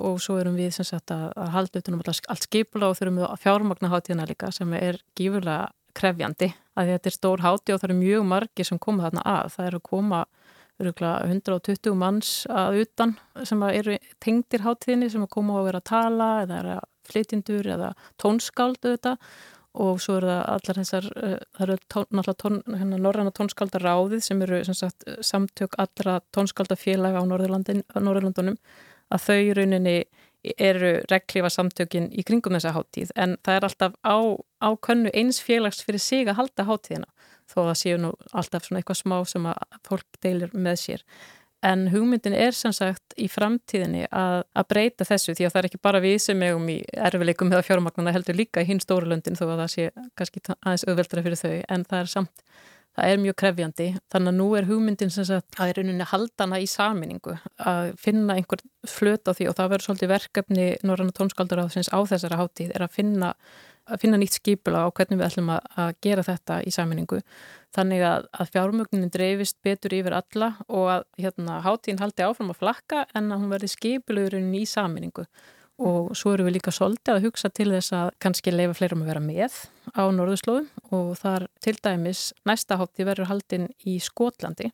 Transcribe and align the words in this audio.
og 0.00 0.20
svo 0.22 0.38
erum 0.40 0.56
við 0.58 0.72
sem 0.74 0.86
sagt 0.86 1.10
að, 1.14 1.28
að 1.34 1.52
halda 1.54 1.82
utanum 1.82 2.02
allt 2.06 2.46
skipula 2.46 2.90
og 2.90 2.98
þurfum 2.98 3.20
við 3.20 3.28
að 3.28 3.44
fjármagna 3.44 3.92
hátíðina 3.92 4.26
líka 4.30 4.50
sem 4.54 4.74
er 4.78 5.00
gífurlega 5.18 5.70
krefjandi 5.96 6.52
að 6.78 6.92
þetta 6.94 7.10
er 7.10 7.16
stór 7.16 7.44
hátíð 7.44 7.74
og 7.74 7.80
það 7.80 7.88
eru 7.88 7.98
mjög 7.98 8.26
margi 8.30 8.66
sem 8.66 8.78
koma 8.82 9.06
þarna 9.06 9.24
að. 9.26 9.48
Það 9.56 9.70
eru 9.70 9.80
að 9.80 9.88
koma 9.90 10.20
120 10.80 11.96
manns 11.98 12.30
að 12.48 12.82
utan 12.84 13.14
sem 13.44 13.62
eru 13.68 13.98
tengdir 14.22 14.64
hátíðinni 14.64 15.10
sem 15.12 15.26
að 15.26 15.32
koma 15.34 15.58
og 15.60 15.66
vera 15.68 15.82
að 15.82 15.90
tala 15.90 16.28
eða 16.46 16.60
að 16.78 16.86
flytjendur 17.10 17.68
eða 17.74 17.90
tónskaldu 18.22 18.94
þetta 18.94 19.16
og 19.74 20.00
svo 20.02 20.16
eru 20.18 20.30
það 20.30 20.40
allar 20.54 20.80
þessar, 20.80 21.10
uh, 21.16 21.36
það 21.56 21.66
eru 21.66 21.76
tón, 21.86 22.06
náttúrulega 22.10 22.40
tón, 22.42 22.62
hérna, 22.80 23.02
norræna 23.06 23.34
tónskaldaráðið 23.38 24.24
sem 24.26 24.42
eru 24.46 24.62
sem 24.66 24.78
sagt, 24.78 25.06
samtök 25.26 25.76
allra 25.78 26.20
tónskaldafélaga 26.34 27.22
á 27.22 27.28
Norðurlandunum 27.30 28.58
að 29.10 29.24
þau 29.26 29.38
í 29.38 29.54
rauninni 29.58 29.96
eru 30.56 30.92
reglífa 31.10 31.50
samtökin 31.52 32.08
í 32.16 32.24
kringum 32.24 32.56
þessa 32.56 32.72
háttíð 32.72 33.10
en 33.20 33.36
það 33.44 33.56
er 33.56 33.66
alltaf 33.68 33.96
á, 34.00 34.16
á 34.64 34.68
könnu 34.80 35.12
eins 35.12 35.40
félags 35.44 35.82
fyrir 35.84 36.00
sig 36.00 36.28
að 36.28 36.38
halda 36.40 36.64
háttíðina 36.68 37.10
þó 37.50 37.58
að 37.60 37.68
það 37.68 37.78
séu 37.82 37.98
nú 38.00 38.12
alltaf 38.32 38.64
svona 38.66 38.80
eitthvað 38.80 39.00
smá 39.02 39.16
sem 39.28 39.48
að 39.50 39.78
fólk 39.88 40.20
deilir 40.24 40.54
með 40.54 40.80
sér 40.84 41.04
en 41.66 41.86
hugmyndin 41.92 42.36
er 42.36 42.54
sem 42.56 42.72
sagt 42.72 43.14
í 43.20 43.26
framtíðinni 43.28 44.06
að, 44.08 44.42
að 44.56 44.68
breyta 44.72 45.06
þessu 45.08 45.34
því 45.36 45.46
að 45.46 45.52
það 45.54 45.60
er 45.60 45.68
ekki 45.68 45.82
bara 45.84 46.02
við 46.04 46.16
sem 46.24 46.44
eigum 46.46 46.68
í 46.72 46.78
erfileikum 46.96 47.52
eða 47.52 47.66
fjármagnana 47.66 48.14
heldur 48.16 48.38
líka 48.38 48.64
í 48.64 48.68
hinn 48.70 48.80
stóru 48.80 49.10
löndin 49.10 49.36
þó 49.36 49.46
að 49.50 49.62
það 49.62 49.72
sé 49.74 49.88
kannski 50.18 50.44
aðeins 50.56 50.86
auðveldra 50.88 51.24
fyrir 51.26 51.40
þau. 51.42 51.56
En 51.68 51.84
það 51.88 52.04
er 52.04 52.12
samt 52.14 52.44
það 52.96 53.12
er 53.12 53.22
mjög 53.22 53.36
krefjandi. 53.42 53.88
Þannig 54.12 54.32
að 54.32 54.38
nú 54.40 54.48
er 54.58 54.68
hugmyndin 54.68 55.12
sem 55.14 55.26
sagt 55.28 55.58
að 55.60 55.72
er 55.72 55.80
rauninni 55.80 56.06
haldana 56.10 56.60
í 56.60 56.68
saminningu 56.70 57.36
að 57.70 57.92
finna 58.00 58.36
einhver 58.38 58.64
flöt 58.88 59.30
á 59.30 59.32
því 59.36 59.50
og 59.50 59.58
það 59.58 59.72
verður 59.74 59.88
svolítið 59.88 60.12
verkefni 60.14 60.68
Norranna 60.86 61.14
þessins 61.14 61.92
á 61.92 61.98
þessara 62.00 62.40
hátíð 62.40 62.74
er 62.74 62.86
að 62.86 62.96
finna, 62.96 63.32
að 63.86 64.02
finna 64.04 64.20
nýtt 64.20 64.40
skipula 64.40 64.86
á 64.86 64.88
hvernig 64.90 65.20
við 65.20 65.28
ætlum 65.28 65.54
að, 65.54 65.70
að 65.76 65.94
gera 66.02 66.26
þetta 66.26 66.60
í 66.64 66.74
saminningu 66.74 67.20
þannig 67.76 68.02
að, 68.06 68.26
að 68.34 68.50
fjármögnunin 68.54 69.12
dreifist 69.14 69.58
betur 69.66 69.94
yfir 69.94 70.16
alla 70.18 70.50
og 70.68 70.90
að 70.96 71.06
hérna, 71.22 71.60
hátíðin 71.64 72.02
haldi 72.02 72.26
áfram 72.26 72.52
að 72.54 72.60
flakka 72.64 73.06
en 73.14 73.30
að 73.30 73.42
hún 73.42 73.54
verði 73.54 73.72
skipulurinn 73.74 74.52
í 74.58 74.66
saminningu 74.66 75.26
og 75.80 76.10
svo 76.18 76.34
eru 76.34 76.44
við 76.46 76.58
líka 76.58 76.72
svolítið 76.74 77.14
að 77.14 77.26
hugsa 77.28 77.48
til 77.56 77.70
þess 77.72 77.94
að 77.96 78.10
kannski 78.20 78.52
leifa 78.52 78.76
fleirum 78.76 79.04
að 79.04 79.12
vera 79.14 79.22
með 79.24 79.60
á 79.96 80.02
norðurslóðum 80.12 80.68
og 80.96 81.14
þar 81.20 81.46
til 81.64 81.76
dæmis 81.80 82.24
næsta 82.48 82.76
hátti 82.80 83.06
verður 83.08 83.30
haldinn 83.30 83.70
í 83.88 83.96
Skotlandi 84.02 84.70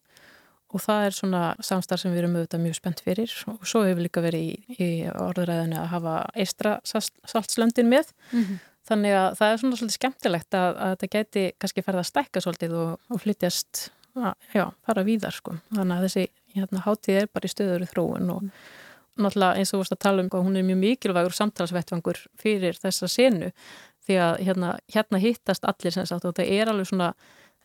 og 0.75 0.83
það 0.83 1.05
er 1.07 1.15
svona 1.15 1.43
samstarf 1.63 2.03
sem 2.03 2.13
við 2.13 2.25
erum 2.25 2.39
auðvitað 2.41 2.65
mjög 2.65 2.79
spennt 2.81 3.03
fyrir 3.07 3.35
og 3.53 3.69
svo 3.69 3.85
hefur 3.87 4.03
líka 4.03 4.25
verið 4.25 4.49
í, 4.49 4.79
í 4.83 4.89
orðuræðinu 5.11 5.79
að 5.79 5.93
hafa 5.95 6.17
eistra 6.35 6.79
saltslöndin 6.85 7.93
með 7.93 8.11
mm 8.33 8.43
-hmm. 8.43 8.59
Þannig 8.87 9.17
að 9.19 9.29
það 9.39 9.53
er 9.53 9.61
svona 9.63 9.79
svolítið 9.81 9.99
skemmtilegt 9.99 10.57
að, 10.57 10.71
að 10.73 10.95
þetta 10.95 11.13
geti 11.17 11.45
kannski 11.61 11.85
ferða 11.87 12.03
að 12.03 12.11
stækka 12.11 12.43
svolítið 12.45 12.77
og, 12.81 12.91
og 13.11 13.23
flytjast 13.23 13.87
já, 14.55 14.67
fara 14.87 15.07
víðar 15.07 15.37
sko 15.37 15.57
þannig 15.75 15.97
að 15.97 16.07
þessi 16.07 16.27
hérna, 16.57 16.83
hátíð 16.87 17.21
er 17.23 17.31
bara 17.33 17.49
í 17.49 17.53
stöður 17.53 17.87
í 17.87 17.91
þróun 17.91 18.31
og 18.35 18.45
mm. 18.47 18.53
náttúrulega 19.25 19.61
eins 19.61 19.73
og 19.73 19.77
þú 19.77 19.83
vorust 19.83 19.97
að 19.97 20.05
tala 20.07 20.25
um 20.25 20.31
hún 20.37 20.61
er 20.61 20.69
mjög 20.69 20.83
mikilvægur 20.85 21.37
samtalsvettvangur 21.37 22.23
fyrir 22.41 22.79
þessa 22.81 23.11
senu 23.11 23.51
því 24.07 24.21
að 24.23 24.45
hérna, 24.47 24.77
hérna 24.95 25.21
hittast 25.23 25.67
allir 25.67 25.95
sem 25.95 26.07
sagt 26.07 26.25
og 26.25 26.37
þetta 26.37 26.47
er 26.61 26.71
alveg 26.73 26.91
svona 26.91 27.11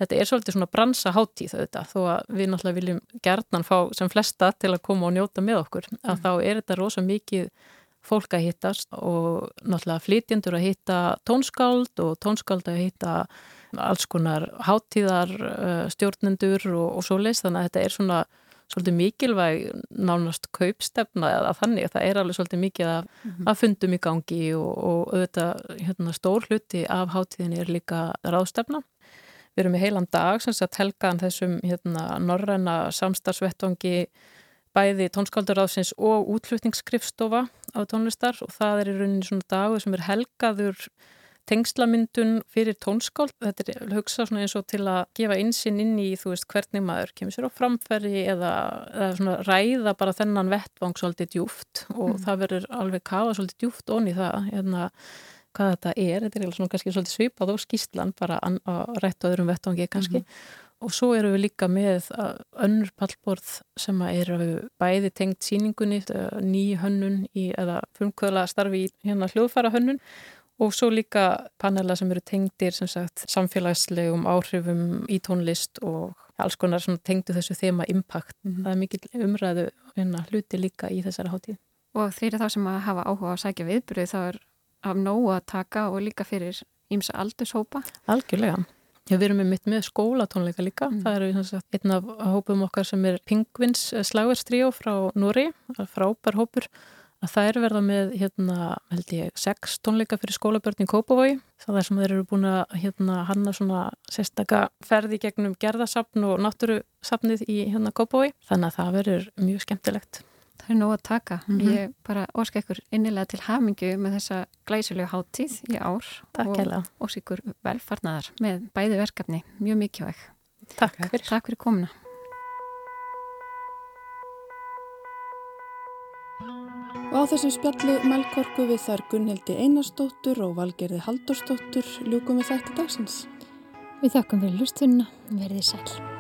þetta 0.01 0.17
er 0.17 0.30
svolítið 0.30 0.55
svona 0.55 0.69
bransa 0.72 1.13
hátíð 1.13 1.53
auðvitað 1.55 1.91
þó 1.91 1.99
að 2.15 2.32
við 2.39 2.49
náttúrulega 2.49 2.80
viljum 2.80 3.01
gerðnan 3.24 3.67
fá 3.67 3.76
sem 3.97 4.09
flesta 4.11 4.49
til 4.57 4.74
að 4.74 4.82
koma 4.88 5.09
og 5.09 5.15
njóta 5.15 5.43
með 5.45 5.61
okkur 5.61 5.88
að 6.01 6.15
mm. 6.15 6.24
þá 6.24 6.32
er 6.39 6.61
þetta 6.61 6.80
rosa 6.80 7.05
mikið 7.05 7.51
fólk 8.05 8.33
að 8.33 8.45
hittast 8.47 8.87
og 8.97 9.49
náttúrulega 9.61 10.05
flytjendur 10.05 10.57
að 10.57 10.67
hitta 10.67 10.99
tónskáld 11.27 12.01
og 12.03 12.15
tónskáld 12.23 12.69
að 12.71 12.81
hitta 12.81 13.15
alls 13.79 14.07
konar 14.09 14.49
hátíðar 14.67 15.31
uh, 15.39 15.87
stjórnendur 15.93 16.65
og, 16.73 16.87
og 16.97 17.05
svo 17.07 17.19
leist 17.21 17.45
þannig 17.45 17.61
að 17.61 17.67
þetta 17.69 17.83
er 17.85 17.95
svona 17.95 18.21
svolítið 18.71 18.95
mikilvæg 18.95 19.63
nánast 19.89 20.47
kaupstefna 20.55 21.31
eða 21.35 21.53
þannig. 21.59 21.87
Að 21.87 21.95
það 21.95 22.05
er 22.07 22.19
alveg 22.21 22.37
svolítið 22.37 22.61
mikið 22.61 22.91
að, 22.91 23.01
mm 23.07 23.31
-hmm. 23.31 23.49
að 23.51 23.59
fundum 23.61 23.93
í 23.93 23.99
gangi 24.05 24.43
og, 24.55 24.71
og 24.91 25.01
auðvitað 25.13 25.53
hérna, 25.81 26.13
stór 26.15 26.47
hluti 26.47 26.85
af 26.87 27.15
hátíðin 27.15 27.57
er 27.59 27.71
líka 27.71 28.01
ráðstefna. 28.23 28.81
Við 29.51 29.63
erum 29.63 29.75
í 29.75 29.83
heilan 29.83 30.07
dag 30.11 30.41
sem 30.41 30.53
sagt 30.53 30.79
helgaðan 30.79 31.19
þessum 31.19 31.59
hérna, 31.63 32.19
norræna 32.19 32.91
samstarfsvettongi 32.91 34.07
bæði 34.76 35.09
tónskálduráðsins 35.15 35.93
og 35.97 36.30
útflutningsskrifstofa 36.36 37.47
á 37.76 37.80
tónlistar 37.89 38.38
og 38.43 38.53
það 38.55 38.84
er 38.84 38.91
í 38.91 38.99
rauninni 38.99 39.28
svona 39.28 39.49
dagur 39.51 39.84
sem 39.84 39.97
er 39.97 40.05
helgaður 40.07 40.86
tengslamyndun 41.49 42.38
fyrir 42.51 42.78
tónskáld. 42.80 43.34
Þetta 43.41 43.65
er 43.74 43.95
hugsa 43.95 44.26
svona 44.28 44.45
eins 44.45 44.55
og 44.55 44.67
til 44.72 44.84
að 44.86 45.01
gefa 45.17 45.38
einsinn 45.41 45.82
inn 45.84 45.97
í 45.99 46.11
þú 46.19 46.34
veist 46.36 46.47
hvernig 46.51 46.86
maður 46.86 47.13
kemur 47.17 47.36
sér 47.36 47.49
á 47.49 47.57
framferði 47.57 48.24
eða, 48.32 48.53
eða 48.93 49.11
svona 49.17 49.36
ræða 49.47 49.95
bara 49.99 50.15
þennan 50.15 50.53
vettvang 50.53 50.95
svolítið 51.01 51.34
djúft 51.36 51.86
og 51.95 52.13
mm. 52.13 52.24
það 52.26 52.41
verður 52.45 52.72
alveg 52.84 53.05
kafa 53.11 53.36
svolítið 53.38 53.65
djúft 53.65 53.93
onni 53.97 54.15
það. 54.17 54.49
Hérna, 54.51 54.88
hvað 55.57 55.74
þetta 55.76 55.95
er, 55.97 56.28
þetta 56.28 56.41
er 56.41 56.57
svona 56.57 56.74
kannski 56.74 56.95
svolítið 56.95 57.17
svipað 57.17 57.55
og 57.55 57.63
skýslan 57.65 58.13
bara 58.22 58.39
að 58.47 59.01
rætta 59.03 59.32
öðrum 59.32 59.51
vettvangi 59.51 59.89
kannski 59.91 60.22
mm 60.22 60.28
-hmm. 60.28 60.69
Og 60.82 60.93
svo 60.95 61.11
eru 61.13 61.32
við 61.36 61.45
líka 61.45 61.69
með 61.69 62.09
önnur 62.65 62.91
pallborð 62.97 63.61
sem 63.79 64.01
eru 64.09 64.67
bæði 64.82 65.11
tengt 65.13 65.45
síningunni, 65.45 66.01
ný 66.41 66.63
hönnun 66.82 67.25
í, 67.38 67.51
eða 67.53 67.82
frumkvöðla 67.97 68.47
starfi 68.49 68.86
í 68.88 68.93
hérna 69.05 69.29
hljóðfæra 69.32 69.73
hönnun 69.75 70.01
og 70.61 70.73
svo 70.77 70.91
líka 70.93 71.25
panela 71.61 71.95
sem 71.97 72.11
eru 72.13 72.21
tengtir 72.25 72.75
sem 72.75 72.89
sagt 72.89 73.25
samfélagslegum 73.29 74.27
áhrifum 74.29 75.05
í 75.09 75.17
tónlist 75.23 75.82
og 75.86 76.13
alls 76.41 76.57
konar 76.57 76.84
tengdu 77.05 77.34
þessu 77.38 77.55
þema 77.57 77.86
impact. 77.89 78.36
Mm 78.43 78.51
-hmm. 78.51 78.63
Það 78.63 78.71
er 78.71 78.77
mikil 78.77 78.99
umræðu 79.25 79.69
hérna, 79.95 80.25
hluti 80.29 80.57
líka 80.57 80.89
í 80.89 81.01
þessari 81.05 81.29
hátíð. 81.29 81.57
Og 81.93 82.13
þeir 82.13 82.34
eru 82.34 82.43
þá 82.43 82.49
sem 82.49 82.67
að 82.67 82.79
hafa 82.79 83.03
áhuga 83.03 83.34
að 83.34 83.41
sækja 83.43 83.65
viðbyrju 83.65 84.05
þá 84.13 84.19
er 84.27 84.38
af 84.82 84.95
nógu 84.97 85.32
að 85.32 85.45
taka 85.45 85.89
og 85.89 86.01
líka 86.01 86.23
fyrir 86.23 86.61
ímsa 86.89 87.13
aldurshópa. 87.13 87.84
Algjörlega. 88.07 88.65
Við 89.09 89.25
erum 89.25 89.41
með 89.41 89.51
mitt 89.51 89.69
með 89.69 89.85
skólatónleika 89.89 90.63
líka. 90.63 90.87
Mm. 90.91 91.03
Það 91.03 91.17
eru 91.17 91.29
einn 91.77 91.93
af 91.95 92.09
hópum 92.31 92.65
okkar 92.67 92.87
sem 92.87 93.05
er 93.09 93.19
Pingvins 93.27 93.91
slagverstríó 94.07 94.71
frá 94.75 94.93
Núri, 95.17 95.49
frábær 95.93 96.37
hópur. 96.39 96.69
Að 97.21 97.33
það 97.35 97.47
er 97.47 97.57
verða 97.61 97.81
með, 97.85 98.13
hérna, 98.17 98.55
held 98.89 99.11
ég, 99.13 99.33
sex 99.37 99.75
tónleika 99.85 100.17
fyrir 100.17 100.33
skólabörn 100.33 100.81
í 100.81 100.87
Kópavogi. 100.89 101.35
Það 101.61 101.77
er 101.77 101.85
sem 101.85 101.99
þeir 102.01 102.15
eru 102.15 102.25
búin 102.31 102.47
að 102.49 102.73
hérna, 102.81 103.19
hanna 103.27 103.53
svona 103.53 103.83
sérstaka 104.09 104.63
ferði 104.85 105.21
gegnum 105.21 105.53
gerðasapn 105.61 106.25
og 106.31 106.41
náttúrusapnið 106.41 107.45
í 107.45 107.61
hérna 107.67 107.93
Kópavogi. 107.93 108.33
Þannig 108.49 108.71
að 108.71 108.77
það 108.79 108.91
verður 108.97 109.31
mjög 109.37 109.65
skemmtilegt 109.67 110.23
það 110.62 110.74
er 110.74 110.80
nóg 110.80 110.93
að 110.95 111.03
taka. 111.03 111.39
Mm 111.47 111.59
-hmm. 111.59 111.72
Ég 111.78 111.93
bara 112.07 112.26
óska 112.34 112.59
ykkur 112.59 112.80
innilega 112.91 113.26
til 113.26 113.41
hamingu 113.41 113.97
með 113.97 114.12
þessa 114.18 114.45
glæsulegu 114.66 115.09
háttíð 115.14 115.53
í 115.70 115.78
ár 115.82 116.05
Takk 116.34 116.47
og 116.47 116.86
óska 116.99 117.20
ykkur 117.20 117.41
velfarnar 117.64 118.32
með 118.41 118.70
bæði 118.74 118.97
verkefni, 118.97 119.43
mjög 119.59 119.78
mikilvæg. 119.78 120.16
Takk 120.78 120.95
fyrir. 120.95 121.28
Takk 121.28 121.45
fyrir 121.45 121.57
komuna. 121.57 121.89
Og 127.12 127.28
á 127.28 127.28
þessum 127.28 127.51
spjallu 127.51 127.97
melkorku 128.07 128.68
við 128.70 128.80
þar 128.86 129.03
Gunnhildi 129.12 129.57
Einarstóttur 129.59 130.39
og 130.45 130.55
Valgerði 130.55 131.01
Haldurstóttur 131.03 131.84
ljúkum 132.07 132.39
við 132.39 132.53
þetta 132.53 132.78
dagsins. 132.80 133.28
Við 134.01 134.16
þakkum 134.16 134.41
fyrir 134.41 134.64
lustunna, 134.64 135.05
verðið 135.30 135.68
sæl. 135.74 136.11